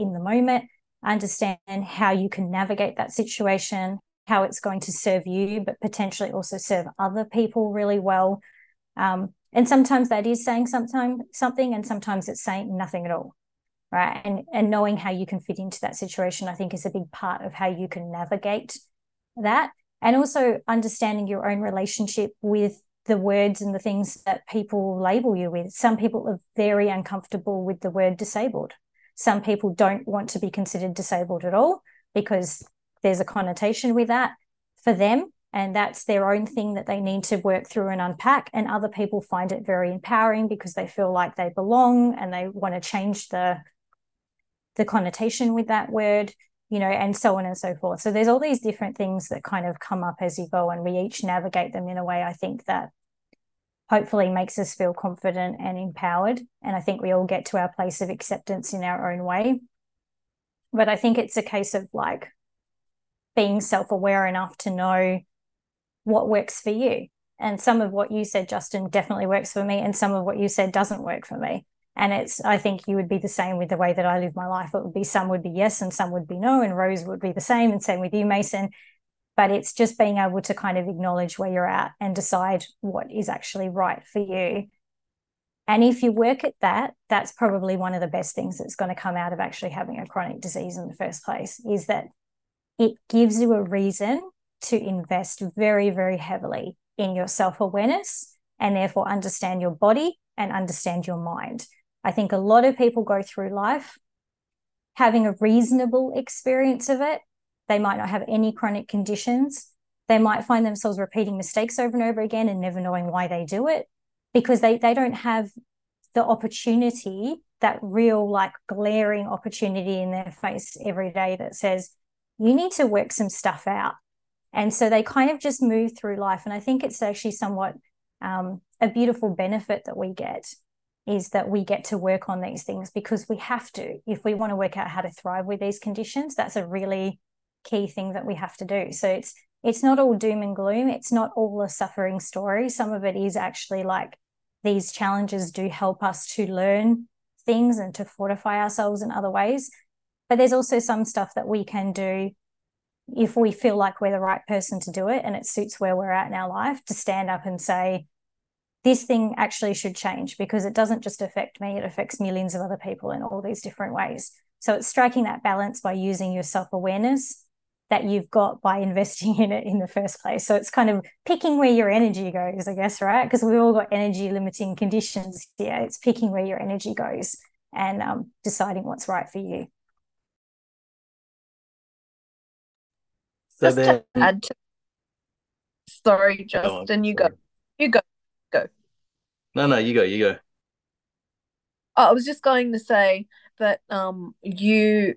in 0.01 0.13
the 0.13 0.19
moment, 0.19 0.65
understand 1.05 1.57
how 1.85 2.11
you 2.11 2.29
can 2.29 2.51
navigate 2.51 2.97
that 2.97 3.11
situation, 3.11 3.99
how 4.27 4.43
it's 4.43 4.59
going 4.59 4.79
to 4.81 4.91
serve 4.91 5.25
you, 5.25 5.61
but 5.61 5.79
potentially 5.81 6.31
also 6.31 6.57
serve 6.57 6.87
other 6.99 7.25
people 7.25 7.71
really 7.71 7.99
well. 7.99 8.41
Um, 8.97 9.33
and 9.53 9.67
sometimes 9.67 10.09
that 10.09 10.27
is 10.27 10.45
saying 10.45 10.67
sometime 10.67 11.19
something, 11.33 11.73
and 11.73 11.85
sometimes 11.85 12.29
it's 12.29 12.43
saying 12.43 12.75
nothing 12.77 13.05
at 13.05 13.11
all. 13.11 13.35
Right. 13.91 14.21
And 14.23 14.43
and 14.53 14.69
knowing 14.69 14.95
how 14.95 15.11
you 15.11 15.25
can 15.25 15.41
fit 15.41 15.59
into 15.59 15.81
that 15.81 15.97
situation, 15.97 16.47
I 16.47 16.53
think 16.53 16.73
is 16.73 16.85
a 16.85 16.89
big 16.89 17.11
part 17.11 17.43
of 17.43 17.51
how 17.51 17.67
you 17.67 17.89
can 17.89 18.09
navigate 18.11 18.77
that. 19.35 19.71
And 20.01 20.15
also 20.15 20.59
understanding 20.67 21.27
your 21.27 21.49
own 21.49 21.59
relationship 21.59 22.31
with 22.41 22.81
the 23.05 23.17
words 23.17 23.61
and 23.61 23.75
the 23.75 23.79
things 23.79 24.21
that 24.23 24.47
people 24.47 25.01
label 25.01 25.35
you 25.35 25.51
with. 25.51 25.71
Some 25.71 25.97
people 25.97 26.27
are 26.27 26.39
very 26.55 26.87
uncomfortable 26.87 27.65
with 27.65 27.81
the 27.81 27.89
word 27.89 28.17
disabled. 28.17 28.73
Some 29.21 29.43
people 29.43 29.71
don't 29.71 30.07
want 30.07 30.31
to 30.31 30.39
be 30.39 30.49
considered 30.49 30.95
disabled 30.95 31.45
at 31.45 31.53
all 31.53 31.83
because 32.15 32.65
there's 33.03 33.19
a 33.19 33.25
connotation 33.25 33.93
with 33.93 34.07
that 34.07 34.31
for 34.83 34.93
them. 34.93 35.31
And 35.53 35.75
that's 35.75 36.05
their 36.05 36.31
own 36.33 36.47
thing 36.47 36.73
that 36.73 36.87
they 36.87 36.99
need 36.99 37.25
to 37.25 37.35
work 37.35 37.67
through 37.69 37.89
and 37.89 38.01
unpack. 38.01 38.49
And 38.51 38.67
other 38.67 38.89
people 38.89 39.21
find 39.21 39.51
it 39.51 39.63
very 39.63 39.91
empowering 39.91 40.47
because 40.47 40.73
they 40.73 40.87
feel 40.87 41.13
like 41.13 41.35
they 41.35 41.51
belong 41.53 42.15
and 42.15 42.33
they 42.33 42.47
want 42.47 42.73
to 42.73 42.89
change 42.89 43.27
the, 43.27 43.59
the 44.77 44.85
connotation 44.85 45.53
with 45.53 45.67
that 45.67 45.91
word, 45.91 46.33
you 46.71 46.79
know, 46.79 46.89
and 46.89 47.15
so 47.15 47.37
on 47.37 47.45
and 47.45 47.57
so 47.57 47.75
forth. 47.75 48.01
So 48.01 48.11
there's 48.11 48.27
all 48.27 48.39
these 48.39 48.61
different 48.61 48.97
things 48.97 49.27
that 49.27 49.43
kind 49.43 49.67
of 49.67 49.79
come 49.79 50.03
up 50.03 50.15
as 50.19 50.39
you 50.39 50.47
go, 50.51 50.71
and 50.71 50.83
we 50.83 50.97
each 50.97 51.23
navigate 51.23 51.73
them 51.73 51.87
in 51.87 51.97
a 51.99 52.05
way 52.05 52.23
I 52.23 52.33
think 52.33 52.65
that 52.65 52.89
hopefully 53.91 54.29
makes 54.29 54.57
us 54.57 54.73
feel 54.73 54.93
confident 54.93 55.57
and 55.59 55.77
empowered. 55.77 56.39
And 56.63 56.77
I 56.77 56.79
think 56.79 57.01
we 57.01 57.11
all 57.11 57.25
get 57.25 57.45
to 57.47 57.57
our 57.57 57.71
place 57.73 57.99
of 57.99 58.09
acceptance 58.09 58.73
in 58.73 58.85
our 58.85 59.11
own 59.11 59.25
way. 59.25 59.59
But 60.71 60.87
I 60.87 60.95
think 60.95 61.17
it's 61.17 61.35
a 61.35 61.43
case 61.43 61.73
of 61.73 61.89
like 61.91 62.29
being 63.35 63.59
self 63.59 63.91
aware 63.91 64.25
enough 64.25 64.55
to 64.59 64.71
know 64.71 65.19
what 66.05 66.29
works 66.29 66.61
for 66.61 66.69
you. 66.69 67.07
And 67.37 67.59
some 67.59 67.81
of 67.81 67.91
what 67.91 68.11
you 68.11 68.23
said, 68.23 68.47
Justan, 68.47 68.89
definitely 68.89 69.27
works 69.27 69.51
for 69.51 69.63
me. 69.63 69.79
And 69.79 69.93
some 69.93 70.13
of 70.13 70.23
what 70.23 70.39
you 70.39 70.47
said 70.47 70.71
doesn't 70.71 71.03
work 71.03 71.27
for 71.27 71.37
me. 71.37 71.65
And 71.97 72.13
it's, 72.13 72.39
I 72.45 72.57
think 72.57 72.87
you 72.87 72.95
would 72.95 73.09
be 73.09 73.17
the 73.17 73.27
same 73.27 73.57
with 73.57 73.67
the 73.67 73.77
way 73.77 73.91
that 73.91 74.05
I 74.05 74.19
live 74.19 74.37
my 74.37 74.47
life. 74.47 74.69
It 74.73 74.85
would 74.85 74.93
be 74.93 75.03
some 75.03 75.27
would 75.27 75.43
be 75.43 75.49
yes 75.49 75.81
and 75.81 75.93
some 75.93 76.11
would 76.11 76.27
be 76.27 76.37
no. 76.37 76.61
And 76.61 76.77
Rose 76.77 77.03
would 77.03 77.19
be 77.19 77.33
the 77.33 77.41
same. 77.41 77.71
And 77.71 77.83
same 77.83 77.99
with 77.99 78.13
you, 78.13 78.25
Mason 78.25 78.69
but 79.41 79.49
it's 79.49 79.73
just 79.73 79.97
being 79.97 80.19
able 80.19 80.39
to 80.39 80.53
kind 80.53 80.77
of 80.77 80.87
acknowledge 80.87 81.39
where 81.39 81.51
you're 81.51 81.67
at 81.67 81.93
and 81.99 82.13
decide 82.15 82.63
what 82.81 83.11
is 83.11 83.27
actually 83.27 83.69
right 83.69 84.03
for 84.05 84.19
you. 84.19 84.67
And 85.67 85.83
if 85.83 86.03
you 86.03 86.11
work 86.11 86.43
at 86.43 86.53
that, 86.61 86.93
that's 87.09 87.31
probably 87.31 87.75
one 87.75 87.95
of 87.95 88.01
the 88.01 88.07
best 88.07 88.35
things 88.35 88.59
that's 88.59 88.75
going 88.75 88.93
to 88.93 89.01
come 89.01 89.17
out 89.17 89.33
of 89.33 89.39
actually 89.39 89.71
having 89.71 89.97
a 89.97 90.05
chronic 90.05 90.41
disease 90.41 90.77
in 90.77 90.87
the 90.87 90.93
first 90.93 91.25
place 91.25 91.59
is 91.65 91.87
that 91.87 92.05
it 92.77 92.91
gives 93.09 93.41
you 93.41 93.53
a 93.53 93.63
reason 93.63 94.21
to 94.65 94.79
invest 94.79 95.41
very, 95.57 95.89
very 95.89 96.17
heavily 96.17 96.77
in 96.99 97.15
your 97.15 97.27
self 97.27 97.59
awareness 97.59 98.37
and 98.59 98.75
therefore 98.75 99.09
understand 99.09 99.59
your 99.59 99.71
body 99.71 100.19
and 100.37 100.51
understand 100.51 101.07
your 101.07 101.17
mind. 101.17 101.65
I 102.03 102.11
think 102.11 102.31
a 102.31 102.37
lot 102.37 102.63
of 102.63 102.77
people 102.77 103.03
go 103.03 103.23
through 103.23 103.55
life 103.55 103.97
having 104.97 105.25
a 105.25 105.33
reasonable 105.39 106.13
experience 106.15 106.89
of 106.89 107.01
it 107.01 107.21
they 107.71 107.79
might 107.79 107.97
not 107.97 108.09
have 108.09 108.25
any 108.27 108.51
chronic 108.51 108.89
conditions. 108.89 109.71
They 110.09 110.17
might 110.17 110.43
find 110.43 110.65
themselves 110.65 110.99
repeating 110.99 111.37
mistakes 111.37 111.79
over 111.79 111.95
and 111.95 112.03
over 112.03 112.19
again 112.19 112.49
and 112.49 112.59
never 112.59 112.81
knowing 112.81 113.09
why 113.09 113.27
they 113.27 113.45
do 113.45 113.69
it 113.69 113.87
because 114.33 114.59
they, 114.59 114.77
they 114.77 114.93
don't 114.93 115.13
have 115.13 115.51
the 116.13 116.25
opportunity, 116.25 117.37
that 117.61 117.79
real, 117.81 118.29
like 118.29 118.51
glaring 118.67 119.25
opportunity 119.25 120.01
in 120.01 120.11
their 120.11 120.33
face 120.41 120.75
every 120.85 121.11
day 121.11 121.37
that 121.37 121.55
says, 121.55 121.91
you 122.37 122.53
need 122.53 122.73
to 122.73 122.85
work 122.85 123.13
some 123.13 123.29
stuff 123.29 123.67
out. 123.67 123.93
And 124.51 124.73
so 124.73 124.89
they 124.89 125.01
kind 125.01 125.31
of 125.31 125.39
just 125.39 125.61
move 125.61 125.91
through 125.97 126.17
life. 126.17 126.41
And 126.43 126.53
I 126.53 126.59
think 126.59 126.83
it's 126.83 127.01
actually 127.01 127.31
somewhat 127.31 127.75
um, 128.21 128.59
a 128.81 128.89
beautiful 128.89 129.33
benefit 129.33 129.83
that 129.85 129.95
we 129.95 130.13
get 130.13 130.53
is 131.07 131.29
that 131.29 131.49
we 131.49 131.63
get 131.63 131.85
to 131.85 131.97
work 131.97 132.27
on 132.27 132.41
these 132.41 132.63
things 132.63 132.91
because 132.91 133.27
we 133.29 133.37
have 133.37 133.71
to. 133.71 133.99
If 134.05 134.25
we 134.25 134.33
want 134.33 134.49
to 134.49 134.57
work 134.57 134.75
out 134.75 134.89
how 134.89 135.01
to 135.01 135.09
thrive 135.09 135.45
with 135.45 135.61
these 135.61 135.79
conditions, 135.79 136.35
that's 136.35 136.57
a 136.57 136.67
really 136.67 137.19
key 137.63 137.87
thing 137.87 138.13
that 138.13 138.25
we 138.25 138.35
have 138.35 138.55
to 138.57 138.65
do. 138.65 138.91
So 138.91 139.07
it's 139.07 139.33
it's 139.63 139.83
not 139.83 139.99
all 139.99 140.15
doom 140.15 140.41
and 140.41 140.55
gloom. 140.55 140.89
It's 140.89 141.11
not 141.11 141.31
all 141.35 141.61
a 141.61 141.69
suffering 141.69 142.19
story. 142.19 142.67
Some 142.69 142.93
of 142.93 143.03
it 143.03 143.15
is 143.15 143.35
actually 143.35 143.83
like 143.83 144.17
these 144.63 144.91
challenges 144.91 145.51
do 145.51 145.69
help 145.69 146.03
us 146.03 146.27
to 146.33 146.47
learn 146.47 147.07
things 147.45 147.77
and 147.77 147.93
to 147.95 148.05
fortify 148.05 148.59
ourselves 148.59 149.01
in 149.01 149.11
other 149.11 149.29
ways. 149.29 149.69
But 150.29 150.37
there's 150.37 150.53
also 150.53 150.79
some 150.79 151.05
stuff 151.05 151.33
that 151.35 151.47
we 151.47 151.63
can 151.63 151.91
do 151.91 152.31
if 153.15 153.35
we 153.35 153.51
feel 153.51 153.75
like 153.75 153.99
we're 153.99 154.11
the 154.11 154.19
right 154.19 154.41
person 154.47 154.79
to 154.79 154.91
do 154.91 155.09
it 155.09 155.21
and 155.25 155.35
it 155.35 155.45
suits 155.45 155.79
where 155.79 155.95
we're 155.95 156.11
at 156.11 156.27
in 156.27 156.33
our 156.33 156.49
life 156.49 156.83
to 156.85 156.93
stand 156.93 157.29
up 157.29 157.45
and 157.45 157.59
say, 157.59 158.07
this 158.83 159.03
thing 159.03 159.35
actually 159.37 159.73
should 159.73 159.95
change 159.95 160.37
because 160.37 160.65
it 160.65 160.73
doesn't 160.73 161.03
just 161.03 161.21
affect 161.21 161.61
me, 161.61 161.77
it 161.77 161.83
affects 161.83 162.19
millions 162.19 162.55
of 162.55 162.61
other 162.61 162.77
people 162.77 163.11
in 163.11 163.21
all 163.21 163.41
these 163.41 163.61
different 163.61 163.93
ways. 163.93 164.31
So 164.59 164.75
it's 164.75 164.87
striking 164.87 165.23
that 165.25 165.43
balance 165.43 165.81
by 165.81 165.93
using 165.93 166.31
your 166.31 166.43
self 166.43 166.69
awareness 166.71 167.43
that 167.91 168.05
you've 168.05 168.31
got 168.31 168.61
by 168.61 168.79
investing 168.79 169.35
in 169.39 169.51
it 169.51 169.67
in 169.67 169.77
the 169.77 169.87
first 169.87 170.21
place. 170.21 170.47
So 170.47 170.55
it's 170.55 170.71
kind 170.71 170.89
of 170.89 171.05
picking 171.25 171.59
where 171.59 171.69
your 171.69 171.89
energy 171.89 172.31
goes, 172.31 172.67
I 172.67 172.73
guess, 172.73 173.01
right? 173.01 173.25
Because 173.25 173.43
we've 173.43 173.59
all 173.59 173.73
got 173.73 173.89
energy 173.91 174.31
limiting 174.31 174.75
conditions 174.75 175.47
here. 175.57 175.75
It's 175.75 175.97
picking 175.97 176.31
where 176.31 176.45
your 176.45 176.59
energy 176.59 176.95
goes 176.95 177.35
and 177.75 178.01
um, 178.01 178.31
deciding 178.43 178.83
what's 178.85 179.07
right 179.07 179.29
for 179.29 179.39
you. 179.39 179.67
So 183.49 183.67
Just 183.67 183.75
then, 183.77 183.95
to 183.95 184.05
add 184.15 184.43
to 184.43 184.55
sorry, 185.87 186.47
Justan, 186.49 187.05
you 187.05 187.13
go. 187.13 187.29
You 187.77 187.89
go. 187.89 187.99
Go. 188.51 188.67
No, 189.53 189.67
no, 189.67 189.77
you 189.77 189.93
go, 189.93 190.03
you 190.03 190.17
go. 190.17 190.37
I 191.97 192.13
was 192.13 192.25
just 192.25 192.41
going 192.41 192.71
to 192.71 192.79
say 192.79 193.27
that 193.59 193.81
um 193.89 194.33
you 194.41 195.15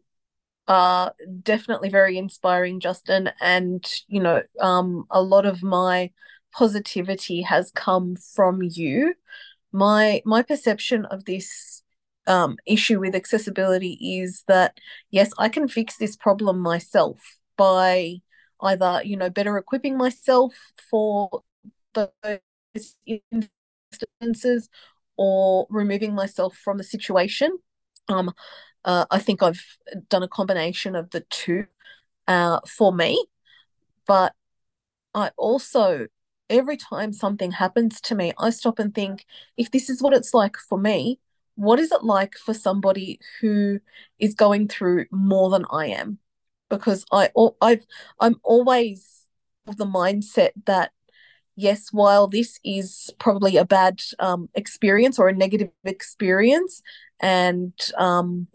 are 0.69 1.15
definitely 1.43 1.89
very 1.91 2.19
inspiring, 2.19 2.81
Justan, 2.81 3.33
and 3.41 3.85
you 4.09 4.21
know, 4.21 4.43
um 4.61 5.07
a 5.11 5.23
lot 5.23 5.47
of 5.47 5.63
my 5.63 6.11
positivity 6.53 7.43
has 7.43 7.71
come 7.73 8.17
from 8.17 8.61
you. 8.63 9.15
My 9.73 10.23
my 10.25 10.43
perception 10.43 11.05
of 11.07 11.25
this 11.25 11.83
um, 12.27 12.57
issue 12.67 13.01
with 13.01 13.15
accessibility 13.15 13.99
is 14.21 14.45
that 14.49 14.79
yes, 15.11 15.31
I 15.39 15.49
can 15.49 15.69
fix 15.69 15.97
this 15.97 16.17
problem 16.17 16.59
myself 16.61 17.21
by 17.57 18.17
either 18.63 19.03
you 19.05 19.17
know 19.17 19.31
better 19.31 19.59
equipping 19.59 19.97
myself 19.99 20.55
for 20.91 21.43
those 21.95 22.41
instances 24.21 24.69
or 25.17 25.67
removing 25.71 26.15
myself 26.15 26.57
from 26.57 26.79
the 26.79 26.85
situation. 26.85 27.57
Um, 28.09 28.33
uh, 28.85 29.07
I 29.11 29.19
think 29.19 29.43
I've 29.43 29.65
done 30.09 30.23
a 30.23 30.29
combination 30.29 30.95
of 30.95 31.11
the 31.11 31.21
two 31.31 31.67
uh, 32.29 32.61
for 32.67 32.93
me, 32.93 33.25
but 34.07 34.35
I 35.15 35.31
also 35.37 36.07
every 36.51 36.77
time 36.77 37.13
something 37.13 37.53
happens 37.53 38.01
to 38.03 38.15
me, 38.15 38.33
I 38.39 38.51
stop 38.51 38.79
and 38.79 38.95
think 38.95 39.25
if 39.57 39.71
this 39.71 39.89
is 39.89 40.03
what 40.03 40.13
it's 40.13 40.35
like 40.35 40.57
for 40.57 40.79
me, 40.79 41.19
what 41.57 41.79
is 41.79 41.93
it 41.93 42.03
like 42.03 42.35
for 42.35 42.53
somebody 42.53 43.21
who 43.41 43.81
is 44.19 44.35
going 44.35 44.69
through 44.69 45.07
more 45.11 45.51
than 45.51 45.65
I 45.71 45.87
am? 45.87 46.19
Because 46.69 47.05
I 47.13 47.31
I've 47.61 47.87
I'm 48.21 48.37
always 48.43 49.27
of 49.67 49.77
the 49.77 49.87
mindset 49.87 50.51
that 50.67 50.93
yes, 51.57 51.89
while 51.93 52.27
this 52.27 52.59
is 52.65 53.11
probably 53.19 53.57
a 53.57 53.65
bad 53.65 54.01
um, 54.19 54.49
experience 54.55 55.19
or 55.19 55.29
a 55.29 55.33
negative 55.35 55.71
experience, 55.85 56.83
and 57.25 57.73
um, 57.97 58.47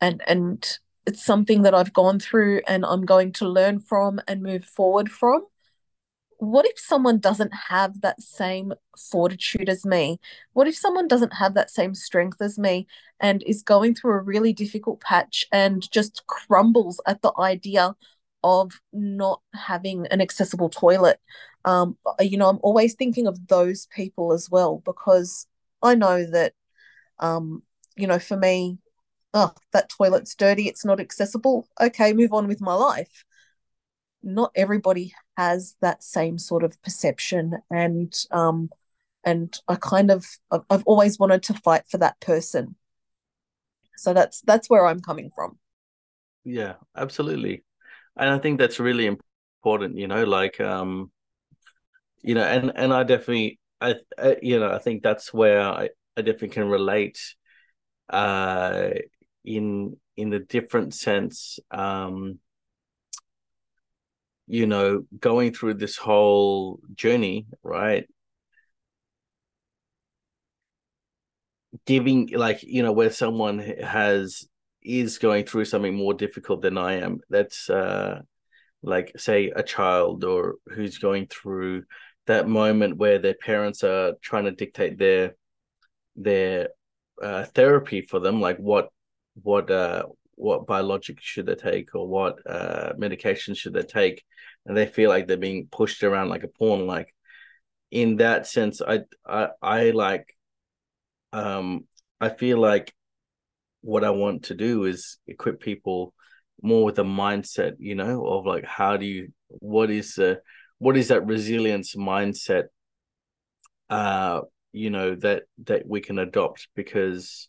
and 0.00 0.22
and 0.26 0.78
it's 1.06 1.24
something 1.24 1.62
that 1.62 1.74
I've 1.74 1.92
gone 1.92 2.20
through 2.20 2.60
and 2.68 2.84
I'm 2.84 3.04
going 3.04 3.32
to 3.32 3.48
learn 3.48 3.80
from 3.80 4.20
and 4.28 4.42
move 4.42 4.64
forward 4.64 5.10
from. 5.10 5.46
What 6.36 6.66
if 6.66 6.78
someone 6.78 7.18
doesn't 7.18 7.52
have 7.68 8.00
that 8.02 8.20
same 8.20 8.72
fortitude 9.10 9.68
as 9.68 9.86
me? 9.86 10.20
What 10.52 10.68
if 10.68 10.76
someone 10.76 11.08
doesn't 11.08 11.34
have 11.34 11.54
that 11.54 11.70
same 11.70 11.94
strength 11.94 12.42
as 12.42 12.58
me 12.58 12.86
and 13.20 13.42
is 13.44 13.62
going 13.62 13.94
through 13.94 14.12
a 14.12 14.22
really 14.22 14.52
difficult 14.52 15.00
patch 15.00 15.46
and 15.52 15.88
just 15.90 16.26
crumbles 16.26 17.00
at 17.06 17.22
the 17.22 17.32
idea 17.38 17.96
of 18.44 18.80
not 18.92 19.40
having 19.54 20.06
an 20.08 20.20
accessible 20.20 20.68
toilet. 20.68 21.20
Um, 21.64 21.96
you 22.20 22.36
know, 22.36 22.48
I'm 22.48 22.58
always 22.62 22.94
thinking 22.94 23.28
of 23.28 23.46
those 23.46 23.86
people 23.94 24.32
as 24.32 24.50
well 24.50 24.82
because 24.84 25.46
I 25.80 25.94
know 25.94 26.24
that, 26.30 26.54
um, 27.22 27.62
you 27.96 28.06
know, 28.06 28.18
for 28.18 28.36
me, 28.36 28.78
oh, 29.32 29.52
that 29.72 29.88
toilet's 29.88 30.34
dirty, 30.34 30.68
it's 30.68 30.84
not 30.84 31.00
accessible. 31.00 31.66
Okay, 31.80 32.12
move 32.12 32.34
on 32.34 32.46
with 32.46 32.60
my 32.60 32.74
life. 32.74 33.24
Not 34.22 34.52
everybody 34.54 35.14
has 35.36 35.74
that 35.80 36.02
same 36.02 36.38
sort 36.38 36.62
of 36.62 36.80
perception, 36.82 37.58
and 37.70 38.12
um, 38.30 38.68
and 39.24 39.58
I 39.66 39.76
kind 39.76 40.10
of 40.10 40.26
I've 40.50 40.84
always 40.84 41.18
wanted 41.18 41.42
to 41.44 41.54
fight 41.54 41.84
for 41.88 41.98
that 41.98 42.20
person. 42.20 42.76
So 43.96 44.12
that's 44.12 44.42
that's 44.42 44.68
where 44.68 44.86
I'm 44.86 45.00
coming 45.00 45.30
from. 45.34 45.58
Yeah, 46.44 46.74
absolutely 46.94 47.64
and 48.16 48.30
I 48.30 48.38
think 48.38 48.58
that's 48.58 48.80
really 48.80 49.06
important. 49.06 49.96
You 49.96 50.08
know, 50.08 50.24
like 50.24 50.60
um, 50.60 51.10
you 52.22 52.34
know, 52.34 52.44
and 52.44 52.72
and 52.74 52.92
I 52.92 53.02
definitely, 53.04 53.58
I, 53.80 53.96
I 54.18 54.36
you 54.42 54.58
know, 54.58 54.70
I 54.72 54.78
think 54.78 55.02
that's 55.02 55.32
where 55.32 55.60
I, 55.60 55.90
I 56.16 56.22
definitely 56.22 56.50
can 56.50 56.68
relate, 56.68 57.18
uh, 58.10 58.90
in 59.44 59.96
in 60.16 60.32
a 60.32 60.38
different 60.40 60.94
sense. 60.94 61.58
Um, 61.70 62.38
you 64.46 64.66
know, 64.66 65.04
going 65.18 65.52
through 65.52 65.74
this 65.74 65.96
whole 65.96 66.80
journey, 66.94 67.46
right? 67.62 68.06
Giving 71.86 72.28
like 72.34 72.62
you 72.62 72.82
know 72.82 72.92
where 72.92 73.10
someone 73.10 73.58
has 73.58 74.46
is 74.82 75.18
going 75.18 75.46
through 75.46 75.64
something 75.64 75.94
more 75.94 76.12
difficult 76.12 76.60
than 76.60 76.76
I 76.76 76.94
am. 76.96 77.20
That's 77.30 77.70
uh, 77.70 78.20
like 78.82 79.12
say 79.18 79.52
a 79.54 79.62
child 79.62 80.24
or 80.24 80.56
who's 80.68 80.98
going 80.98 81.28
through 81.28 81.84
that 82.26 82.48
moment 82.48 82.98
where 82.98 83.18
their 83.18 83.34
parents 83.34 83.84
are 83.84 84.14
trying 84.22 84.44
to 84.44 84.52
dictate 84.52 84.98
their 84.98 85.36
their 86.16 86.68
uh, 87.22 87.44
therapy 87.46 88.02
for 88.02 88.20
them, 88.20 88.40
like 88.40 88.58
what 88.58 88.88
what 89.42 89.70
uh 89.70 90.04
what 90.34 90.66
biologic 90.66 91.18
should 91.20 91.46
they 91.46 91.54
take 91.54 91.94
or 91.94 92.06
what 92.08 92.36
uh 92.46 92.92
medication 92.96 93.54
should 93.54 93.72
they 93.72 93.82
take, 93.82 94.22
and 94.66 94.76
they 94.76 94.86
feel 94.86 95.08
like 95.08 95.26
they're 95.26 95.36
being 95.36 95.68
pushed 95.70 96.02
around 96.02 96.28
like 96.28 96.44
a 96.44 96.48
pawn. 96.48 96.86
Like 96.86 97.14
in 97.90 98.16
that 98.16 98.46
sense, 98.46 98.80
I 98.82 99.00
I 99.26 99.48
I 99.62 99.90
like 99.90 100.34
um 101.32 101.86
I 102.20 102.28
feel 102.30 102.58
like 102.58 102.94
what 103.82 104.04
I 104.04 104.10
want 104.10 104.44
to 104.44 104.54
do 104.54 104.84
is 104.84 105.18
equip 105.26 105.60
people 105.60 106.14
more 106.62 106.84
with 106.84 106.98
a 106.98 107.04
mindset, 107.04 107.74
you 107.78 107.94
know, 107.94 108.24
of 108.26 108.46
like 108.46 108.64
how 108.64 108.96
do 108.96 109.06
you 109.06 109.32
what 109.48 109.90
is 109.90 110.18
uh 110.18 110.36
what 110.78 110.96
is 110.96 111.08
that 111.08 111.26
resilience 111.26 111.94
mindset 111.94 112.64
uh 113.90 114.40
you 114.72 114.90
know 114.90 115.14
that 115.14 115.44
that 115.64 115.86
we 115.86 116.00
can 116.00 116.18
adopt 116.18 116.68
because 116.74 117.48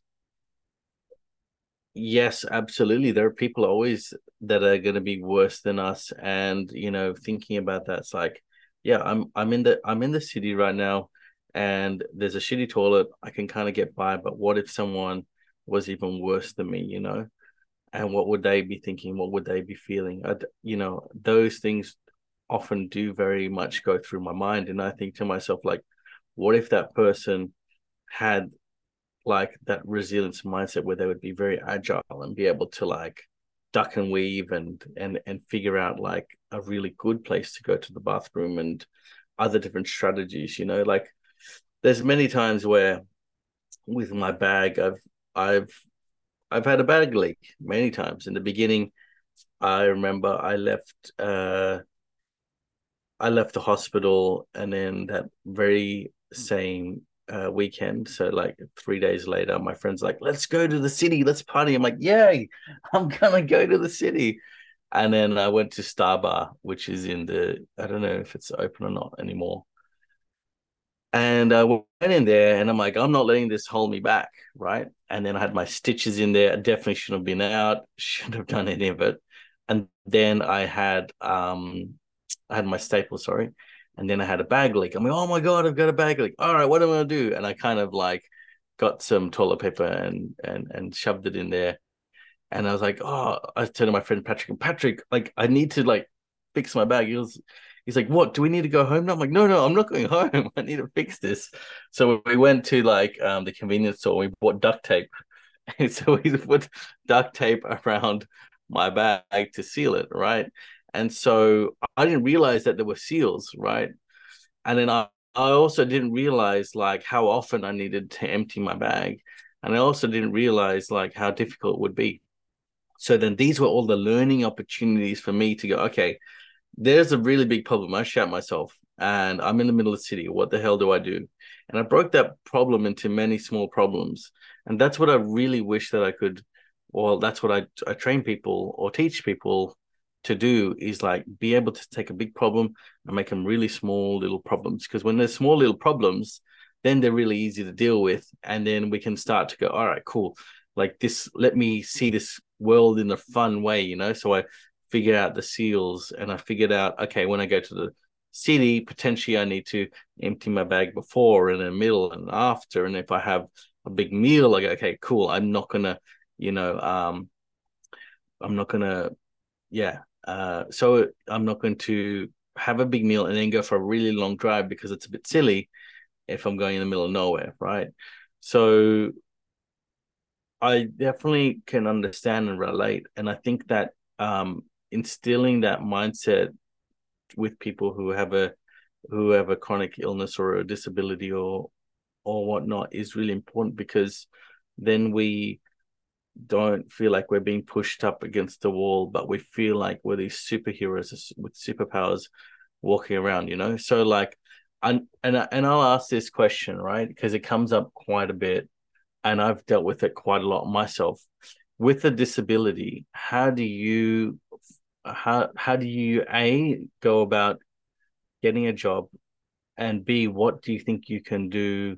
yes 1.94 2.44
absolutely 2.50 3.12
there 3.12 3.28
are 3.28 3.34
people 3.34 3.66
always 3.66 4.14
that 4.42 4.64
are 4.64 4.78
going 4.80 4.96
to 4.96 5.02
be 5.02 5.22
worse 5.22 5.62
than 5.62 5.80
us 5.80 6.12
and 6.22 6.72
you 6.74 6.92
know 6.92 7.14
thinking 7.14 7.58
about 7.58 7.86
that's 7.86 8.14
like 8.14 8.42
yeah 8.84 9.00
i'm 9.04 9.26
i'm 9.36 9.54
in 9.54 9.64
the 9.64 9.80
i'm 9.86 10.02
in 10.04 10.12
the 10.12 10.20
city 10.22 10.56
right 10.56 10.76
now 10.76 11.10
and 11.54 12.04
there's 12.16 12.36
a 12.36 12.40
shitty 12.40 12.68
toilet 12.68 13.08
i 13.22 13.30
can 13.30 13.48
kind 13.48 13.70
of 13.70 13.76
get 13.76 13.96
by 13.96 14.18
but 14.18 14.38
what 14.38 14.58
if 14.58 14.70
someone 14.72 15.24
was 15.66 15.90
even 15.90 16.20
worse 16.20 16.54
than 16.54 16.70
me, 16.70 16.82
you 16.82 17.00
know? 17.00 17.28
And 17.92 18.12
what 18.12 18.28
would 18.28 18.44
they 18.44 18.62
be 18.62 18.80
thinking? 18.80 19.18
What 19.18 19.32
would 19.32 19.46
they 19.46 19.62
be 19.62 19.76
feeling? 19.76 20.24
I, 20.26 20.36
you 20.64 20.78
know, 20.78 21.08
those 21.14 21.60
things 21.60 21.96
often 22.50 22.88
do 22.88 23.14
very 23.14 23.50
much 23.50 23.84
go 23.84 24.00
through 24.00 24.22
my 24.22 24.34
mind. 24.34 24.68
And 24.68 24.82
I 24.82 24.92
think 24.92 25.16
to 25.16 25.26
myself, 25.26 25.62
like, 25.64 25.82
what 26.36 26.56
if 26.56 26.70
that 26.70 26.94
person 26.96 27.54
had 28.10 28.52
like 29.26 29.52
that 29.66 29.82
resilience 29.86 30.42
mindset 30.42 30.84
where 30.84 30.96
they 30.96 31.06
would 31.06 31.22
be 31.22 31.32
very 31.32 31.60
agile 31.66 32.02
and 32.10 32.36
be 32.36 32.48
able 32.48 32.68
to 32.68 32.86
like 32.86 33.22
duck 33.72 33.98
and 33.98 34.12
weave 34.12 34.52
and 34.52 34.84
and 34.98 35.20
and 35.26 35.42
figure 35.50 35.78
out 35.78 36.00
like 36.00 36.28
a 36.52 36.62
really 36.62 36.94
good 36.98 37.24
place 37.24 37.54
to 37.54 37.64
go 37.64 37.78
to 37.78 37.94
the 37.94 38.00
bathroom 38.00 38.60
and 38.60 38.86
other 39.40 39.58
different 39.60 39.88
strategies 39.88 40.60
you 40.60 40.66
know 40.66 40.84
like 40.84 41.08
there's 41.82 42.04
many 42.04 42.28
times 42.28 42.66
where 42.66 43.02
with 43.88 44.12
my 44.12 44.32
bag 44.32 44.78
i've 44.78 45.00
I've 45.36 45.70
I've 46.52 46.66
had 46.66 46.80
a 46.80 46.84
bag 46.84 47.16
leak 47.16 47.40
many 47.60 47.92
times. 47.92 48.28
In 48.28 48.34
the 48.34 48.40
beginning, 48.40 48.92
I 49.60 49.84
remember 49.86 50.30
I 50.40 50.56
left 50.56 51.12
uh 51.20 51.80
I 53.20 53.30
left 53.30 53.54
the 53.54 53.62
hospital, 53.62 54.48
and 54.54 54.72
then 54.72 55.08
that 55.08 55.26
very 55.46 56.14
same 56.34 57.02
uh, 57.30 57.50
weekend, 57.52 58.10
so 58.10 58.30
like 58.30 58.58
three 58.80 59.00
days 59.00 59.28
later, 59.28 59.58
my 59.60 59.74
friend's 59.76 60.02
like, 60.02 60.18
"Let's 60.22 60.46
go 60.46 60.68
to 60.68 60.80
the 60.80 60.90
city, 60.90 61.24
let's 61.24 61.42
party." 61.44 61.76
I'm 61.76 61.82
like, 61.82 61.98
"Yay, 62.00 62.50
I'm 62.94 63.10
gonna 63.10 63.42
go 63.42 63.66
to 63.66 63.78
the 63.78 63.90
city." 63.90 64.40
And 64.92 65.14
then 65.14 65.38
I 65.38 65.48
went 65.50 65.72
to 65.74 65.82
Starbar, 65.82 66.52
which 66.62 66.90
is 66.90 67.06
in 67.06 67.26
the 67.26 67.66
I 67.78 67.88
don't 67.88 68.02
know 68.02 68.14
if 68.14 68.36
it's 68.36 68.52
open 68.52 68.86
or 68.88 68.92
not 68.92 69.16
anymore. 69.20 69.66
And 71.12 71.54
I 71.54 71.64
went 71.64 71.86
in 72.02 72.26
there 72.26 72.60
and 72.60 72.70
I'm 72.70 72.78
like, 72.78 72.98
I'm 72.98 73.12
not 73.12 73.26
letting 73.28 73.48
this 73.48 73.68
hold 73.68 73.92
me 73.92 74.00
back. 74.00 74.30
Right. 74.56 74.88
And 75.10 75.26
then 75.26 75.36
I 75.36 75.40
had 75.40 75.54
my 75.54 75.66
stitches 75.66 76.20
in 76.20 76.34
there. 76.34 76.54
I 76.54 76.56
definitely 76.56 76.96
shouldn't 76.96 77.20
have 77.22 77.26
been 77.26 77.42
out, 77.42 77.88
shouldn't 77.98 78.36
have 78.36 78.48
done 78.48 78.68
any 78.68 78.88
of 78.88 79.02
it. 79.02 79.22
And 79.70 79.88
then 80.06 80.42
I 80.42 80.66
had 80.66 81.12
um 81.22 81.96
I 82.50 82.56
had 82.58 82.66
my 82.66 82.78
staple, 82.78 83.18
sorry. 83.18 83.52
And 83.98 84.10
then 84.10 84.22
I 84.22 84.26
had 84.26 84.42
a 84.42 84.46
bag 84.46 84.76
leak. 84.76 84.96
I'm 84.96 85.04
like, 85.04 85.14
oh 85.14 85.28
my 85.28 85.40
God, 85.40 85.66
I've 85.66 85.76
got 85.76 85.90
a 85.90 85.94
bag 85.94 86.20
leak. 86.20 86.36
All 86.40 86.54
right, 86.54 86.66
what 86.66 86.82
am 86.82 86.90
I 86.90 86.94
gonna 86.94 87.06
do? 87.06 87.34
And 87.36 87.46
I 87.46 87.54
kind 87.54 87.80
of 87.80 87.94
like 87.94 88.24
got 88.78 89.02
some 89.04 89.32
toilet 89.32 89.60
paper 89.60 89.86
and 89.86 90.36
and 90.44 90.72
and 90.72 90.96
shoved 90.96 91.28
it 91.28 91.36
in 91.36 91.50
there. 91.50 91.80
And 92.52 92.68
I 92.68 92.74
was 92.74 92.82
like, 92.82 93.00
oh, 93.02 93.40
I 93.56 93.66
turned 93.66 93.88
to 93.88 93.92
my 93.92 94.02
friend 94.02 94.24
Patrick, 94.26 94.50
and 94.50 94.60
Patrick, 94.60 95.02
like 95.12 95.34
I 95.38 95.48
need 95.48 95.72
to 95.72 95.84
like 95.84 96.08
fix 96.56 96.76
my 96.76 96.86
bag. 96.86 97.08
He 97.08 97.18
was 97.18 97.42
he's 97.86 97.96
like, 97.96 98.08
"What? 98.08 98.34
Do 98.34 98.42
we 98.42 98.50
need 98.50 98.64
to 98.64 98.70
go 98.70 98.86
home?" 98.86 99.06
now?" 99.06 99.14
I'm 99.14 99.20
like, 99.20 99.30
"No, 99.32 99.48
no, 99.48 99.66
I'm 99.66 99.74
not 99.76 99.90
going 99.90 100.06
home. 100.10 100.50
I 100.56 100.62
need 100.62 100.78
to 100.78 100.88
fix 100.96 101.20
this." 101.20 101.52
So 101.92 102.22
we 102.26 102.36
went 102.38 102.66
to 102.66 102.84
like 102.84 103.20
um, 103.22 103.44
the 103.46 103.52
convenience 103.52 104.00
store. 104.00 104.18
We 104.18 104.32
bought 104.40 104.62
duct 104.62 104.86
tape, 104.86 105.10
and 105.80 105.92
so 105.94 106.20
we 106.24 106.38
put 106.38 106.70
duct 107.08 107.36
tape 107.36 107.64
around 107.66 108.28
my 108.70 108.90
bag 108.90 109.54
to 109.54 109.64
seal 109.64 109.96
it, 109.96 110.08
right? 110.12 110.52
And 110.94 111.12
so 111.12 111.76
I 111.98 112.06
didn't 112.06 112.24
realize 112.24 112.66
that 112.66 112.78
there 112.78 112.86
were 112.86 112.96
seals, 112.96 113.52
right? 113.58 113.90
And 114.66 114.78
then 114.78 114.90
I, 114.90 115.08
I 115.36 115.50
also 115.50 115.84
didn't 115.86 116.12
realize 116.12 116.76
like 116.76 117.04
how 117.04 117.28
often 117.28 117.66
I 117.66 117.72
needed 117.72 118.12
to 118.12 118.28
empty 118.30 118.60
my 118.60 118.76
bag, 118.76 119.20
and 119.64 119.74
I 119.74 119.80
also 119.80 120.08
didn't 120.08 120.32
realize 120.32 120.92
like 120.92 121.14
how 121.14 121.32
difficult 121.32 121.76
it 121.76 121.82
would 121.82 121.96
be. 121.96 122.22
So 123.00 123.18
then 123.18 123.36
these 123.36 123.60
were 123.60 123.68
all 123.68 123.86
the 123.86 123.98
learning 123.98 124.46
opportunities 124.46 125.20
for 125.20 125.34
me 125.34 125.56
to 125.56 125.68
go, 125.68 125.76
okay, 125.88 126.20
there's 126.78 127.12
a 127.12 127.18
really 127.18 127.46
big 127.46 127.66
problem. 127.66 127.94
I 127.94 128.04
shout 128.04 128.30
myself 128.30 128.78
and 128.98 129.42
I'm 129.42 129.60
in 129.60 129.68
the 129.68 129.74
middle 129.74 129.94
of 129.94 130.00
the 130.00 130.04
city. 130.04 130.30
What 130.30 130.52
the 130.52 130.62
hell 130.62 130.78
do 130.78 130.92
I 130.92 131.00
do? 131.00 131.28
And 131.70 131.80
I 131.80 131.82
broke 131.82 132.12
that 132.14 132.36
problem 132.46 132.86
into 132.86 133.10
many 133.10 133.38
small 133.38 133.68
problems. 133.68 134.32
And 134.66 134.80
that's 134.80 135.00
what 135.00 135.10
I 135.10 135.16
really 135.16 135.62
wish 135.62 135.92
that 135.92 136.04
I 136.04 136.12
could, 136.12 136.44
well, 136.92 137.20
that's 137.20 137.44
what 137.44 137.52
I, 137.52 137.66
I 137.90 137.94
train 137.94 138.22
people 138.24 138.74
or 138.78 138.92
teach 138.92 139.26
people 139.26 139.76
to 140.24 140.36
do 140.36 140.76
is 140.78 141.04
like 141.04 141.26
be 141.40 141.56
able 141.56 141.72
to 141.72 141.90
take 141.90 142.10
a 142.10 142.14
big 142.14 142.34
problem 142.34 142.74
and 143.06 143.16
make 143.16 143.30
them 143.30 143.46
really 143.46 143.68
small 143.68 144.20
little 144.20 144.40
problems. 144.40 144.88
Because 144.88 145.04
when 145.04 145.18
there's 145.18 145.36
small 145.36 145.58
little 145.58 145.76
problems, 145.76 146.42
then 146.84 147.00
they're 147.00 147.12
really 147.12 147.38
easy 147.38 147.64
to 147.64 147.72
deal 147.72 148.02
with. 148.02 148.28
And 148.44 148.66
then 148.66 148.90
we 148.90 149.00
can 149.00 149.18
start 149.18 149.50
to 149.50 149.58
go, 149.58 149.68
all 149.68 149.88
right, 149.88 150.04
cool. 150.06 150.38
Like 150.76 151.00
this, 151.00 151.30
let 151.34 151.56
me 151.56 151.82
see 151.82 152.10
this 152.10 152.40
world 152.60 153.00
in 153.00 153.12
a 153.12 153.18
fun 153.18 153.62
way, 153.64 153.82
you 153.82 153.96
know? 153.96 154.14
So 154.14 154.34
I 154.34 154.44
figured 154.92 155.16
out 155.16 155.36
the 155.36 155.42
seals 155.42 156.12
and 156.18 156.32
I 156.32 156.38
figured 156.38 156.72
out, 156.72 157.00
okay, 157.04 157.26
when 157.26 157.42
I 157.42 157.46
go 157.46 157.60
to 157.60 157.74
the 157.74 157.90
city, 158.32 158.82
potentially 158.82 159.38
I 159.38 159.46
need 159.46 159.66
to 159.68 159.88
empty 160.22 160.50
my 160.50 160.64
bag 160.64 160.94
before 160.94 161.50
and 161.50 161.62
in 161.62 161.68
the 161.68 161.72
middle 161.72 162.12
and 162.12 162.30
after. 162.32 162.86
And 162.86 162.96
if 162.96 163.12
I 163.12 163.20
have 163.20 163.46
a 163.86 163.90
big 163.90 164.12
meal, 164.12 164.50
like, 164.50 164.64
okay, 164.64 164.98
cool, 165.02 165.30
I'm 165.30 165.52
not 165.52 165.70
gonna, 165.70 166.00
you 166.38 166.52
know, 166.52 166.80
um, 166.80 167.30
I'm 168.42 168.56
not 168.56 168.70
gonna, 168.70 169.12
yeah. 169.70 170.00
Uh, 170.24 170.66
so 170.72 171.08
I'm 171.28 171.46
not 171.46 171.60
going 171.60 171.78
to 171.78 172.30
have 172.58 172.80
a 172.80 172.86
big 172.86 173.06
meal 173.06 173.26
and 173.26 173.36
then 173.36 173.50
go 173.50 173.62
for 173.62 173.76
a 173.76 173.84
really 173.84 174.12
long 174.12 174.38
drive 174.38 174.70
because 174.70 174.92
it's 174.92 175.06
a 175.06 175.12
bit 175.12 175.28
silly 175.28 175.70
if 176.28 176.46
I'm 176.46 176.58
going 176.58 176.76
in 176.76 176.80
the 176.82 176.86
middle 176.86 177.06
of 177.06 177.12
nowhere, 177.12 177.56
right? 177.60 177.88
So 178.40 179.12
I 180.62 180.84
definitely 180.84 181.62
can 181.66 181.88
understand 181.88 182.48
and 182.48 182.60
relate. 182.60 183.06
And 183.18 183.30
I 183.30 183.36
think 183.36 183.68
that 183.68 183.92
um, 184.20 184.64
instilling 184.92 185.62
that 185.62 185.80
mindset 185.80 186.50
with 187.36 187.60
people 187.60 187.94
who 187.94 188.10
have 188.10 188.34
a 188.34 188.54
who 189.10 189.32
have 189.32 189.50
a 189.50 189.58
chronic 189.58 189.96
illness 190.00 190.40
or 190.40 190.56
a 190.56 190.68
disability 190.68 191.32
or 191.32 191.70
or 192.24 192.46
whatnot 192.46 192.96
is 192.96 193.16
really 193.16 193.34
important 193.34 193.76
because 193.76 194.28
then 194.78 195.12
we 195.12 195.60
don't 196.48 196.92
feel 196.92 197.12
like 197.12 197.30
we're 197.30 197.40
being 197.40 197.64
pushed 197.64 198.04
up 198.04 198.24
against 198.24 198.62
the 198.62 198.72
wall, 198.72 199.08
but 199.08 199.28
we 199.28 199.40
feel 199.40 199.76
like 199.76 200.00
we're 200.04 200.16
these 200.16 200.46
superheroes 200.50 201.32
with 201.38 201.54
superpowers 201.54 202.24
walking 202.82 203.18
around, 203.18 203.48
you 203.50 203.56
know? 203.56 203.78
So 203.78 204.04
like 204.04 204.38
and 204.82 205.08
and 205.24 205.48
and 205.52 205.66
I'll 205.66 205.84
ask 205.84 206.10
this 206.10 206.30
question, 206.30 206.78
right? 206.78 207.08
Because 207.08 207.34
it 207.34 207.40
comes 207.40 207.72
up 207.72 207.94
quite 207.94 208.30
a 208.30 208.34
bit 208.34 208.70
and 209.24 209.42
I've 209.42 209.66
dealt 209.66 209.86
with 209.86 210.04
it 210.04 210.14
quite 210.16 210.42
a 210.42 210.48
lot 210.48 210.66
myself. 210.66 211.22
With 211.80 212.06
a 212.06 212.12
disability, 212.12 213.06
how 213.12 213.50
do 213.50 213.64
you 213.64 214.40
how 215.06 215.50
how 215.56 215.76
do 215.76 215.88
you 215.88 216.24
a 216.32 216.80
go 217.02 217.22
about 217.22 217.60
getting 218.42 218.68
a 218.68 218.74
job 218.74 219.08
and 219.78 220.06
b 220.06 220.28
what 220.28 220.62
do 220.62 220.72
you 220.74 220.80
think 220.80 221.10
you 221.10 221.22
can 221.22 221.50
do 221.50 221.98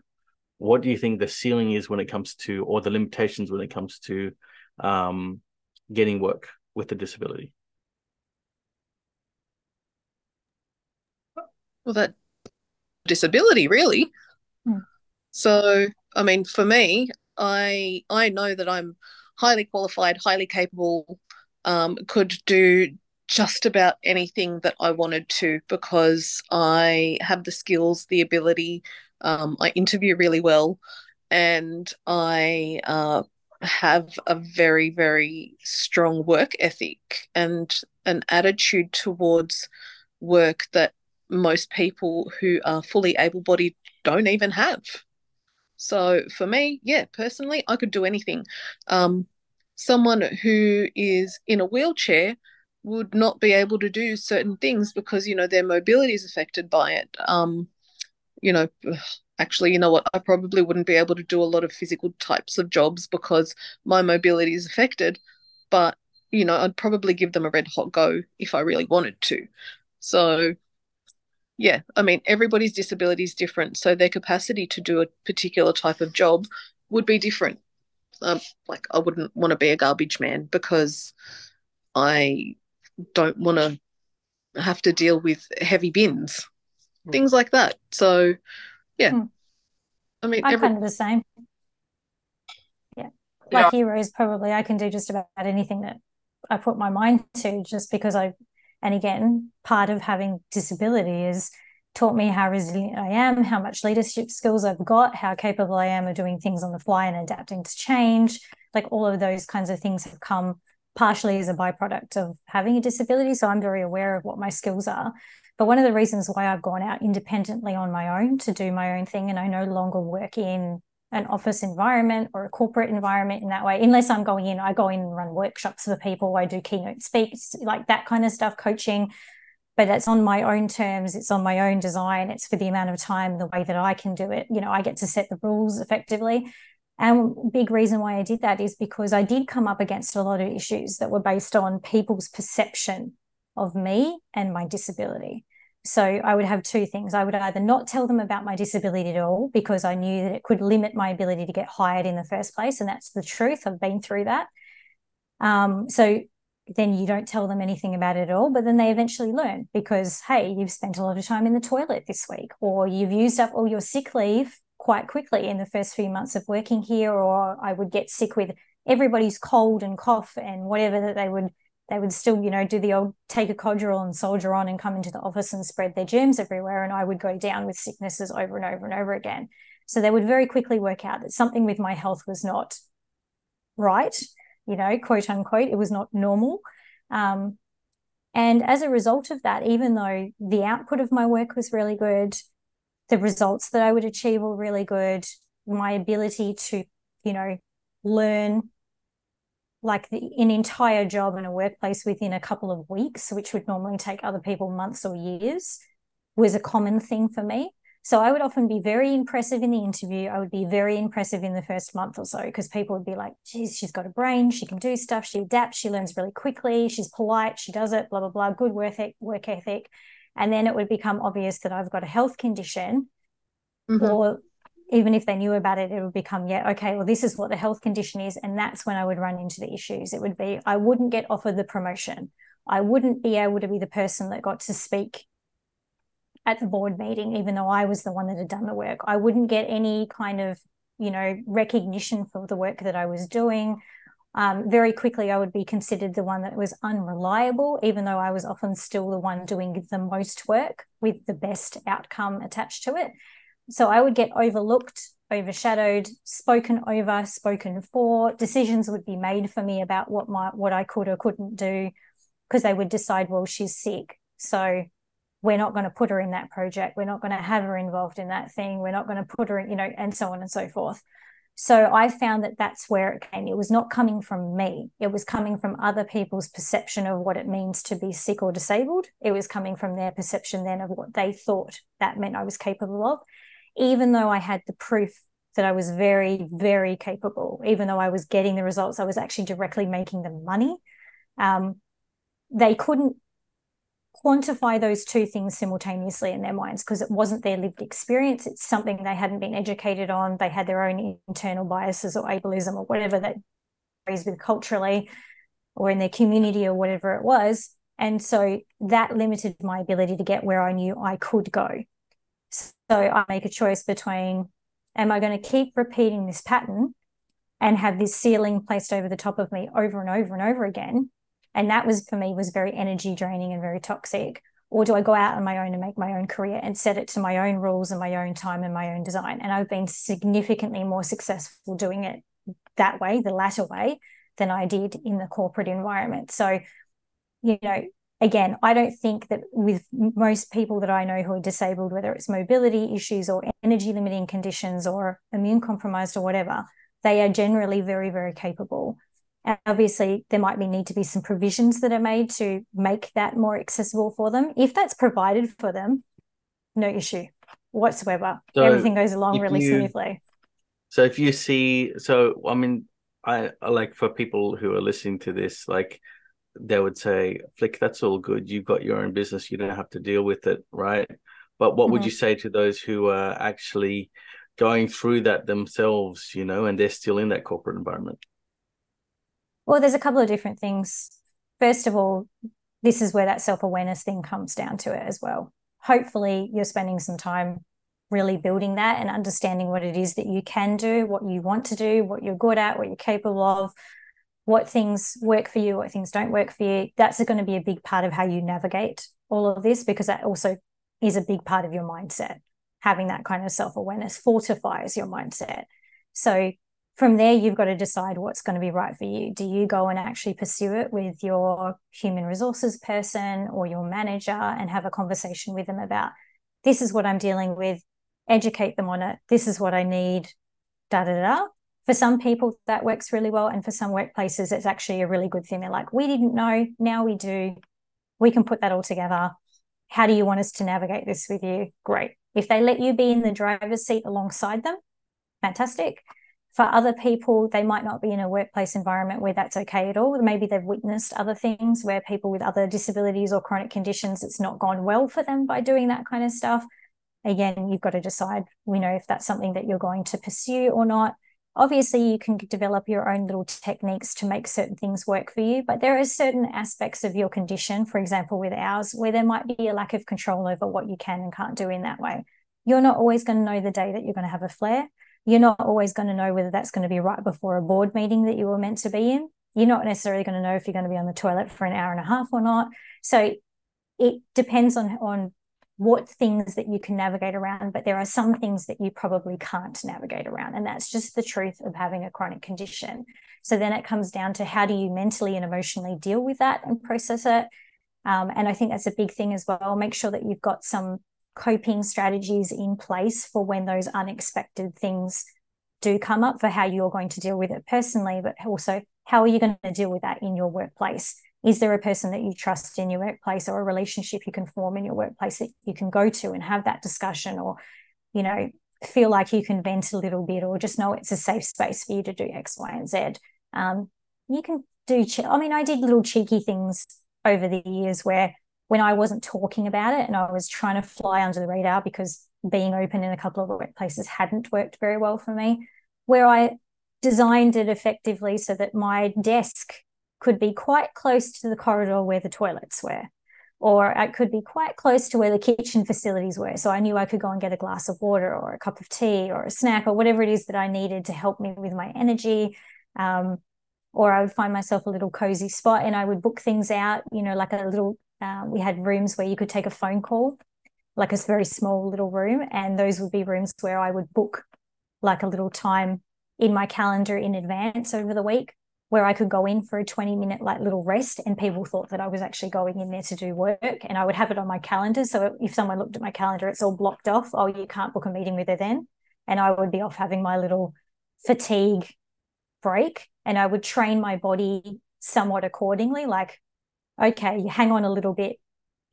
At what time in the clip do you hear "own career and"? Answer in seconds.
326.13-326.77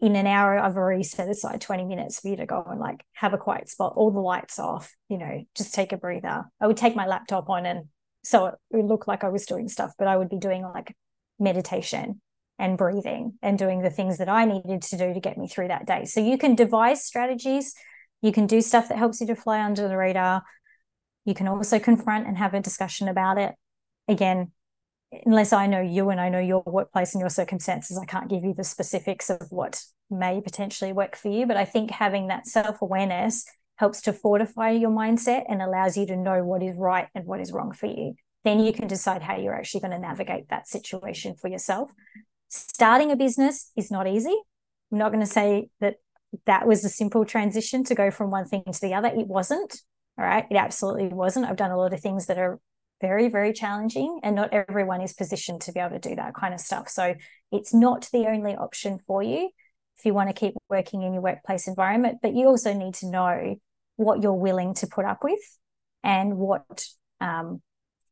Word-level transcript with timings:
In 0.00 0.16
an 0.16 0.26
hour, 0.26 0.58
I've 0.58 0.76
already 0.76 1.04
set 1.04 1.28
aside 1.28 1.60
20 1.60 1.84
minutes 1.84 2.18
for 2.18 2.26
you 2.26 2.34
to 2.38 2.46
go 2.46 2.66
and 2.68 2.80
like 2.80 3.04
have 3.12 3.34
a 3.34 3.38
quiet 3.38 3.68
spot, 3.68 3.92
all 3.94 4.10
the 4.10 4.18
lights 4.18 4.58
off, 4.58 4.92
you 5.08 5.16
know, 5.16 5.44
just 5.54 5.74
take 5.74 5.92
a 5.92 5.96
breather. 5.96 6.42
I 6.60 6.66
would 6.66 6.76
take 6.76 6.96
my 6.96 7.06
laptop 7.06 7.48
on 7.48 7.66
and 7.66 7.84
so 8.22 8.46
it 8.46 8.56
would 8.70 8.86
look 8.86 9.06
like 9.06 9.24
I 9.24 9.28
was 9.28 9.46
doing 9.46 9.68
stuff, 9.68 9.92
but 9.98 10.08
I 10.08 10.16
would 10.16 10.28
be 10.28 10.38
doing 10.38 10.62
like 10.62 10.96
meditation 11.38 12.20
and 12.58 12.78
breathing 12.78 13.34
and 13.42 13.58
doing 13.58 13.82
the 13.82 13.90
things 13.90 14.18
that 14.18 14.28
I 14.28 14.44
needed 14.44 14.82
to 14.82 14.96
do 14.96 15.12
to 15.12 15.20
get 15.20 15.38
me 15.38 15.48
through 15.48 15.68
that 15.68 15.86
day. 15.86 16.04
So 16.04 16.20
you 16.20 16.38
can 16.38 16.54
devise 16.54 17.04
strategies. 17.04 17.74
You 18.20 18.32
can 18.32 18.46
do 18.46 18.60
stuff 18.60 18.88
that 18.88 18.98
helps 18.98 19.20
you 19.20 19.26
to 19.28 19.34
fly 19.34 19.60
under 19.62 19.88
the 19.88 19.96
radar. 19.96 20.42
You 21.24 21.34
can 21.34 21.48
also 21.48 21.78
confront 21.78 22.26
and 22.26 22.38
have 22.38 22.54
a 22.54 22.60
discussion 22.60 23.08
about 23.08 23.38
it. 23.38 23.54
Again, 24.08 24.52
unless 25.26 25.52
I 25.52 25.66
know 25.66 25.80
you 25.80 26.10
and 26.10 26.20
I 26.20 26.28
know 26.28 26.38
your 26.38 26.62
workplace 26.64 27.14
and 27.14 27.20
your 27.20 27.30
circumstances, 27.30 27.98
I 27.98 28.04
can't 28.04 28.30
give 28.30 28.44
you 28.44 28.54
the 28.54 28.64
specifics 28.64 29.30
of 29.30 29.42
what 29.50 29.82
may 30.10 30.40
potentially 30.40 30.92
work 30.92 31.16
for 31.16 31.28
you. 31.28 31.46
But 31.46 31.56
I 31.56 31.64
think 31.64 31.90
having 31.90 32.28
that 32.28 32.46
self 32.46 32.80
awareness 32.82 33.44
helps 33.76 34.02
to 34.02 34.12
fortify 34.12 34.70
your 34.70 34.90
mindset 34.90 35.44
and 35.48 35.62
allows 35.62 35.96
you 35.96 36.06
to 36.06 36.16
know 36.16 36.44
what 36.44 36.62
is 36.62 36.76
right 36.76 37.08
and 37.14 37.26
what 37.26 37.40
is 37.40 37.52
wrong 37.52 37.72
for 37.72 37.86
you. 37.86 38.14
Then 38.44 38.60
you 38.60 38.72
can 38.72 38.86
decide 38.86 39.22
how 39.22 39.36
you're 39.36 39.54
actually 39.54 39.80
going 39.80 39.92
to 39.92 39.98
navigate 39.98 40.48
that 40.48 40.68
situation 40.68 41.34
for 41.34 41.48
yourself. 41.48 41.90
Starting 42.48 43.10
a 43.10 43.16
business 43.16 43.70
is 43.76 43.90
not 43.90 44.06
easy. 44.06 44.36
I'm 44.90 44.98
not 44.98 45.12
going 45.12 45.24
to 45.24 45.30
say 45.30 45.68
that 45.80 45.96
that 46.46 46.66
was 46.66 46.84
a 46.84 46.88
simple 46.88 47.24
transition 47.24 47.84
to 47.84 47.94
go 47.94 48.10
from 48.10 48.30
one 48.30 48.46
thing 48.46 48.64
to 48.70 48.80
the 48.80 48.94
other. 48.94 49.08
It 49.08 49.26
wasn't. 49.26 49.80
All 50.18 50.24
right. 50.24 50.46
It 50.50 50.56
absolutely 50.56 51.08
wasn't. 51.08 51.46
I've 51.46 51.56
done 51.56 51.70
a 51.70 51.78
lot 51.78 51.92
of 51.92 52.00
things 52.00 52.26
that 52.26 52.38
are 52.38 52.60
very, 53.00 53.28
very 53.28 53.52
challenging, 53.52 54.20
and 54.22 54.36
not 54.36 54.52
everyone 54.52 55.00
is 55.00 55.12
positioned 55.12 55.60
to 55.62 55.72
be 55.72 55.80
able 55.80 55.98
to 55.98 56.08
do 56.08 56.14
that 56.14 56.34
kind 56.34 56.54
of 56.54 56.60
stuff. 56.60 56.88
So 56.88 57.14
it's 57.50 57.74
not 57.74 58.08
the 58.12 58.26
only 58.26 58.54
option 58.54 59.00
for 59.06 59.22
you 59.22 59.50
if 60.02 60.06
you 60.06 60.14
want 60.14 60.28
to 60.28 60.34
keep 60.34 60.54
working 60.68 61.02
in 61.02 61.12
your 61.12 61.22
workplace 61.22 61.68
environment, 61.68 62.18
but 62.20 62.34
you 62.34 62.46
also 62.46 62.74
need 62.74 62.94
to 62.94 63.08
know 63.08 63.54
what 63.94 64.20
you're 64.20 64.32
willing 64.32 64.74
to 64.74 64.88
put 64.88 65.04
up 65.04 65.22
with 65.22 65.38
and 66.02 66.36
what 66.36 66.86
um, 67.20 67.62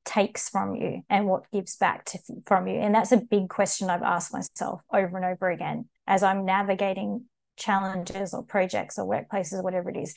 takes 0.04 0.48
from 0.48 0.76
you 0.76 1.02
and 1.10 1.26
what 1.26 1.50
gives 1.50 1.74
back 1.74 2.04
to, 2.04 2.18
from 2.46 2.68
you. 2.68 2.76
And 2.76 2.94
that's 2.94 3.10
a 3.10 3.16
big 3.16 3.48
question 3.48 3.90
I've 3.90 4.04
asked 4.04 4.32
myself 4.32 4.82
over 4.92 5.16
and 5.16 5.26
over 5.26 5.50
again 5.50 5.88
as 6.06 6.22
I'm 6.22 6.44
navigating 6.44 7.24
challenges 7.56 8.32
or 8.34 8.44
projects 8.44 8.96
or 8.96 9.08
workplaces, 9.08 9.54
or 9.54 9.62
whatever 9.62 9.90
it 9.90 9.96
is. 9.96 10.14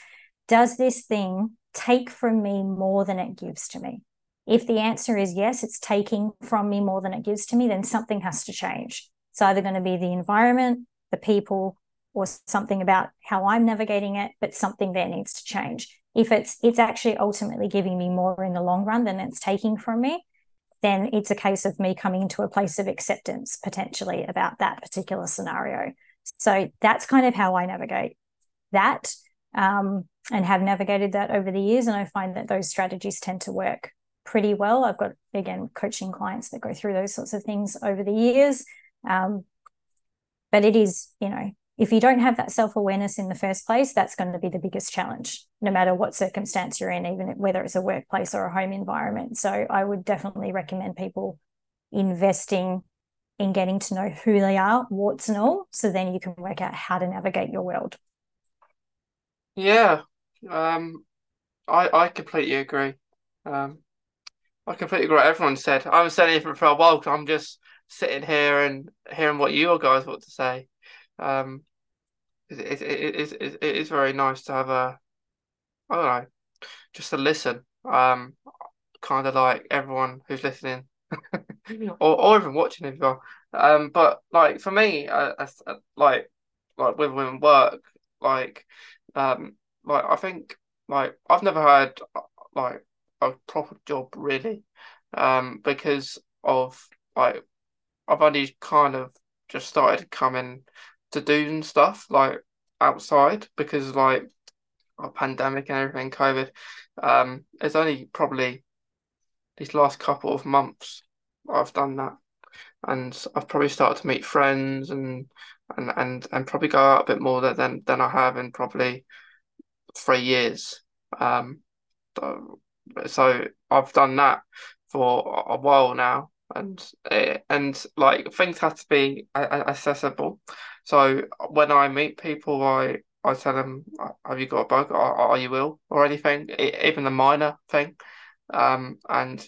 Does 0.47 0.77
this 0.77 1.01
thing 1.05 1.57
take 1.73 2.11
from 2.11 2.43
me 2.43 2.61
more 2.61 3.03
than 3.03 3.17
it 3.17 3.35
gives 3.35 3.67
to 3.69 3.79
me? 3.79 4.03
If 4.45 4.67
the 4.67 4.77
answer 4.77 5.17
is 5.17 5.33
yes, 5.33 5.63
it's 5.63 5.79
taking 5.79 6.33
from 6.43 6.69
me 6.69 6.81
more 6.81 7.01
than 7.01 7.13
it 7.13 7.25
gives 7.25 7.47
to 7.47 7.55
me, 7.55 7.67
then 7.67 7.83
something 7.83 8.21
has 8.21 8.43
to 8.43 8.53
change. 8.53 9.09
It's 9.31 9.41
either 9.41 9.63
going 9.63 9.73
to 9.73 9.81
be 9.81 9.97
the 9.97 10.13
environment, 10.13 10.85
the 11.13 11.17
people 11.17 11.77
or 12.13 12.25
something 12.47 12.81
about 12.81 13.09
how 13.23 13.45
I'm 13.47 13.65
navigating 13.65 14.15
it, 14.17 14.31
but 14.41 14.53
something 14.53 14.91
there 14.91 15.07
needs 15.07 15.33
to 15.35 15.43
change. 15.43 15.87
If 16.15 16.31
it's 16.31 16.57
it's 16.61 16.79
actually 16.79 17.17
ultimately 17.17 17.67
giving 17.67 17.97
me 17.97 18.09
more 18.09 18.43
in 18.43 18.53
the 18.53 18.61
long 18.61 18.83
run 18.83 19.03
than 19.05 19.19
it's 19.19 19.39
taking 19.39 19.77
from 19.77 20.01
me, 20.01 20.25
then 20.81 21.09
it's 21.13 21.31
a 21.31 21.35
case 21.35 21.65
of 21.65 21.79
me 21.79 21.95
coming 21.95 22.27
to 22.29 22.41
a 22.41 22.49
place 22.49 22.77
of 22.77 22.87
acceptance 22.87 23.57
potentially 23.63 24.25
about 24.25 24.59
that 24.59 24.81
particular 24.81 25.27
scenario. 25.27 25.93
So 26.39 26.69
that's 26.81 27.05
kind 27.05 27.25
of 27.25 27.33
how 27.33 27.55
I 27.55 27.65
navigate 27.65 28.17
that 28.71 29.13
um, 29.55 30.05
and 30.31 30.45
have 30.45 30.61
navigated 30.61 31.13
that 31.13 31.31
over 31.31 31.51
the 31.51 31.61
years. 31.61 31.87
And 31.87 31.95
I 31.95 32.05
find 32.05 32.35
that 32.35 32.47
those 32.47 32.69
strategies 32.69 33.19
tend 33.19 33.41
to 33.41 33.51
work 33.51 33.91
pretty 34.25 34.53
well. 34.53 34.83
I've 34.83 34.97
got, 34.97 35.11
again, 35.33 35.69
coaching 35.73 36.11
clients 36.11 36.49
that 36.49 36.61
go 36.61 36.73
through 36.73 36.93
those 36.93 37.13
sorts 37.13 37.33
of 37.33 37.43
things 37.43 37.77
over 37.81 38.03
the 38.03 38.13
years. 38.13 38.65
Um, 39.07 39.45
but 40.53 40.63
it 40.63 40.75
is, 40.75 41.09
you 41.19 41.29
know, 41.29 41.51
if 41.79 41.91
you 41.91 41.99
don't 41.99 42.19
have 42.19 42.37
that 42.37 42.51
self 42.51 42.75
awareness 42.75 43.17
in 43.17 43.27
the 43.27 43.33
first 43.33 43.65
place, 43.65 43.91
that's 43.91 44.15
going 44.15 44.33
to 44.33 44.37
be 44.39 44.49
the 44.49 44.59
biggest 44.59 44.93
challenge, 44.93 45.43
no 45.61 45.71
matter 45.71 45.95
what 45.95 46.13
circumstance 46.13 46.79
you're 46.79 46.91
in, 46.91 47.07
even 47.07 47.29
whether 47.37 47.63
it's 47.63 47.75
a 47.75 47.81
workplace 47.81 48.35
or 48.35 48.45
a 48.45 48.53
home 48.53 48.71
environment. 48.71 49.35
So 49.35 49.65
I 49.67 49.83
would 49.83 50.05
definitely 50.05 50.51
recommend 50.51 50.95
people 50.95 51.39
investing 51.91 52.83
in 53.39 53.51
getting 53.51 53.79
to 53.79 53.95
know 53.95 54.09
who 54.09 54.39
they 54.39 54.57
are, 54.59 54.85
warts 54.91 55.27
and 55.27 55.39
all, 55.39 55.67
so 55.71 55.91
then 55.91 56.13
you 56.13 56.19
can 56.19 56.35
work 56.37 56.61
out 56.61 56.75
how 56.75 56.99
to 56.99 57.07
navigate 57.07 57.49
your 57.49 57.63
world. 57.63 57.97
Yeah, 59.55 60.01
um, 60.47 61.03
I 61.67 61.89
I 61.91 62.07
completely 62.09 62.57
agree. 62.57 62.93
Um, 63.43 63.79
I 64.67 64.75
completely 64.75 65.05
agree. 65.07 65.17
Everyone 65.17 65.57
said. 65.57 65.87
I 65.87 65.97
haven't 65.97 66.11
said 66.11 66.29
anything 66.29 66.53
for 66.53 66.65
a 66.65 66.75
while. 66.75 67.01
I'm 67.07 67.25
just 67.25 67.57
sitting 67.93 68.23
here 68.23 68.61
and 68.61 68.89
hearing 69.11 69.37
what 69.37 69.53
you 69.53 69.77
guys 69.79 70.05
want 70.05 70.23
to 70.23 70.31
say. 70.31 70.67
Um, 71.19 71.63
it, 72.49 72.59
it, 72.59 72.81
it, 72.81 73.31
it, 73.41 73.57
it, 73.61 73.75
is 73.77 73.89
very 73.89 74.13
nice 74.13 74.43
to 74.43 74.53
have 74.53 74.69
a 74.69 74.99
I 75.89 75.95
don't 75.95 76.05
know 76.05 76.25
just 76.93 77.09
to 77.11 77.17
listen 77.17 77.63
um 77.85 78.33
kind 79.01 79.27
of 79.27 79.35
like 79.35 79.67
everyone 79.69 80.21
who's 80.27 80.43
listening 80.43 80.85
or 81.99 82.21
or 82.21 82.37
even 82.37 82.53
watching 82.53 82.87
if 82.87 82.95
you're 82.97 83.19
um 83.53 83.89
but 83.89 84.19
like 84.31 84.59
for 84.59 84.71
me 84.71 85.07
uh, 85.07 85.33
uh, 85.37 85.75
like 85.95 86.29
like 86.77 86.97
with 86.97 87.11
women 87.11 87.39
work 87.39 87.81
like 88.21 88.65
um 89.15 89.55
like 89.85 90.05
I 90.07 90.15
think 90.15 90.55
like 90.87 91.17
I've 91.29 91.43
never 91.43 91.61
had 91.61 91.99
like 92.55 92.85
a 93.21 93.31
proper 93.47 93.77
job 93.85 94.13
really 94.15 94.63
um 95.13 95.59
because 95.63 96.17
of 96.43 96.87
like 97.15 97.43
I've 98.07 98.21
only 98.21 98.55
kind 98.59 98.95
of 98.95 99.11
just 99.49 99.67
started 99.67 100.09
coming 100.11 100.63
to 101.11 101.21
do 101.21 101.61
stuff 101.61 102.07
like 102.09 102.39
outside 102.81 103.47
because 103.55 103.95
like 103.95 104.27
a 104.99 105.09
pandemic 105.09 105.69
and 105.69 105.77
everything 105.77 106.11
COVID 106.11 106.49
um 107.01 107.45
it's 107.61 107.75
only 107.75 108.09
probably 108.13 108.63
these 109.57 109.73
last 109.73 109.99
couple 109.99 110.33
of 110.33 110.45
months 110.45 111.03
I've 111.51 111.73
done 111.73 111.95
that 111.97 112.17
and 112.87 113.25
I've 113.35 113.47
probably 113.47 113.69
started 113.69 114.01
to 114.01 114.07
meet 114.07 114.25
friends 114.25 114.89
and 114.89 115.27
and 115.77 115.91
and, 115.95 116.27
and 116.31 116.47
probably 116.47 116.67
go 116.67 116.79
out 116.79 117.03
a 117.03 117.13
bit 117.13 117.21
more 117.21 117.41
than 117.41 117.83
than 117.85 118.01
I 118.01 118.09
have 118.09 118.37
in 118.37 118.51
probably 118.51 119.05
three 119.97 120.21
years. 120.21 120.81
Um, 121.19 121.59
so 123.05 123.47
I've 123.69 123.93
done 123.93 124.15
that 124.17 124.41
for 124.89 125.45
a 125.47 125.57
while 125.57 125.95
now, 125.95 126.29
and 126.55 126.83
eh, 127.09 127.39
and 127.49 127.83
like 127.97 128.33
things 128.33 128.59
have 128.59 128.75
to 128.75 128.85
be 128.89 129.27
accessible. 129.35 130.39
So 130.83 131.23
when 131.49 131.71
I 131.71 131.87
meet 131.87 132.17
people, 132.17 132.63
I 132.63 132.99
I 133.23 133.33
tell 133.35 133.53
them, 133.53 133.85
"Have 134.25 134.39
you 134.39 134.47
got 134.47 134.61
a 134.61 134.65
bug? 134.65 134.91
Are, 134.91 135.15
are 135.15 135.37
you 135.37 135.55
ill 135.55 135.79
or 135.89 136.05
anything?" 136.05 136.49
Even 136.49 137.03
the 137.05 137.11
minor 137.11 137.57
thing, 137.69 137.95
um, 138.53 138.99
and 139.09 139.47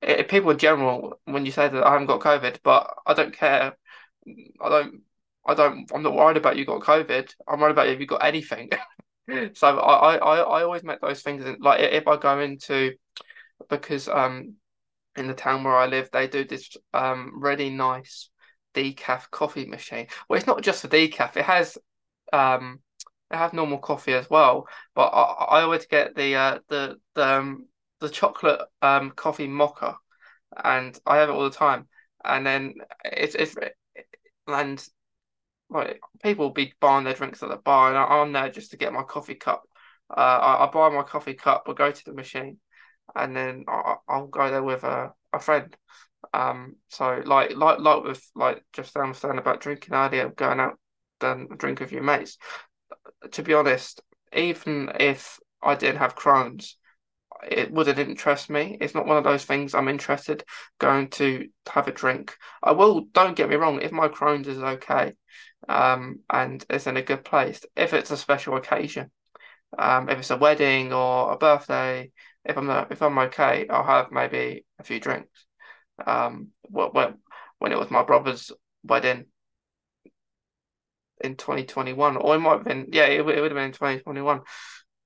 it, 0.00 0.28
people 0.28 0.50
in 0.50 0.58
general, 0.58 1.20
when 1.24 1.46
you 1.46 1.52
say 1.52 1.68
that 1.68 1.84
I 1.86 1.92
haven't 1.92 2.06
got 2.08 2.20
COVID, 2.20 2.58
but 2.62 2.92
I 3.06 3.14
don't 3.14 3.34
care. 3.34 3.76
I 4.60 4.68
don't. 4.68 5.02
I 5.46 5.54
don't. 5.54 5.90
I'm 5.92 6.02
not 6.02 6.14
worried 6.14 6.36
about 6.36 6.56
you 6.56 6.64
got 6.64 6.82
COVID. 6.82 7.34
I'm 7.48 7.60
worried 7.60 7.72
about 7.72 7.88
if 7.88 8.00
you 8.00 8.06
got 8.06 8.24
anything. 8.24 8.70
so 9.54 9.78
I, 9.78 10.16
I, 10.16 10.36
I 10.38 10.62
always 10.62 10.84
make 10.84 11.00
those 11.00 11.22
things 11.22 11.44
in, 11.44 11.56
like 11.60 11.80
if 11.80 12.06
I 12.06 12.16
go 12.16 12.40
into 12.40 12.92
because 13.68 14.08
um 14.08 14.54
in 15.16 15.26
the 15.26 15.34
town 15.34 15.64
where 15.64 15.76
I 15.76 15.86
live 15.86 16.08
they 16.12 16.26
do 16.26 16.44
this 16.44 16.76
um 16.94 17.42
really 17.42 17.70
nice 17.70 18.30
decaf 18.74 19.30
coffee 19.30 19.66
machine. 19.66 20.06
Well, 20.28 20.38
it's 20.38 20.46
not 20.46 20.62
just 20.62 20.82
for 20.82 20.88
decaf. 20.88 21.36
It 21.36 21.44
has 21.44 21.78
um 22.32 22.80
it 23.30 23.36
has 23.36 23.52
normal 23.52 23.78
coffee 23.78 24.14
as 24.14 24.28
well. 24.28 24.66
But 24.94 25.08
I, 25.08 25.58
I 25.58 25.62
always 25.62 25.86
get 25.86 26.14
the 26.14 26.34
uh 26.36 26.58
the 26.68 26.96
the 27.14 27.26
um, 27.26 27.66
the 28.00 28.08
chocolate 28.08 28.60
um 28.80 29.10
coffee 29.12 29.46
mocha, 29.46 29.96
and 30.62 30.98
I 31.06 31.18
have 31.18 31.28
it 31.28 31.32
all 31.32 31.44
the 31.44 31.50
time. 31.50 31.88
And 32.24 32.46
then 32.46 32.74
it's 33.04 33.34
it's 33.34 33.54
and 34.46 34.86
like 35.70 36.00
people 36.22 36.46
will 36.46 36.52
be 36.52 36.74
buying 36.80 37.04
their 37.04 37.14
drinks 37.14 37.42
at 37.42 37.48
the 37.48 37.56
bar, 37.56 37.88
and 37.88 37.98
I'm 37.98 38.32
there 38.32 38.50
just 38.50 38.70
to 38.72 38.76
get 38.76 38.92
my 38.92 39.02
coffee 39.02 39.34
cup. 39.34 39.62
Uh, 40.10 40.20
I, 40.20 40.66
I 40.66 40.70
buy 40.70 40.90
my 40.90 41.02
coffee 41.02 41.34
cup, 41.34 41.64
or 41.66 41.74
go 41.74 41.90
to 41.90 42.04
the 42.04 42.12
machine, 42.12 42.58
and 43.14 43.36
then 43.36 43.64
I, 43.68 43.96
I'll 44.08 44.26
go 44.26 44.50
there 44.50 44.62
with 44.62 44.84
a, 44.84 45.12
a 45.32 45.40
friend. 45.40 45.76
Um, 46.34 46.76
so 46.88 47.22
like 47.24 47.56
like 47.56 47.78
like 47.80 48.04
with 48.04 48.30
like 48.34 48.64
just 48.72 48.96
understand 48.96 49.38
about 49.38 49.60
drinking 49.60 49.94
earlier, 49.94 50.28
going 50.30 50.60
out 50.60 50.78
and 51.20 51.58
drink 51.58 51.80
with 51.80 51.92
your 51.92 52.02
mates. 52.02 52.38
To 53.32 53.42
be 53.42 53.54
honest, 53.54 54.00
even 54.32 54.92
if 54.98 55.38
I 55.62 55.74
didn't 55.74 55.98
have 55.98 56.16
Crohn's, 56.16 56.76
it 57.48 57.72
wouldn't 57.72 57.98
interest 57.98 58.50
me. 58.50 58.76
It's 58.80 58.94
not 58.94 59.06
one 59.06 59.16
of 59.16 59.24
those 59.24 59.44
things 59.44 59.74
I'm 59.74 59.88
interested 59.88 60.44
going 60.78 61.08
to 61.10 61.48
have 61.68 61.88
a 61.88 61.92
drink. 61.92 62.36
I 62.62 62.72
will. 62.72 63.02
Don't 63.12 63.36
get 63.36 63.48
me 63.48 63.56
wrong. 63.56 63.80
If 63.82 63.92
my 63.92 64.08
Crohn's 64.08 64.48
is 64.48 64.58
okay, 64.58 65.14
um, 65.68 66.20
and 66.30 66.64
it's 66.70 66.86
in 66.86 66.96
a 66.96 67.02
good 67.02 67.24
place, 67.24 67.64
if 67.76 67.92
it's 67.92 68.10
a 68.10 68.16
special 68.16 68.56
occasion, 68.56 69.10
um, 69.78 70.08
if 70.08 70.18
it's 70.18 70.30
a 70.30 70.36
wedding 70.36 70.92
or 70.92 71.32
a 71.32 71.38
birthday, 71.38 72.10
if 72.44 72.56
I'm 72.56 72.68
if 72.90 73.02
I'm 73.02 73.18
okay, 73.18 73.66
I'll 73.68 73.84
have 73.84 74.10
maybe 74.10 74.64
a 74.78 74.82
few 74.82 75.00
drinks. 75.00 75.46
Um, 76.04 76.48
when 76.62 77.14
when 77.58 77.72
it 77.72 77.78
was 77.78 77.90
my 77.90 78.02
brother's 78.02 78.50
wedding 78.84 79.26
in 81.22 81.36
2021, 81.36 82.16
or 82.16 82.34
it 82.34 82.38
might 82.40 82.52
have 82.54 82.64
been, 82.64 82.88
yeah, 82.92 83.04
it, 83.04 83.20
it 83.20 83.24
would 83.24 83.34
have 83.36 83.52
been 83.52 83.66
in 83.66 83.72
2021. 83.72 84.40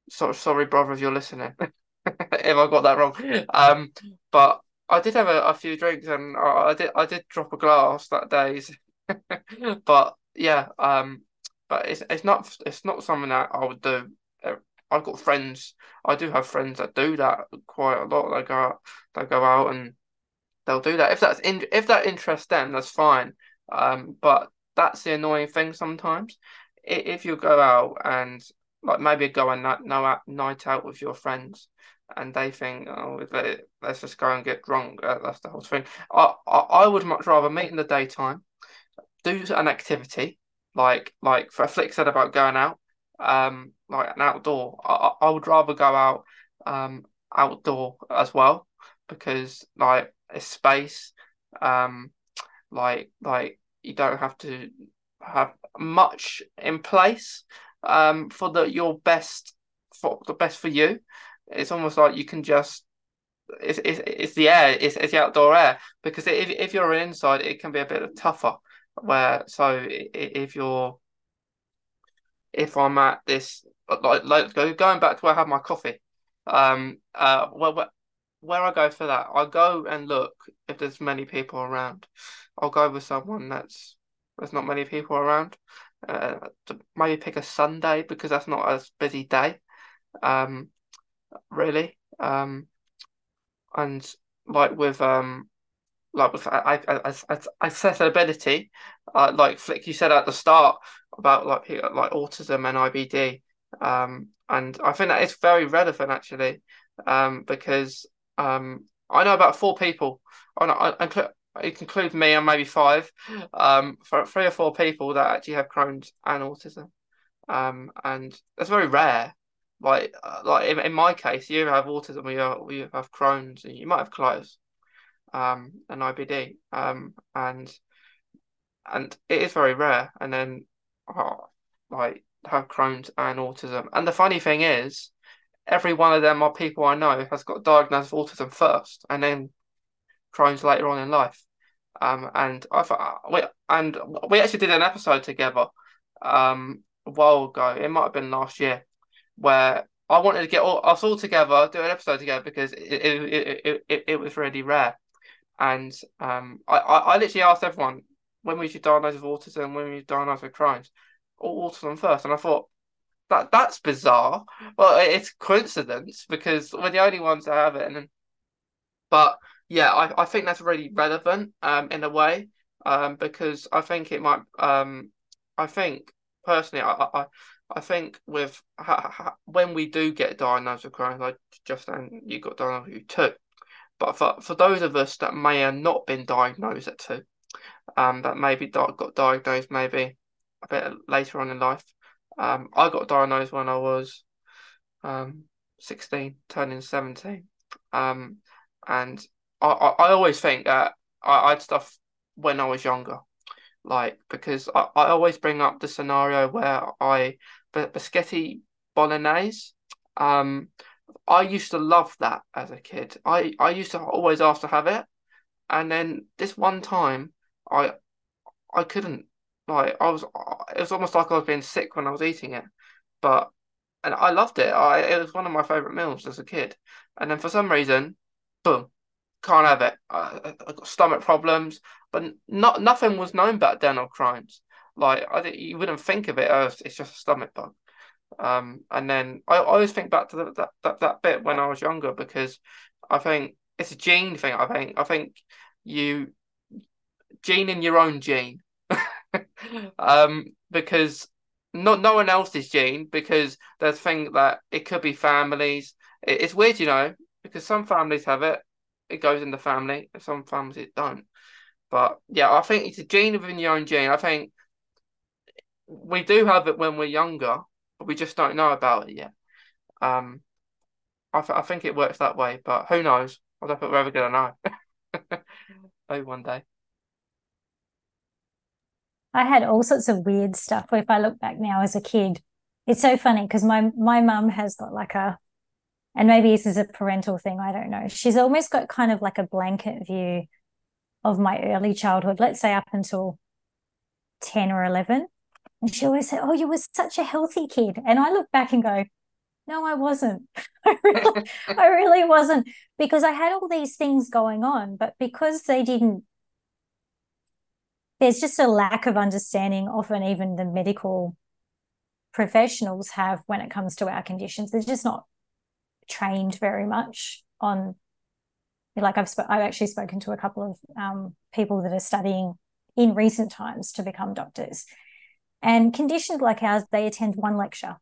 So 0.08 0.32
sorry, 0.32 0.64
brother, 0.64 0.92
if 0.92 1.00
you're 1.00 1.12
listening. 1.12 1.52
if 2.06 2.56
I 2.56 2.70
got 2.70 2.82
that 2.82 2.98
wrong. 2.98 3.14
Um, 3.52 3.92
but 4.30 4.60
I 4.88 5.00
did 5.00 5.14
have 5.14 5.28
a, 5.28 5.42
a 5.42 5.54
few 5.54 5.76
drinks 5.76 6.06
and 6.06 6.36
I, 6.36 6.68
I, 6.68 6.74
did 6.74 6.90
I 6.94 7.06
did 7.06 7.24
drop 7.28 7.52
a 7.52 7.56
glass 7.56 8.08
that 8.08 8.30
day. 8.30 8.62
but 9.84 10.14
yeah, 10.34 10.68
um, 10.78 11.22
but 11.68 11.88
it's 11.88 12.02
it's 12.08 12.24
not 12.24 12.56
it's 12.64 12.84
not 12.84 13.02
something 13.02 13.30
that 13.30 13.50
I 13.52 13.64
would 13.64 13.80
do. 13.80 14.10
Uh, 14.90 14.96
I've 14.96 15.04
got 15.04 15.20
friends. 15.20 15.74
I 16.04 16.14
do 16.16 16.30
have 16.30 16.46
friends 16.46 16.78
that 16.78 16.94
do 16.94 17.16
that 17.16 17.40
quite 17.66 17.98
a 17.98 18.04
lot. 18.04 18.34
They 18.34 18.42
go 18.42 18.78
they 19.14 19.24
go 19.24 19.44
out 19.44 19.74
and 19.74 19.94
they'll 20.66 20.80
do 20.80 20.96
that. 20.98 21.12
If 21.12 21.20
that's 21.20 21.40
in, 21.40 21.64
if 21.72 21.86
that 21.88 22.06
interests 22.06 22.46
them, 22.46 22.72
that's 22.72 22.90
fine. 22.90 23.32
Um, 23.72 24.16
but 24.20 24.48
that's 24.74 25.02
the 25.02 25.14
annoying 25.14 25.48
thing 25.48 25.72
sometimes. 25.72 26.38
If 26.84 27.24
you 27.24 27.36
go 27.36 27.60
out 27.60 27.98
and 28.04 28.42
like 28.82 29.00
maybe 29.00 29.28
go 29.28 29.50
and 29.50 29.62
night, 29.62 30.20
night 30.26 30.66
out 30.66 30.84
with 30.84 31.00
your 31.00 31.14
friends 31.14 31.68
and 32.16 32.32
they 32.32 32.52
think, 32.52 32.88
oh, 32.88 33.20
let's 33.82 34.00
just 34.00 34.18
go 34.18 34.32
and 34.32 34.44
get 34.44 34.62
drunk. 34.62 35.00
That's 35.02 35.40
the 35.40 35.48
whole 35.48 35.60
thing. 35.60 35.84
I, 36.12 36.34
I, 36.46 36.58
I 36.58 36.86
would 36.86 37.04
much 37.04 37.26
rather 37.26 37.50
meet 37.50 37.70
in 37.70 37.76
the 37.76 37.84
daytime, 37.84 38.44
do 39.24 39.44
an 39.54 39.68
activity 39.68 40.38
like 40.74 41.12
like 41.22 41.50
for 41.50 41.64
Flic 41.64 41.94
said 41.94 42.06
about 42.06 42.32
going 42.32 42.56
out, 42.56 42.78
um, 43.18 43.72
like 43.88 44.14
an 44.14 44.22
outdoor. 44.22 44.78
I, 44.84 45.12
I 45.22 45.30
would 45.30 45.46
rather 45.46 45.74
go 45.74 45.84
out 45.84 46.24
um 46.66 47.04
outdoor 47.34 47.96
as 48.10 48.34
well 48.34 48.66
because 49.08 49.64
like 49.76 50.12
it's 50.34 50.46
space, 50.46 51.12
um, 51.60 52.10
like 52.70 53.10
like 53.22 53.60
you 53.82 53.94
don't 53.94 54.18
have 54.18 54.36
to 54.38 54.70
have 55.20 55.52
much 55.78 56.42
in 56.62 56.78
place 56.78 57.44
um 57.82 58.30
for 58.30 58.50
the 58.50 58.64
your 58.64 58.98
best 58.98 59.54
for 60.00 60.20
the 60.26 60.34
best 60.34 60.58
for 60.58 60.68
you 60.68 60.98
it's 61.48 61.70
almost 61.70 61.96
like 61.96 62.16
you 62.16 62.24
can 62.24 62.42
just 62.42 62.84
it's 63.60 63.78
it's, 63.84 64.00
it's 64.06 64.34
the 64.34 64.48
air, 64.48 64.76
it's, 64.80 64.96
it's 64.96 65.12
the 65.12 65.22
outdoor 65.22 65.56
air. 65.56 65.78
Because 66.02 66.26
if 66.26 66.50
if 66.50 66.74
you're 66.74 66.94
inside, 66.94 67.42
it 67.42 67.60
can 67.60 67.72
be 67.72 67.78
a 67.78 67.86
bit 67.86 68.16
tougher. 68.16 68.56
Where 69.00 69.44
so 69.46 69.86
if 69.88 70.56
you're 70.56 70.98
if 72.56 72.76
I'm 72.76 72.98
at 72.98 73.20
this 73.26 73.64
like 74.02 74.24
like 74.24 74.54
going 74.54 75.00
back 75.00 75.18
to 75.18 75.20
where 75.22 75.34
I 75.34 75.38
have 75.38 75.48
my 75.48 75.58
coffee, 75.60 76.00
um 76.46 76.98
uh 77.14 77.48
well 77.54 77.88
where 78.40 78.62
I 78.62 78.72
go 78.72 78.90
for 78.90 79.06
that, 79.06 79.28
I 79.34 79.46
go 79.46 79.86
and 79.88 80.08
look 80.08 80.34
if 80.68 80.78
there's 80.78 81.00
many 81.00 81.24
people 81.24 81.60
around. 81.60 82.06
I'll 82.58 82.70
go 82.70 82.90
with 82.90 83.02
someone 83.02 83.48
that's 83.48 83.96
there's 84.38 84.52
not 84.52 84.66
many 84.66 84.84
people 84.84 85.16
around. 85.16 85.56
Uh, 86.06 86.36
maybe 86.94 87.16
pick 87.16 87.36
a 87.36 87.42
Sunday 87.42 88.02
because 88.02 88.30
that's 88.30 88.46
not 88.48 88.68
a 88.70 88.84
busy 88.98 89.24
day. 89.24 89.58
Um, 90.22 90.68
really. 91.50 91.98
Um, 92.20 92.68
and 93.76 94.14
like 94.46 94.76
with 94.76 95.00
um, 95.00 95.48
like 96.12 96.32
with 96.32 96.46
I 96.46 96.80
I 96.88 97.14
I 97.28 97.38
accessibility, 97.62 98.70
uh, 99.14 99.32
like 99.34 99.58
Flic, 99.58 99.86
you 99.86 99.92
said 99.92 100.12
at 100.12 100.26
the 100.26 100.32
start 100.32 100.76
about 101.18 101.46
like 101.46 101.68
like 101.68 102.12
autism 102.12 102.68
and 102.68 102.78
IBD. 102.78 103.42
Um, 103.80 104.28
and 104.48 104.78
I 104.82 104.92
think 104.92 105.08
that 105.08 105.22
is 105.22 105.36
very 105.40 105.66
relevant 105.66 106.10
actually, 106.10 106.62
um, 107.06 107.44
because 107.46 108.06
um, 108.38 108.84
I 109.10 109.24
know 109.24 109.34
about 109.34 109.56
four 109.56 109.76
people. 109.76 110.20
Include, 110.60 111.28
it 111.62 111.80
includes 111.80 112.14
me 112.14 112.32
and 112.32 112.46
maybe 112.46 112.64
five, 112.64 113.10
um, 113.52 113.98
for 114.04 114.24
three 114.24 114.46
or 114.46 114.50
four 114.50 114.72
people 114.72 115.14
that 115.14 115.26
actually 115.26 115.54
have 115.54 115.68
Crohn's 115.68 116.12
and 116.24 116.42
autism. 116.42 116.90
Um, 117.48 117.90
and 118.04 118.38
that's 118.56 118.70
very 118.70 118.88
rare 118.88 119.34
like 119.80 120.14
uh, 120.22 120.42
like 120.44 120.68
in, 120.68 120.78
in 120.78 120.92
my 120.92 121.14
case, 121.14 121.50
you 121.50 121.66
have 121.66 121.84
autism, 121.84 122.24
we 122.24 122.34
have, 122.34 122.58
we 122.62 122.80
have 122.92 123.12
Crohn's, 123.12 123.64
and 123.64 123.76
you 123.76 123.86
might 123.86 123.98
have 123.98 124.10
colitis, 124.10 124.56
um, 125.32 125.72
and 125.88 126.02
IBD, 126.02 126.56
um, 126.72 127.14
and 127.34 127.72
and 128.90 129.16
it 129.28 129.42
is 129.42 129.52
very 129.52 129.74
rare. 129.74 130.12
And 130.20 130.32
then, 130.32 130.64
oh, 131.14 131.48
like 131.90 132.24
have 132.46 132.68
Crohn's 132.68 133.10
and 133.16 133.38
autism. 133.38 133.86
And 133.92 134.06
the 134.06 134.12
funny 134.12 134.40
thing 134.40 134.62
is, 134.62 135.10
every 135.66 135.92
one 135.92 136.12
of 136.12 136.22
them 136.22 136.42
are 136.42 136.52
people 136.52 136.84
I 136.84 136.94
know 136.94 137.26
has 137.30 137.42
got 137.42 137.64
diagnosed 137.64 138.12
with 138.12 138.30
autism 138.30 138.52
first, 138.52 139.04
and 139.10 139.22
then 139.22 139.50
Crohn's 140.34 140.64
later 140.64 140.88
on 140.88 141.02
in 141.02 141.10
life. 141.10 141.40
Um, 142.00 142.30
and 142.34 142.66
I 142.70 142.82
thought 142.82 143.00
uh, 143.00 143.30
we 143.32 143.42
and 143.68 143.96
we 144.28 144.40
actually 144.40 144.60
did 144.60 144.70
an 144.70 144.82
episode 144.82 145.22
together, 145.22 145.66
um, 146.22 146.82
a 147.06 147.10
while 147.10 147.44
ago. 147.46 147.76
It 147.80 147.88
might 147.90 148.04
have 148.04 148.12
been 148.12 148.30
last 148.30 148.60
year, 148.60 148.84
where 149.36 149.88
I 150.08 150.20
wanted 150.20 150.42
to 150.42 150.46
get 150.46 150.62
all, 150.62 150.80
us 150.84 151.02
all 151.02 151.16
together, 151.16 151.68
do 151.72 151.80
an 151.80 151.90
episode 151.90 152.18
together 152.18 152.44
because 152.44 152.72
it 152.72 152.78
it, 152.80 153.60
it, 153.64 153.84
it, 153.88 154.04
it 154.08 154.20
was 154.20 154.36
really 154.36 154.62
rare. 154.62 154.98
And 155.58 155.92
um, 156.20 156.60
I, 156.68 156.78
I, 156.78 156.98
I 156.98 157.16
literally 157.16 157.42
asked 157.42 157.64
everyone 157.64 158.02
when 158.46 158.58
we 158.60 158.68
should 158.68 158.82
diagnose 158.82 159.14
with 159.14 159.24
autism, 159.24 159.74
when 159.74 159.90
we 159.90 160.02
diagnose 160.02 160.40
with 160.40 160.52
Crohn's, 160.52 160.92
autism 161.42 161.98
first. 161.98 162.24
And 162.24 162.32
I 162.32 162.36
thought 162.36 162.68
that 163.28 163.50
that's 163.50 163.80
bizarre. 163.80 164.44
Well, 164.78 164.98
it's 165.00 165.32
coincidence 165.32 166.26
because 166.28 166.72
we're 166.72 166.90
the 166.90 167.04
only 167.04 167.18
ones 167.18 167.46
that 167.46 167.54
have 167.54 167.74
it. 167.74 167.90
And 167.90 168.08
but 169.10 169.36
yeah, 169.68 169.90
I, 169.90 170.22
I 170.22 170.24
think 170.26 170.44
that's 170.44 170.60
really 170.60 170.90
relevant 170.94 171.54
um 171.60 171.88
in 171.90 172.04
a 172.04 172.08
way 172.08 172.48
um 172.84 173.16
because 173.16 173.66
I 173.72 173.80
think 173.80 174.12
it 174.12 174.22
might 174.22 174.42
um 174.60 175.10
I 175.58 175.66
think 175.66 176.12
personally 176.44 176.84
I 176.84 177.08
I, 177.14 177.26
I 177.74 177.80
think 177.80 178.20
with 178.28 178.62
ha, 178.78 179.10
ha, 179.12 179.34
when 179.46 179.74
we 179.74 179.88
do 179.88 180.12
get 180.12 180.38
diagnosed 180.38 180.84
with 180.84 180.92
Crohn's, 180.92 181.20
like 181.20 181.36
just 181.64 181.88
you 182.24 182.38
got 182.38 182.58
diagnosed 182.58 182.94
with 182.94 183.08
two, 183.08 183.32
but 183.98 184.16
for 184.16 184.36
for 184.40 184.54
those 184.54 184.82
of 184.82 184.94
us 184.94 185.16
that 185.16 185.34
may 185.34 185.60
have 185.60 185.74
not 185.74 186.06
been 186.06 186.24
diagnosed 186.26 186.86
at 186.86 186.98
two, 186.98 187.22
um 187.96 188.22
that 188.22 188.36
maybe 188.36 188.66
got 188.66 189.14
diagnosed 189.14 189.70
maybe 189.70 190.16
a 190.62 190.68
bit 190.68 190.92
later 191.08 191.40
on 191.40 191.50
in 191.50 191.58
life, 191.58 191.84
um 192.38 192.68
I 192.74 192.90
got 192.90 193.08
diagnosed 193.08 193.52
when 193.52 193.68
I 193.68 193.76
was 193.76 194.24
um 195.02 195.44
16 195.80 196.36
turning 196.48 196.80
17 196.80 197.44
um 197.92 198.38
and 198.88 199.24
I, 199.60 199.66
I, 199.68 200.10
always 200.12 200.40
think 200.40 200.66
that 200.66 200.92
I, 201.22 201.46
I 201.46 201.50
had 201.50 201.62
stuff 201.62 201.96
when 202.36 202.60
I 202.60 202.66
was 202.66 202.84
younger, 202.84 203.18
like 203.84 204.18
because 204.28 204.68
I, 204.74 204.88
I 204.94 205.06
always 205.08 205.38
bring 205.38 205.60
up 205.60 205.80
the 205.80 205.88
scenario 205.88 206.48
where 206.48 206.82
I 207.00 207.38
spaghetti 207.74 208.60
bolognese. 208.94 209.72
Um, 210.16 210.68
I 211.26 211.42
used 211.42 211.70
to 211.72 211.78
love 211.78 212.14
that 212.20 212.42
as 212.54 212.70
a 212.70 212.76
kid. 212.76 213.16
I 213.24 213.52
I 213.58 213.70
used 213.70 213.92
to 213.92 214.00
always 214.00 214.40
ask 214.40 214.60
to 214.62 214.66
have 214.68 214.86
it, 214.86 215.04
and 215.70 215.90
then 215.90 216.26
this 216.38 216.56
one 216.56 216.82
time 216.82 217.32
I 217.70 217.94
I 218.74 218.84
couldn't. 218.84 219.26
Like 219.68 219.96
I 220.00 220.10
was, 220.10 220.22
it 220.24 220.80
was 220.80 220.92
almost 220.92 221.14
like 221.14 221.30
I 221.30 221.36
was 221.38 221.46
being 221.46 221.62
sick 221.62 221.96
when 221.96 222.06
I 222.06 222.10
was 222.10 222.22
eating 222.22 222.54
it, 222.54 222.64
but 223.22 223.50
and 224.04 224.14
I 224.14 224.30
loved 224.30 224.58
it. 224.58 224.72
I 224.72 225.00
it 225.00 225.20
was 225.22 225.34
one 225.34 225.46
of 225.46 225.52
my 225.52 225.62
favorite 225.62 225.94
meals 225.94 226.26
as 226.26 226.38
a 226.38 226.44
kid, 226.44 226.76
and 227.18 227.30
then 227.30 227.38
for 227.38 227.48
some 227.48 227.70
reason, 227.72 228.16
boom, 228.64 228.90
can't 229.42 229.66
have 229.66 229.82
it. 229.82 229.94
I, 230.10 230.54
I 230.68 230.72
got 230.72 230.86
stomach 230.86 231.22
problems, 231.22 231.80
but 232.12 232.24
not 232.48 232.82
nothing 232.82 233.16
was 233.18 233.34
known 233.34 233.56
about 233.56 233.80
dental 233.80 234.08
crimes. 234.08 234.62
Like 234.96 235.26
I 235.32 235.48
you 235.50 235.78
wouldn't 235.78 236.00
think 236.00 236.28
of 236.28 236.38
it 236.38 236.50
as 236.50 236.80
it's 236.82 236.96
just 236.96 237.14
a 237.14 237.18
stomach 237.18 237.54
bug. 237.54 237.74
Um, 238.38 238.80
and 238.90 239.08
then 239.08 239.42
I, 239.48 239.56
I 239.56 239.64
always 239.64 239.92
think 239.92 240.10
back 240.10 240.30
to 240.30 240.36
the, 240.36 240.52
that, 240.56 240.70
that 240.82 241.00
that 241.00 241.22
bit 241.22 241.42
when 241.44 241.58
I 241.58 241.66
was 241.68 241.80
younger 241.80 242.12
because 242.12 242.58
I 243.08 243.18
think 243.18 243.54
it's 243.78 243.92
a 243.92 243.96
gene 243.96 244.36
thing. 244.36 244.52
I 244.54 244.66
think 244.66 244.98
I 244.98 245.04
think 245.04 245.36
you 245.84 246.32
gene 247.46 247.68
in 247.70 247.82
your 247.82 247.98
own 247.98 248.20
gene. 248.20 248.60
um, 249.98 250.46
because 250.70 251.28
not 251.72 252.00
no 252.00 252.14
one 252.14 252.28
else's 252.28 252.68
gene 252.70 253.06
because 253.10 253.58
there's 253.80 254.00
thing 254.00 254.32
that 254.32 254.60
it 254.70 254.86
could 254.86 255.02
be 255.02 255.12
families. 255.12 255.94
It, 256.22 256.42
it's 256.42 256.54
weird, 256.54 256.80
you 256.80 256.86
know, 256.86 257.14
because 257.42 257.64
some 257.64 257.86
families 257.86 258.24
have 258.24 258.42
it 258.42 258.60
it 259.08 259.18
goes 259.18 259.42
in 259.42 259.50
the 259.52 259.58
family. 259.58 260.10
Some 260.18 260.44
families 260.44 260.78
it 260.78 260.94
don't. 260.94 261.24
But 261.90 262.18
yeah, 262.28 262.52
I 262.52 262.62
think 262.62 262.86
it's 262.88 262.98
a 262.98 263.04
gene 263.04 263.34
within 263.40 263.58
your 263.58 263.76
own 263.76 263.86
gene. 263.86 264.10
I 264.10 264.16
think 264.16 264.52
we 265.86 266.22
do 266.24 266.46
have 266.46 266.68
it 266.68 266.78
when 266.78 266.96
we're 266.96 267.04
younger, 267.04 267.58
but 267.98 268.06
we 268.06 268.14
just 268.14 268.36
don't 268.36 268.56
know 268.56 268.70
about 268.72 269.08
it 269.08 269.16
yet. 269.16 269.32
Um, 270.02 270.42
I, 271.32 271.40
th- 271.42 271.58
I 271.58 271.62
think 271.62 271.84
it 271.84 271.96
works 271.96 272.18
that 272.18 272.36
way, 272.36 272.60
but 272.64 272.86
who 272.88 273.02
knows? 273.02 273.40
I 273.62 273.66
don't 273.68 273.80
think 273.80 273.92
we're 273.92 273.98
ever 273.98 274.12
gonna 274.12 274.54
know. 275.22 275.38
Maybe 276.10 276.24
one 276.24 276.44
day. 276.44 276.64
I 279.36 279.44
had 279.44 279.62
all 279.62 279.82
sorts 279.82 280.08
of 280.08 280.24
weird 280.24 280.56
stuff. 280.56 280.86
If 280.92 281.10
I 281.10 281.18
look 281.18 281.38
back 281.38 281.58
now 281.60 281.82
as 281.82 281.94
a 281.94 282.00
kid, 282.00 282.40
it's 282.86 283.02
so 283.02 283.16
funny 283.16 283.42
because 283.42 283.62
my 283.62 283.90
my 283.96 284.20
mum 284.22 284.48
has 284.48 284.76
got 284.76 284.92
like 284.94 285.14
a 285.14 285.38
and 286.16 286.26
maybe 286.26 286.50
this 286.50 286.64
is 286.64 286.78
a 286.78 286.84
parental 286.84 287.36
thing, 287.36 287.60
I 287.60 287.72
don't 287.72 287.90
know. 287.90 288.08
She's 288.08 288.36
almost 288.38 288.70
got 288.70 288.88
kind 288.88 289.12
of 289.12 289.20
like 289.20 289.36
a 289.36 289.42
blanket 289.42 290.06
view 290.06 290.44
of 291.22 291.38
my 291.38 291.60
early 291.60 291.92
childhood, 291.92 292.40
let's 292.40 292.60
say 292.60 292.72
up 292.72 292.86
until 292.92 293.38
10 294.40 294.72
or 294.72 294.84
11. 294.84 295.26
And 295.82 295.94
she 295.94 296.06
always 296.06 296.30
said, 296.30 296.40
Oh, 296.42 296.54
you 296.54 296.68
were 296.68 296.78
such 296.78 297.18
a 297.18 297.22
healthy 297.22 297.66
kid. 297.66 297.98
And 298.06 298.18
I 298.18 298.30
look 298.30 298.50
back 298.50 298.72
and 298.72 298.82
go, 298.82 299.04
No, 299.66 299.84
I 299.84 299.92
wasn't. 299.92 300.48
I, 300.86 300.96
really, 301.04 301.50
I 301.68 301.86
really 301.88 302.24
wasn't 302.24 302.68
because 302.98 303.22
I 303.22 303.32
had 303.32 303.52
all 303.52 303.68
these 303.68 303.96
things 303.96 304.30
going 304.30 304.64
on, 304.64 304.96
but 304.96 305.14
because 305.18 305.64
they 305.64 305.82
didn't, 305.82 306.24
there's 308.20 308.40
just 308.40 308.58
a 308.58 308.66
lack 308.66 309.06
of 309.06 309.16
understanding, 309.16 309.88
often 309.88 310.22
even 310.22 310.56
the 310.56 310.64
medical 310.64 311.36
professionals 312.32 313.10
have 313.10 313.42
when 313.46 313.60
it 313.60 313.70
comes 313.70 313.96
to 313.96 314.08
our 314.08 314.22
conditions. 314.22 314.70
They're 314.70 314.82
just 314.82 315.04
not 315.04 315.24
trained 316.08 316.58
very 316.58 316.86
much 316.86 317.42
on 317.60 317.96
like 318.94 319.18
I've 319.18 319.28
sp- 319.28 319.48
I've 319.48 319.60
actually 319.60 319.88
spoken 319.88 320.20
to 320.20 320.32
a 320.32 320.36
couple 320.36 320.62
of 320.70 321.02
um, 321.02 321.34
people 321.54 321.82
that 321.82 321.92
are 321.92 322.00
studying 322.00 322.54
in 322.96 323.14
recent 323.14 323.52
times 323.52 323.92
to 323.92 324.02
become 324.02 324.32
doctors, 324.32 324.86
and 325.62 325.92
conditions 325.92 326.40
like 326.40 326.62
ours, 326.62 326.84
they 326.90 327.06
attend 327.06 327.34
one 327.36 327.56
lecture. 327.56 327.96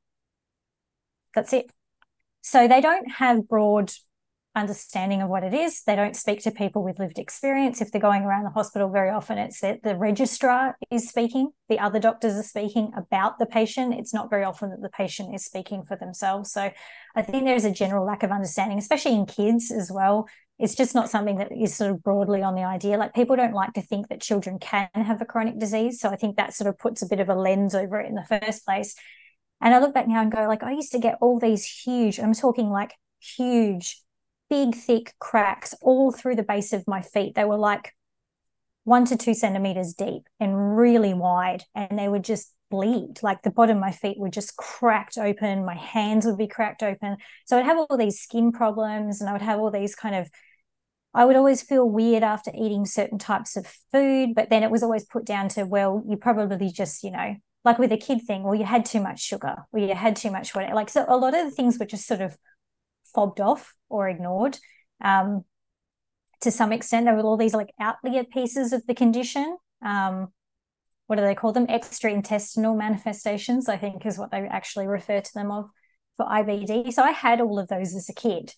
That's 1.35 1.53
it. 1.53 1.73
So 2.43 2.69
they 2.69 2.81
don't 2.81 3.11
have 3.11 3.49
broad 3.49 3.93
understanding 4.55 5.21
of 5.21 5.29
what 5.29 5.43
it 5.43 5.53
is. 5.53 5.83
They 5.83 5.97
don't 5.97 6.17
speak 6.17 6.43
to 6.43 6.51
people 6.51 6.85
with 6.85 6.99
lived 6.99 7.19
experience. 7.19 7.81
If 7.81 7.91
they're 7.91 8.01
going 8.01 8.23
around 8.23 8.45
the 8.45 8.51
hospital, 8.51 8.89
very 8.89 9.11
often 9.11 9.39
it's 9.39 9.61
that 9.61 9.83
the 9.83 9.97
registrar 9.97 10.77
is 10.91 11.09
speaking, 11.09 11.51
the 11.69 11.79
other 11.81 11.99
doctors 11.99 12.35
are 12.35 12.43
speaking 12.43 12.93
about 12.97 13.39
the 13.39 13.47
patient. 13.47 13.95
It's 13.95 14.15
not 14.15 14.31
very 14.31 14.45
often 14.45 14.71
that 14.71 14.81
the 14.81 14.89
patient 14.89 15.35
is 15.35 15.45
speaking 15.45 15.83
for 15.85 15.97
themselves. 15.97 16.53
So 16.53 16.71
I 17.17 17.23
think 17.23 17.45
there's 17.45 17.65
a 17.65 17.73
general 17.73 18.07
lack 18.07 18.23
of 18.23 18.31
understanding, 18.31 18.79
especially 18.79 19.15
in 19.15 19.27
kids 19.27 19.73
as 19.73 19.91
well. 19.91 20.29
It's 20.59 20.77
just 20.77 20.95
not 20.95 21.11
something 21.11 21.39
that 21.39 21.51
is 21.51 21.75
sort 21.75 21.91
of 21.91 22.03
broadly 22.03 22.43
on 22.43 22.55
the 22.55 22.63
idea. 22.63 22.97
Like 22.97 23.13
people 23.13 23.35
don't 23.35 23.55
like 23.55 23.73
to 23.73 23.83
think 23.83 24.09
that 24.09 24.21
children 24.21 24.59
can 24.61 24.89
have 24.95 25.21
a 25.21 25.25
chronic 25.25 25.59
disease. 25.59 26.01
So 26.01 26.11
I 26.11 26.17
think 26.17 26.37
that 26.37 26.55
sort 26.55 26.69
of 26.69 26.79
puts 26.79 27.03
a 27.03 27.07
bit 27.07 27.19
of 27.19 27.29
a 27.29 27.35
lens 27.35 27.75
over 27.75 27.99
it 27.99 28.09
in 28.09 28.15
the 28.15 28.41
first 28.41 28.65
place. 28.65 28.95
And 29.61 29.75
I 29.75 29.81
look 29.81 29.95
back 29.95 30.07
now 30.07 30.21
and 30.21 30.31
go, 30.31 30.47
like, 30.47 30.63
I 30.63 30.73
used 30.73 30.93
to 30.93 30.99
get 31.01 31.19
all 31.21 31.41
these 31.41 31.65
huge, 31.65 32.21
I'm 32.21 32.35
talking 32.35 32.71
like 32.71 32.93
huge 33.19 34.04
big, 34.55 34.77
thick 34.77 35.15
cracks 35.19 35.75
all 35.83 36.13
through 36.13 36.37
the 36.37 36.45
base 36.45 36.73
of 36.73 36.87
my 36.87 37.03
feet. 37.03 37.35
They 37.35 37.45
were 37.45 37.59
like 37.59 37.93
one 38.85 39.05
to 39.07 39.17
two 39.17 39.35
centimeters 39.35 39.95
deep 39.95 40.29
and 40.39 40.77
really 40.77 41.13
wide, 41.13 41.65
and 41.75 41.99
they 41.99 42.09
would 42.09 42.23
just 42.23 42.55
bleed. 42.71 43.19
Like 43.21 43.43
the 43.43 43.51
bottom 43.51 43.79
of 43.79 43.81
my 43.81 43.91
feet 43.91 44.17
were 44.17 44.29
just 44.29 44.57
cracked 44.57 45.19
open, 45.19 45.65
my 45.65 45.75
hands 45.75 46.25
would 46.25 46.39
be 46.39 46.47
cracked 46.47 46.85
open. 46.85 47.17
So 47.47 47.59
I'd 47.59 47.65
have 47.65 47.79
all 47.79 47.97
these 47.97 48.21
skin 48.21 48.53
problems, 48.53 49.21
and 49.21 49.29
I 49.29 49.33
would 49.33 49.43
have 49.43 49.59
all 49.59 49.73
these 49.73 49.97
kind 49.97 50.15
of 50.15 50.31
I 51.17 51.25
would 51.25 51.37
always 51.37 51.63
feel 51.63 51.89
weird 51.89 52.23
after 52.23 52.53
eating 52.55 52.87
certain 52.87 53.19
types 53.19 53.57
of 53.57 53.67
food, 53.93 54.35
but 54.37 54.51
then 54.51 54.63
it 54.63 54.71
was 54.71 54.83
always 54.83 55.05
put 55.05 55.25
down 55.25 55.49
to, 55.51 55.65
well, 55.65 56.03
you 56.09 56.17
probably 56.17 56.71
just, 56.71 57.05
you 57.05 57.13
know, 57.13 57.37
like 57.65 57.79
with 57.79 57.93
a 57.93 57.97
kid 57.97 58.23
thing, 58.27 58.43
well, 58.43 58.55
you 58.55 58.65
had 58.65 58.85
too 58.85 59.01
much 59.01 59.21
sugar 59.21 59.55
or 59.73 59.79
you 59.79 59.95
had 59.95 60.17
too 60.17 60.33
much 60.33 60.55
whatever. 60.55 60.75
Like, 60.75 60.91
so 60.91 61.05
a 61.09 61.17
lot 61.17 61.37
of 61.37 61.45
the 61.45 61.53
things 61.53 61.79
were 61.79 61.87
just 61.87 62.07
sort 62.07 62.21
of 62.21 62.37
fobbed 63.15 63.41
off 63.41 63.75
or 63.89 64.09
ignored. 64.09 64.59
Um, 65.03 65.45
to 66.41 66.51
some 66.51 66.73
extent, 66.73 67.07
there 67.07 67.15
were 67.15 67.23
all 67.23 67.37
these 67.37 67.55
like 67.55 67.71
outlier 67.81 68.25
pieces 68.25 68.73
of 68.73 68.87
the 68.87 68.95
condition. 68.95 69.57
Um, 69.83 70.29
what 71.07 71.17
do 71.17 71.23
they 71.23 71.35
call 71.35 71.53
them? 71.53 71.67
Extra 71.69 72.11
intestinal 72.11 72.75
manifestations, 72.75 73.69
I 73.69 73.77
think, 73.77 74.07
is 74.07 74.19
what 74.19 74.31
they 74.31 74.41
actually 74.41 74.87
refer 74.87 75.21
to 75.21 75.35
them 75.35 75.51
of 75.51 75.71
for 76.17 76.27
IBD. 76.27 76.93
So 76.93 77.03
I 77.03 77.11
had 77.11 77.41
all 77.41 77.59
of 77.59 77.69
those 77.69 77.95
as 77.95 78.09
a 78.09 78.15
kid. 78.15 78.53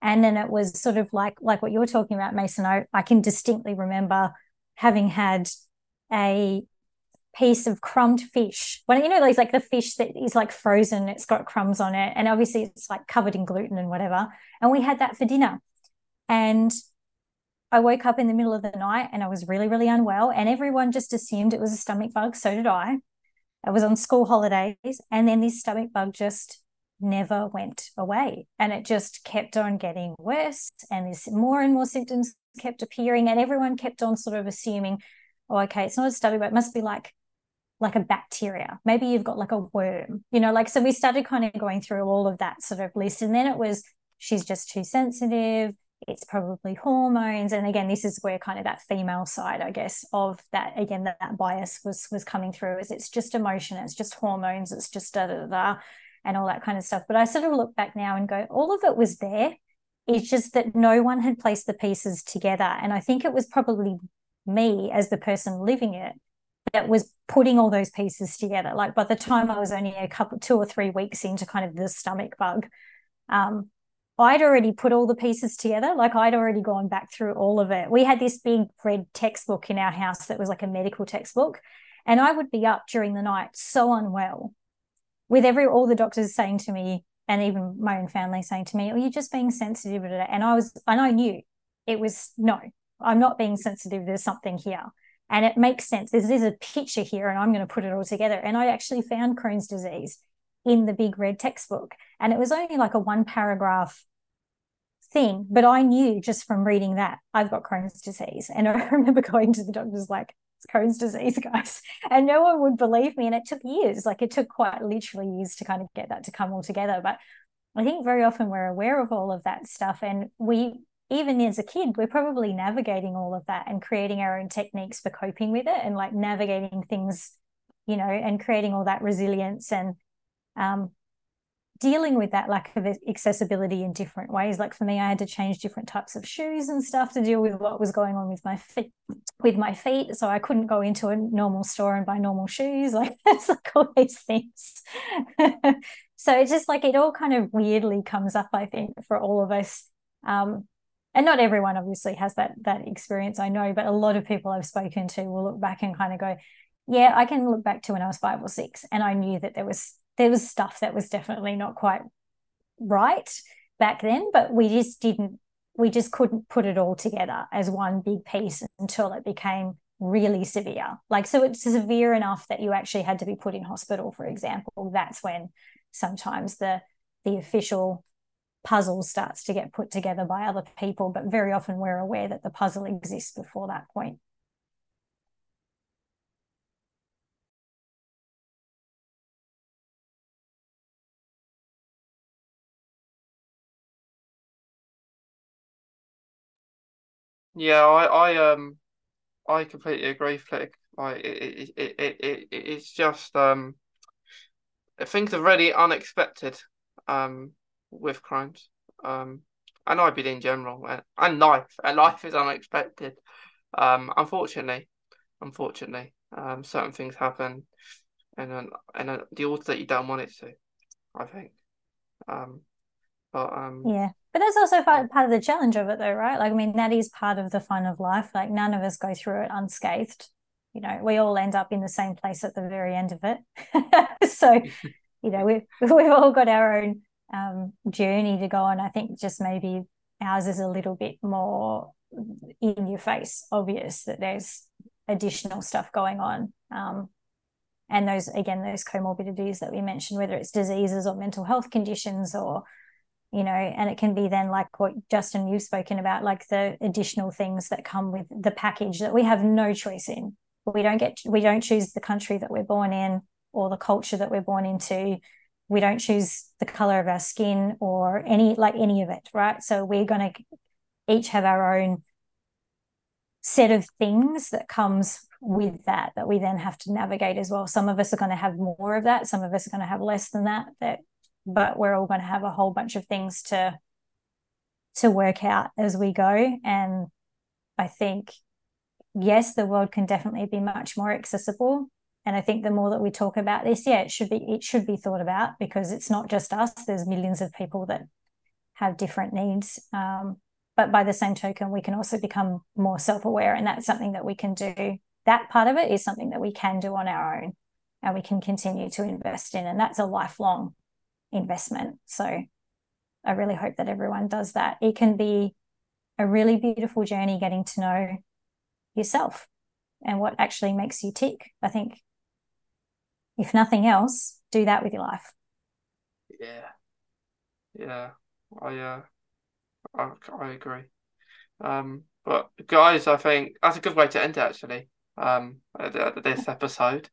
And 0.00 0.22
then 0.22 0.36
it 0.36 0.48
was 0.48 0.80
sort 0.80 0.96
of 0.96 1.08
like 1.12 1.38
like 1.40 1.60
what 1.60 1.72
you 1.72 1.80
were 1.80 1.86
talking 1.86 2.16
about, 2.16 2.34
Mason. 2.34 2.64
I, 2.64 2.84
I 2.92 3.02
can 3.02 3.20
distinctly 3.20 3.74
remember 3.74 4.32
having 4.76 5.08
had 5.08 5.50
a 6.12 6.62
piece 7.38 7.66
of 7.66 7.80
crumbed 7.80 8.20
fish. 8.20 8.82
Well, 8.88 9.00
you 9.00 9.08
know, 9.08 9.20
those 9.20 9.38
like 9.38 9.52
the 9.52 9.60
fish 9.60 9.94
that 9.96 10.10
is 10.16 10.34
like 10.34 10.50
frozen, 10.50 11.08
it's 11.08 11.26
got 11.26 11.46
crumbs 11.46 11.80
on 11.80 11.94
it, 11.94 12.12
and 12.16 12.26
obviously 12.26 12.64
it's 12.64 12.90
like 12.90 13.06
covered 13.06 13.34
in 13.34 13.44
gluten 13.44 13.78
and 13.78 13.88
whatever. 13.88 14.28
And 14.60 14.70
we 14.70 14.82
had 14.82 14.98
that 14.98 15.16
for 15.16 15.24
dinner. 15.24 15.60
And 16.28 16.72
I 17.70 17.80
woke 17.80 18.06
up 18.06 18.18
in 18.18 18.26
the 18.26 18.34
middle 18.34 18.54
of 18.54 18.62
the 18.62 18.70
night 18.70 19.10
and 19.12 19.22
I 19.22 19.28
was 19.28 19.46
really, 19.46 19.68
really 19.68 19.88
unwell. 19.88 20.30
And 20.30 20.48
everyone 20.48 20.92
just 20.92 21.12
assumed 21.12 21.52
it 21.52 21.60
was 21.60 21.72
a 21.72 21.76
stomach 21.76 22.12
bug. 22.12 22.34
So 22.34 22.54
did 22.54 22.66
I. 22.66 22.98
I 23.64 23.70
was 23.70 23.82
on 23.82 23.96
school 23.96 24.24
holidays. 24.24 25.00
And 25.10 25.28
then 25.28 25.40
this 25.40 25.60
stomach 25.60 25.92
bug 25.92 26.14
just 26.14 26.62
never 27.00 27.46
went 27.46 27.90
away. 27.96 28.46
And 28.58 28.72
it 28.72 28.84
just 28.84 29.22
kept 29.24 29.56
on 29.56 29.76
getting 29.76 30.14
worse. 30.18 30.72
And 30.90 31.10
this 31.10 31.30
more 31.30 31.62
and 31.62 31.74
more 31.74 31.86
symptoms 31.86 32.34
kept 32.58 32.82
appearing. 32.82 33.28
And 33.28 33.38
everyone 33.38 33.76
kept 33.76 34.02
on 34.02 34.16
sort 34.16 34.38
of 34.38 34.46
assuming, 34.46 34.98
oh, 35.50 35.58
okay, 35.60 35.84
it's 35.84 35.96
not 35.96 36.08
a 36.08 36.12
stomach 36.12 36.40
bug. 36.40 36.52
It 36.52 36.54
must 36.54 36.74
be 36.74 36.80
like 36.80 37.12
like 37.80 37.94
a 37.94 38.00
bacteria. 38.00 38.80
Maybe 38.84 39.06
you've 39.06 39.24
got 39.24 39.38
like 39.38 39.52
a 39.52 39.58
worm, 39.58 40.24
you 40.32 40.40
know, 40.40 40.52
like 40.52 40.68
so 40.68 40.82
we 40.82 40.92
started 40.92 41.24
kind 41.24 41.44
of 41.44 41.52
going 41.58 41.80
through 41.80 42.02
all 42.02 42.26
of 42.26 42.38
that 42.38 42.62
sort 42.62 42.80
of 42.80 42.90
list. 42.94 43.22
And 43.22 43.34
then 43.34 43.46
it 43.46 43.56
was 43.56 43.84
she's 44.18 44.44
just 44.44 44.70
too 44.70 44.84
sensitive. 44.84 45.74
It's 46.06 46.24
probably 46.24 46.74
hormones. 46.74 47.52
And 47.52 47.66
again, 47.66 47.88
this 47.88 48.04
is 48.04 48.18
where 48.22 48.38
kind 48.38 48.58
of 48.58 48.64
that 48.64 48.82
female 48.82 49.26
side, 49.26 49.60
I 49.60 49.70
guess, 49.70 50.04
of 50.12 50.40
that 50.52 50.74
again, 50.76 51.04
that, 51.04 51.18
that 51.20 51.36
bias 51.36 51.80
was 51.84 52.08
was 52.10 52.24
coming 52.24 52.52
through 52.52 52.78
is 52.78 52.90
it's 52.90 53.10
just 53.10 53.34
emotion, 53.34 53.76
it's 53.78 53.94
just 53.94 54.14
hormones, 54.14 54.72
it's 54.72 54.90
just 54.90 55.14
da 55.14 55.26
da 55.26 55.46
da 55.46 55.76
and 56.24 56.36
all 56.36 56.46
that 56.46 56.62
kind 56.62 56.78
of 56.78 56.84
stuff. 56.84 57.04
But 57.06 57.16
I 57.16 57.24
sort 57.24 57.44
of 57.44 57.52
look 57.52 57.74
back 57.76 57.94
now 57.96 58.16
and 58.16 58.28
go, 58.28 58.46
all 58.50 58.74
of 58.74 58.82
it 58.84 58.96
was 58.96 59.18
there. 59.18 59.54
It's 60.06 60.28
just 60.28 60.54
that 60.54 60.74
no 60.74 61.02
one 61.02 61.20
had 61.20 61.38
placed 61.38 61.66
the 61.66 61.74
pieces 61.74 62.22
together. 62.22 62.64
And 62.64 62.92
I 62.92 63.00
think 63.00 63.24
it 63.24 63.32
was 63.32 63.46
probably 63.46 63.98
me 64.46 64.90
as 64.90 65.10
the 65.10 65.18
person 65.18 65.60
living 65.60 65.94
it 65.94 66.14
that 66.72 66.88
was 66.88 67.12
putting 67.28 67.58
all 67.58 67.70
those 67.70 67.90
pieces 67.90 68.36
together. 68.36 68.72
Like 68.74 68.94
by 68.94 69.04
the 69.04 69.14
time 69.14 69.50
I 69.50 69.58
was 69.58 69.70
only 69.70 69.94
a 69.94 70.08
couple, 70.08 70.38
two 70.38 70.56
or 70.56 70.66
three 70.66 70.90
weeks 70.90 71.24
into 71.24 71.46
kind 71.46 71.64
of 71.64 71.76
the 71.76 71.88
stomach 71.88 72.36
bug, 72.38 72.66
um, 73.28 73.70
I'd 74.18 74.42
already 74.42 74.72
put 74.72 74.92
all 74.92 75.06
the 75.06 75.14
pieces 75.14 75.56
together. 75.56 75.94
Like 75.96 76.16
I'd 76.16 76.34
already 76.34 76.62
gone 76.62 76.88
back 76.88 77.12
through 77.12 77.34
all 77.34 77.60
of 77.60 77.70
it. 77.70 77.90
We 77.90 78.02
had 78.02 78.18
this 78.18 78.38
big 78.38 78.62
red 78.84 79.06
textbook 79.14 79.70
in 79.70 79.78
our 79.78 79.92
house 79.92 80.26
that 80.26 80.38
was 80.38 80.48
like 80.48 80.62
a 80.62 80.66
medical 80.66 81.06
textbook. 81.06 81.60
And 82.04 82.20
I 82.20 82.32
would 82.32 82.50
be 82.50 82.66
up 82.66 82.84
during 82.90 83.14
the 83.14 83.22
night 83.22 83.50
so 83.52 83.92
unwell 83.92 84.54
with 85.28 85.44
every 85.44 85.66
all 85.66 85.86
the 85.86 85.94
doctors 85.94 86.34
saying 86.34 86.58
to 86.58 86.72
me, 86.72 87.04
and 87.28 87.42
even 87.42 87.76
my 87.78 87.98
own 87.98 88.08
family 88.08 88.40
saying 88.40 88.64
to 88.66 88.76
me, 88.78 88.90
"Are 88.90 88.96
you 88.96 89.10
just 89.10 89.30
being 89.30 89.50
sensitive 89.50 90.02
to 90.02 90.22
it?" 90.22 90.28
And 90.30 90.42
I 90.42 90.54
was, 90.54 90.72
and 90.86 90.98
I 90.98 91.10
knew 91.10 91.42
it 91.86 92.00
was 92.00 92.32
no, 92.38 92.58
I'm 92.98 93.18
not 93.18 93.36
being 93.36 93.58
sensitive. 93.58 94.06
There's 94.06 94.24
something 94.24 94.56
here 94.56 94.86
and 95.30 95.44
it 95.44 95.56
makes 95.56 95.86
sense. 95.86 96.10
There's, 96.10 96.28
there's 96.28 96.42
a 96.42 96.52
picture 96.52 97.02
here, 97.02 97.28
and 97.28 97.38
I'm 97.38 97.52
going 97.52 97.66
to 97.66 97.72
put 97.72 97.84
it 97.84 97.92
all 97.92 98.04
together. 98.04 98.34
And 98.34 98.56
I 98.56 98.68
actually 98.68 99.02
found 99.02 99.38
Crohn's 99.38 99.66
disease 99.66 100.18
in 100.64 100.86
the 100.86 100.92
big 100.92 101.18
red 101.18 101.38
textbook, 101.38 101.94
and 102.20 102.32
it 102.32 102.38
was 102.38 102.52
only 102.52 102.76
like 102.76 102.94
a 102.94 102.98
one 102.98 103.24
paragraph 103.24 104.04
thing, 105.12 105.46
but 105.48 105.64
I 105.64 105.82
knew 105.82 106.20
just 106.20 106.44
from 106.44 106.64
reading 106.64 106.96
that 106.96 107.18
I've 107.32 107.50
got 107.50 107.62
Crohn's 107.62 108.00
disease. 108.00 108.50
And 108.54 108.68
I 108.68 108.88
remember 108.88 109.22
going 109.22 109.52
to 109.54 109.64
the 109.64 109.72
doctors 109.72 110.08
like, 110.10 110.34
it's 110.58 110.66
Crohn's 110.72 110.98
disease, 110.98 111.38
guys. 111.38 111.82
And 112.10 112.26
no 112.26 112.42
one 112.42 112.60
would 112.62 112.76
believe 112.76 113.16
me. 113.16 113.26
And 113.26 113.34
it 113.34 113.44
took 113.46 113.60
years, 113.64 114.04
like 114.04 114.22
it 114.22 114.30
took 114.30 114.48
quite 114.48 114.82
literally 114.82 115.28
years 115.28 115.54
to 115.56 115.64
kind 115.64 115.82
of 115.82 115.88
get 115.94 116.08
that 116.08 116.24
to 116.24 116.32
come 116.32 116.52
all 116.52 116.62
together. 116.62 117.00
But 117.02 117.18
I 117.76 117.84
think 117.84 118.04
very 118.04 118.24
often 118.24 118.48
we're 118.48 118.66
aware 118.66 119.00
of 119.00 119.12
all 119.12 119.30
of 119.30 119.44
that 119.44 119.66
stuff 119.66 120.00
and 120.02 120.30
we 120.38 120.80
even 121.10 121.40
as 121.40 121.58
a 121.58 121.62
kid, 121.62 121.96
we're 121.96 122.06
probably 122.06 122.52
navigating 122.52 123.16
all 123.16 123.34
of 123.34 123.46
that 123.46 123.64
and 123.66 123.80
creating 123.80 124.20
our 124.20 124.38
own 124.38 124.48
techniques 124.48 125.00
for 125.00 125.10
coping 125.10 125.52
with 125.52 125.66
it 125.66 125.80
and 125.82 125.96
like 125.96 126.12
navigating 126.12 126.82
things, 126.82 127.32
you 127.86 127.96
know, 127.96 128.04
and 128.08 128.44
creating 128.44 128.74
all 128.74 128.84
that 128.84 129.00
resilience 129.00 129.72
and 129.72 129.94
um, 130.56 130.90
dealing 131.80 132.14
with 132.14 132.32
that 132.32 132.50
lack 132.50 132.74
of 132.76 132.86
accessibility 133.08 133.82
in 133.84 133.94
different 133.94 134.30
ways. 134.30 134.58
Like 134.58 134.74
for 134.74 134.84
me, 134.84 134.98
I 134.98 135.08
had 135.08 135.18
to 135.20 135.26
change 135.26 135.60
different 135.60 135.88
types 135.88 136.14
of 136.14 136.26
shoes 136.28 136.68
and 136.68 136.84
stuff 136.84 137.14
to 137.14 137.22
deal 137.22 137.40
with 137.40 137.54
what 137.54 137.80
was 137.80 137.90
going 137.92 138.16
on 138.16 138.28
with 138.28 138.44
my 138.44 138.56
feet. 138.56 138.92
With 139.42 139.56
my 139.56 139.72
feet, 139.72 140.16
so 140.16 140.28
I 140.28 140.40
couldn't 140.40 140.66
go 140.66 140.80
into 140.82 141.08
a 141.08 141.16
normal 141.16 141.64
store 141.64 141.96
and 141.96 142.04
buy 142.04 142.18
normal 142.18 142.46
shoes. 142.46 142.92
Like 142.98 143.16
it's 143.26 143.48
like 143.48 143.70
all 143.74 143.92
these 143.96 144.18
things. 144.20 144.82
so 146.16 146.38
it's 146.38 146.50
just 146.50 146.68
like 146.68 146.84
it 146.84 146.96
all 146.96 147.12
kind 147.12 147.32
of 147.32 147.52
weirdly 147.52 148.02
comes 148.02 148.34
up. 148.34 148.48
I 148.52 148.66
think 148.66 148.90
for 149.06 149.18
all 149.18 149.42
of 149.42 149.52
us. 149.52 149.88
Um, 150.26 150.66
and 151.14 151.24
not 151.24 151.40
everyone 151.40 151.76
obviously 151.76 152.14
has 152.14 152.34
that 152.34 152.52
that 152.62 152.86
experience 152.86 153.38
i 153.38 153.48
know 153.48 153.72
but 153.72 153.86
a 153.86 153.90
lot 153.92 154.16
of 154.16 154.24
people 154.24 154.50
i've 154.50 154.66
spoken 154.66 155.08
to 155.08 155.22
will 155.22 155.44
look 155.44 155.60
back 155.60 155.82
and 155.82 155.96
kind 155.96 156.12
of 156.12 156.18
go 156.18 156.36
yeah 156.86 157.12
i 157.16 157.24
can 157.24 157.50
look 157.50 157.62
back 157.62 157.82
to 157.82 157.92
when 157.92 158.02
i 158.02 158.06
was 158.06 158.18
five 158.18 158.40
or 158.42 158.48
six 158.48 158.84
and 158.92 159.02
i 159.02 159.14
knew 159.14 159.38
that 159.38 159.54
there 159.54 159.66
was 159.66 159.94
there 160.16 160.30
was 160.30 160.48
stuff 160.48 160.80
that 160.80 160.94
was 160.94 161.08
definitely 161.08 161.56
not 161.56 161.74
quite 161.74 162.02
right 162.80 163.40
back 163.78 164.02
then 164.02 164.30
but 164.32 164.52
we 164.52 164.68
just 164.68 165.00
didn't 165.00 165.38
we 165.78 165.90
just 165.90 166.10
couldn't 166.10 166.48
put 166.48 166.66
it 166.66 166.76
all 166.76 166.96
together 166.96 167.46
as 167.52 167.70
one 167.70 168.00
big 168.00 168.24
piece 168.24 168.64
until 168.80 169.12
it 169.12 169.24
became 169.24 169.78
really 170.00 170.44
severe. 170.44 170.98
Like 171.08 171.26
so 171.26 171.44
it's 171.44 171.62
severe 171.62 172.12
enough 172.12 172.46
that 172.48 172.60
you 172.60 172.72
actually 172.72 173.04
had 173.04 173.20
to 173.20 173.24
be 173.26 173.36
put 173.36 173.54
in 173.54 173.62
hospital 173.62 174.12
for 174.12 174.26
example. 174.26 174.90
That's 174.92 175.22
when 175.22 175.48
sometimes 175.92 176.58
the 176.58 176.82
the 177.24 177.36
official 177.36 178.04
puzzle 178.68 179.02
starts 179.02 179.44
to 179.44 179.54
get 179.54 179.72
put 179.72 179.90
together 179.90 180.24
by 180.26 180.42
other 180.44 180.62
people, 180.78 181.08
but 181.08 181.24
very 181.24 181.52
often 181.52 181.78
we're 181.78 181.98
aware 181.98 182.28
that 182.28 182.42
the 182.42 182.50
puzzle 182.50 182.84
exists 182.84 183.32
before 183.32 183.66
that 183.68 183.86
point. 183.94 184.18
Yeah, 197.54 197.84
I, 197.84 198.04
I 198.32 198.52
um 198.52 198.78
I 199.48 199.64
completely 199.64 200.08
agree, 200.08 200.38
Flic. 200.38 200.70
Like 200.96 201.24
it, 201.24 201.70
it, 201.76 201.94
it, 201.98 202.16
it, 202.20 202.48
it's 202.52 202.92
just 202.92 203.34
um 203.36 203.76
things 205.06 205.34
are 205.34 205.42
really 205.42 205.72
unexpected. 205.72 206.58
Um 207.06 207.52
with 207.90 208.22
Crohn's 208.22 208.68
um, 209.04 209.40
and 209.86 210.00
IBD 210.00 210.26
in 210.26 210.40
general, 210.40 210.86
and, 210.86 211.02
and 211.16 211.38
life. 211.38 211.74
And 211.82 211.96
life 211.96 212.24
is 212.24 212.34
unexpected. 212.34 213.14
Um, 213.76 214.12
unfortunately, 214.16 214.88
unfortunately, 215.40 216.12
um, 216.36 216.64
certain 216.64 216.92
things 216.92 217.14
happen, 217.14 217.64
and 218.36 218.70
and 218.94 219.22
the 219.32 219.44
order 219.44 219.64
that 219.64 219.78
you 219.78 219.86
don't 219.86 220.08
want 220.08 220.22
it 220.22 220.32
to. 220.40 220.52
I 221.14 221.24
think. 221.24 221.52
Um, 222.28 222.60
but 223.32 223.52
um, 223.52 223.82
yeah, 223.86 224.10
but 224.32 224.40
that's 224.40 224.56
also 224.56 224.82
part, 224.82 225.10
part 225.10 225.24
of 225.24 225.30
the 225.30 225.40
challenge 225.40 225.76
of 225.76 225.88
it, 225.88 225.98
though, 225.98 226.12
right? 226.12 226.38
Like, 226.38 226.52
I 226.52 226.54
mean, 226.54 226.76
that 226.76 226.92
is 226.92 227.08
part 227.08 227.38
of 227.38 227.50
the 227.50 227.60
fun 227.60 227.86
of 227.86 228.00
life. 228.00 228.30
Like, 228.34 228.50
none 228.50 228.74
of 228.74 228.82
us 228.82 228.96
go 228.96 229.14
through 229.14 229.42
it 229.42 229.50
unscathed. 229.52 230.28
You 230.74 230.82
know, 230.82 231.00
we 231.02 231.16
all 231.16 231.36
end 231.36 231.54
up 231.54 231.72
in 231.72 231.80
the 231.80 231.88
same 231.88 232.14
place 232.14 232.44
at 232.44 232.54
the 232.54 232.68
very 232.68 232.94
end 232.94 233.12
of 233.12 233.20
it. 233.22 234.28
so, 234.30 234.52
you 235.22 235.30
know, 235.30 235.44
we've 235.44 235.62
we've 235.80 236.12
all 236.12 236.32
got 236.32 236.48
our 236.48 236.78
own 236.78 237.02
um, 237.32 237.72
journey 237.88 238.38
to 238.38 238.48
go 238.48 238.58
on. 238.58 238.80
I 238.80 238.88
think 238.88 239.18
just 239.18 239.40
maybe 239.40 239.82
ours 240.20 240.46
is 240.46 240.60
a 240.60 240.68
little 240.68 240.96
bit 240.96 241.18
more 241.22 241.92
in 242.60 242.86
your 242.88 242.98
face, 242.98 243.46
obvious 243.52 244.04
that 244.04 244.20
there's 244.20 244.66
additional 245.06 245.62
stuff 245.62 245.92
going 245.92 246.20
on. 246.20 246.52
Um, 246.74 247.08
and 247.90 248.06
those, 248.06 248.28
again, 248.28 248.62
those 248.62 248.84
comorbidities 248.84 249.60
that 249.60 249.72
we 249.72 249.80
mentioned, 249.80 250.18
whether 250.18 250.34
it's 250.34 250.50
diseases 250.50 251.06
or 251.06 251.14
mental 251.14 251.44
health 251.44 251.70
conditions 251.70 252.34
or, 252.34 252.64
you 253.32 253.42
know, 253.42 253.50
and 253.50 253.88
it 253.88 253.98
can 253.98 254.14
be 254.14 254.28
then 254.28 254.48
like 254.48 254.78
what 254.78 254.92
Justan, 255.08 255.50
you've 255.50 255.62
spoken 255.62 255.98
about, 255.98 256.24
like 256.24 256.46
the 256.48 256.76
additional 256.80 257.30
things 257.30 257.68
that 257.70 257.84
come 257.84 258.12
with 258.12 258.26
the 258.30 258.50
package 258.50 259.00
that 259.00 259.14
we 259.14 259.22
have 259.22 259.42
no 259.42 259.72
choice 259.72 260.08
in. 260.08 260.36
We 260.66 260.82
don't 260.82 260.98
get, 260.98 261.18
we 261.24 261.40
don't 261.40 261.62
choose 261.62 261.92
the 261.92 262.00
country 262.00 262.36
that 262.38 262.50
we're 262.50 262.62
born 262.62 262.92
in 262.92 263.22
or 263.52 263.70
the 263.70 263.78
culture 263.78 264.18
that 264.18 264.30
we're 264.30 264.42
born 264.42 264.66
into 264.66 265.18
we 265.68 265.80
don't 265.80 265.98
choose 265.98 266.46
the 266.60 266.66
color 266.66 266.98
of 266.98 267.08
our 267.08 267.20
skin 267.20 267.76
or 267.80 268.22
any 268.26 268.54
like 268.54 268.74
any 268.74 269.02
of 269.02 269.10
it 269.10 269.28
right? 269.34 269.62
So 269.62 269.84
we're 269.84 270.04
going 270.04 270.32
to 270.32 270.44
each 271.08 271.28
have 271.28 271.44
our 271.44 271.78
own 271.78 272.02
set 273.42 273.70
of 273.70 273.86
things 273.98 274.50
that 274.50 274.68
comes 274.68 275.20
with 275.40 275.84
that 275.84 276.12
that 276.16 276.28
we 276.28 276.38
then 276.38 276.58
have 276.58 276.76
to 276.78 276.92
navigate 276.92 277.38
as 277.38 277.50
well. 277.50 277.66
Some 277.66 277.88
of 277.88 277.98
us 277.98 278.12
are 278.12 278.16
going 278.16 278.30
to 278.30 278.36
have 278.36 278.56
more 278.56 278.96
of 278.96 279.04
that 279.04 279.26
some 279.26 279.42
of 279.42 279.52
us 279.54 279.66
are 279.66 279.70
going 279.70 279.80
to 279.80 279.86
have 279.86 280.00
less 280.00 280.30
than 280.30 280.44
that 280.44 280.66
that 280.80 281.00
but 281.46 281.78
we're 281.78 281.94
all 281.94 282.06
going 282.06 282.20
to 282.20 282.26
have 282.26 282.42
a 282.42 282.50
whole 282.50 282.72
bunch 282.72 282.96
of 282.96 283.06
things 283.06 283.42
to 283.42 283.78
to 284.96 285.10
work 285.10 285.44
out 285.44 285.70
as 285.78 285.96
we 285.96 286.12
go. 286.12 286.58
And 286.64 287.06
i 287.76 287.86
think 287.86 288.32
yes 289.14 289.54
the 289.54 289.66
world 289.66 289.92
can 289.92 290.06
definitely 290.06 290.46
be 290.46 290.60
much 290.60 290.96
more 290.96 291.12
accessible 291.12 291.88
and 292.28 292.36
I 292.36 292.42
think 292.42 292.62
the 292.62 292.70
more 292.70 292.90
that 292.90 293.00
we 293.00 293.10
talk 293.10 293.38
about 293.38 293.64
this, 293.64 293.86
yeah, 293.86 294.00
it 294.00 294.10
should 294.10 294.28
be 294.28 294.36
it 294.36 294.62
should 294.62 294.86
be 294.86 294.98
thought 294.98 295.22
about 295.22 295.52
because 295.58 295.92
it's 295.92 296.10
not 296.10 296.28
just 296.28 296.52
us. 296.52 296.74
There's 296.86 297.06
millions 297.06 297.40
of 297.40 297.54
people 297.54 297.86
that 297.86 298.02
have 298.74 298.98
different 298.98 299.32
needs. 299.32 299.80
Um, 299.94 300.36
but 300.76 300.92
by 300.92 301.04
the 301.04 301.14
same 301.14 301.34
token, 301.34 301.70
we 301.70 301.80
can 301.80 301.94
also 301.94 302.20
become 302.20 302.60
more 302.76 302.98
self-aware, 302.98 303.54
and 303.54 303.66
that's 303.66 303.86
something 303.86 304.12
that 304.12 304.26
we 304.26 304.34
can 304.34 304.52
do. 304.52 304.98
That 305.24 305.48
part 305.48 305.68
of 305.68 305.78
it 305.78 305.90
is 305.90 306.04
something 306.04 306.28
that 306.30 306.40
we 306.42 306.52
can 306.52 306.80
do 306.80 306.94
on 306.94 307.08
our 307.08 307.42
own, 307.42 307.54
and 308.02 308.14
we 308.14 308.20
can 308.20 308.42
continue 308.42 308.90
to 308.90 309.04
invest 309.04 309.54
in, 309.54 309.66
and 309.66 309.80
that's 309.80 309.98
a 309.98 310.04
lifelong 310.04 310.74
investment. 311.32 311.96
So 312.04 312.42
I 313.24 313.32
really 313.32 313.54
hope 313.54 313.76
that 313.76 313.88
everyone 313.88 314.28
does 314.28 314.52
that. 314.52 314.76
It 314.82 314.96
can 314.96 315.16
be 315.16 315.54
a 316.18 316.26
really 316.26 316.58
beautiful 316.58 317.04
journey 317.04 317.38
getting 317.40 317.64
to 317.64 317.80
know 317.80 318.18
yourself 318.94 319.46
and 320.04 320.20
what 320.20 320.34
actually 320.38 320.74
makes 320.74 321.02
you 321.02 321.10
tick. 321.10 321.52
I 321.62 321.68
think 321.68 322.02
if 323.38 323.54
nothing 323.54 323.86
else, 323.86 324.38
do 324.52 324.64
that 324.66 324.82
with 324.82 324.92
your 324.92 325.02
life. 325.02 325.32
Yeah, 326.40 326.68
yeah, 327.74 328.10
I 328.60 328.78
uh, 328.78 329.02
I, 329.96 330.10
I 330.40 330.50
agree. 330.50 330.84
Um, 331.60 332.04
but 332.24 332.50
guys, 332.66 333.06
I 333.06 333.16
think 333.16 333.56
that's 333.62 333.76
a 333.78 333.80
good 333.80 333.96
way 333.96 334.08
to 334.08 334.22
end 334.22 334.36
it 334.36 334.40
actually. 334.40 334.88
Um, 335.16 335.58
this 336.24 336.48
episode. 336.48 337.08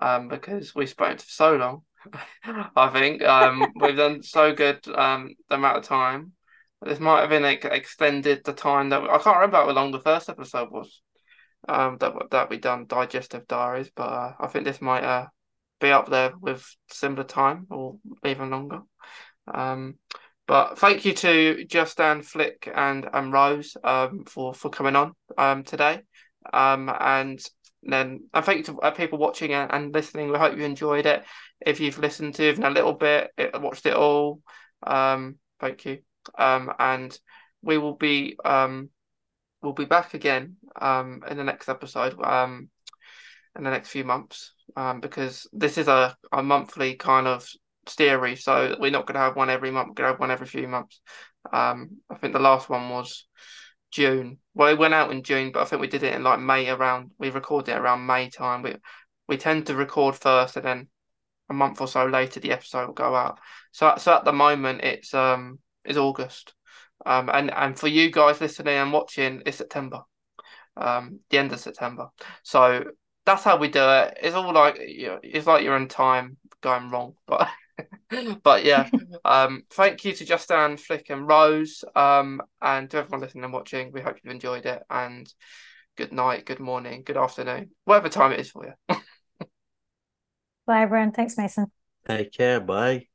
um, 0.00 0.28
because 0.28 0.74
we 0.74 0.86
spoke 0.86 1.20
for 1.20 1.26
so 1.30 1.56
long. 1.56 1.82
I 2.76 2.90
think 2.90 3.22
um, 3.22 3.72
we've 3.80 3.96
done 3.96 4.22
so 4.22 4.54
good 4.54 4.86
um, 4.88 5.34
the 5.48 5.56
amount 5.56 5.78
of 5.78 5.84
time. 5.84 6.32
This 6.82 7.00
might 7.00 7.20
have 7.22 7.30
been 7.30 7.42
like, 7.42 7.64
extended 7.64 8.44
the 8.44 8.52
time 8.52 8.90
that 8.90 9.02
I 9.02 9.18
can't 9.18 9.36
remember 9.38 9.58
how 9.58 9.70
long 9.70 9.92
the 9.92 10.00
first 10.00 10.28
episode 10.28 10.70
was. 10.70 11.02
Um, 11.68 11.96
that 11.98 12.12
that 12.30 12.50
we 12.50 12.58
done 12.58 12.86
digestive 12.86 13.46
diaries, 13.48 13.90
but 13.94 14.04
uh, 14.04 14.34
I 14.40 14.48
think 14.48 14.64
this 14.66 14.82
might 14.82 15.02
uh 15.04 15.26
be 15.80 15.90
up 15.90 16.08
there 16.08 16.32
with 16.40 16.66
similar 16.90 17.24
time 17.24 17.66
or 17.70 17.96
even 18.24 18.50
longer. 18.50 18.80
Um, 19.52 19.96
but 20.46 20.78
thank 20.78 21.04
you 21.04 21.14
to 21.14 21.64
Justan, 21.68 22.20
Flic, 22.20 22.70
and 22.74 23.08
and 23.12 23.32
Rose 23.32 23.76
um 23.82 24.24
for 24.26 24.54
for 24.54 24.70
coming 24.70 24.96
on 24.96 25.12
um 25.38 25.64
today. 25.64 26.02
Um, 26.52 26.90
and 27.00 27.40
then 27.82 28.24
and 28.32 28.44
thank 28.44 28.58
you 28.58 28.64
to 28.64 28.80
uh, 28.80 28.90
people 28.90 29.18
watching 29.18 29.52
and, 29.52 29.72
and 29.72 29.94
listening. 29.94 30.30
We 30.30 30.38
hope 30.38 30.56
you 30.56 30.64
enjoyed 30.64 31.06
it. 31.06 31.24
If 31.64 31.80
you've 31.80 31.98
listened 31.98 32.34
to 32.34 32.48
even 32.48 32.64
a 32.64 32.70
little 32.70 32.92
bit, 32.92 33.30
it, 33.38 33.60
watched 33.60 33.86
it 33.86 33.94
all, 33.94 34.40
um, 34.86 35.36
thank 35.60 35.84
you. 35.86 35.98
Um, 36.38 36.72
and 36.78 37.16
we 37.62 37.78
will 37.78 37.96
be 37.96 38.36
um, 38.44 38.90
we'll 39.64 39.72
be 39.72 39.86
back 39.86 40.14
again 40.14 40.56
um 40.80 41.22
in 41.28 41.36
the 41.36 41.44
next 41.44 41.68
episode 41.68 42.20
um 42.22 42.68
in 43.56 43.64
the 43.64 43.70
next 43.70 43.88
few 43.88 44.04
months 44.04 44.52
um 44.76 45.00
because 45.00 45.46
this 45.52 45.78
is 45.78 45.88
a 45.88 46.16
a 46.32 46.42
monthly 46.42 46.94
kind 46.94 47.26
of 47.26 47.48
theory, 47.86 48.36
so 48.36 48.76
we're 48.80 48.90
not 48.90 49.06
going 49.06 49.14
to 49.14 49.20
have 49.20 49.36
one 49.36 49.50
every 49.50 49.70
month. 49.70 49.88
We're 49.88 49.94
going 49.94 50.06
to 50.08 50.12
have 50.12 50.20
one 50.20 50.30
every 50.30 50.46
few 50.46 50.66
months. 50.68 51.00
Um, 51.52 51.98
I 52.10 52.16
think 52.16 52.32
the 52.32 52.38
last 52.38 52.68
one 52.68 52.88
was 52.88 53.26
June. 53.90 54.38
Well, 54.54 54.72
it 54.72 54.78
went 54.78 54.94
out 54.94 55.12
in 55.12 55.22
June, 55.22 55.52
but 55.52 55.62
I 55.62 55.64
think 55.66 55.80
we 55.80 55.88
did 55.88 56.02
it 56.02 56.14
in 56.14 56.22
like 56.22 56.40
May 56.40 56.68
around. 56.70 57.10
We 57.18 57.30
recorded 57.30 57.72
it 57.72 57.78
around 57.78 58.06
May 58.06 58.30
time. 58.30 58.62
We 58.62 58.76
we 59.28 59.36
tend 59.36 59.66
to 59.66 59.74
record 59.74 60.16
first, 60.16 60.56
and 60.56 60.64
then 60.64 60.88
a 61.50 61.54
month 61.54 61.80
or 61.80 61.88
so 61.88 62.06
later 62.06 62.40
the 62.40 62.52
episode 62.52 62.86
will 62.86 62.94
go 62.94 63.14
out. 63.14 63.38
So 63.72 63.94
so 63.98 64.14
at 64.14 64.24
the 64.24 64.32
moment 64.32 64.82
it's 64.82 65.12
um 65.14 65.58
it's 65.84 65.98
August, 65.98 66.54
um 67.06 67.28
and 67.32 67.52
and 67.52 67.78
for 67.78 67.88
you 67.88 68.10
guys 68.10 68.40
listening 68.40 68.74
and 68.76 68.92
watching 68.92 69.42
it's 69.46 69.58
September, 69.58 70.00
um 70.76 71.20
the 71.30 71.38
end 71.38 71.52
of 71.52 71.60
September. 71.60 72.08
So 72.42 72.84
that's 73.26 73.44
how 73.44 73.56
we 73.56 73.68
do 73.68 73.88
it. 73.88 74.18
It's 74.22 74.34
all 74.34 74.52
like 74.52 74.78
you 74.78 75.08
know, 75.08 75.20
it's 75.22 75.46
like 75.46 75.64
you're 75.64 75.76
in 75.76 75.88
time 75.88 76.36
going 76.60 76.90
wrong, 76.90 77.14
but. 77.26 77.48
but 78.42 78.64
yeah, 78.64 78.88
um, 79.24 79.64
thank 79.70 80.04
you 80.04 80.12
to 80.12 80.24
Justan, 80.24 80.78
Flic, 80.78 81.10
and 81.10 81.26
Rose, 81.26 81.84
um, 81.96 82.40
and 82.62 82.88
to 82.90 82.98
everyone 82.98 83.20
listening 83.20 83.44
and 83.44 83.52
watching. 83.52 83.90
We 83.92 84.00
hope 84.00 84.16
you've 84.22 84.32
enjoyed 84.32 84.66
it, 84.66 84.82
and 84.88 85.32
good 85.96 86.12
night, 86.12 86.44
good 86.44 86.60
morning, 86.60 87.02
good 87.04 87.16
afternoon, 87.16 87.70
whatever 87.84 88.08
time 88.08 88.32
it 88.32 88.40
is 88.40 88.50
for 88.50 88.66
you. 88.66 88.96
Bye, 90.66 90.82
everyone. 90.82 91.12
Thanks, 91.12 91.36
Mason. 91.36 91.70
Take 92.06 92.32
care. 92.32 92.60
Bye. 92.60 93.08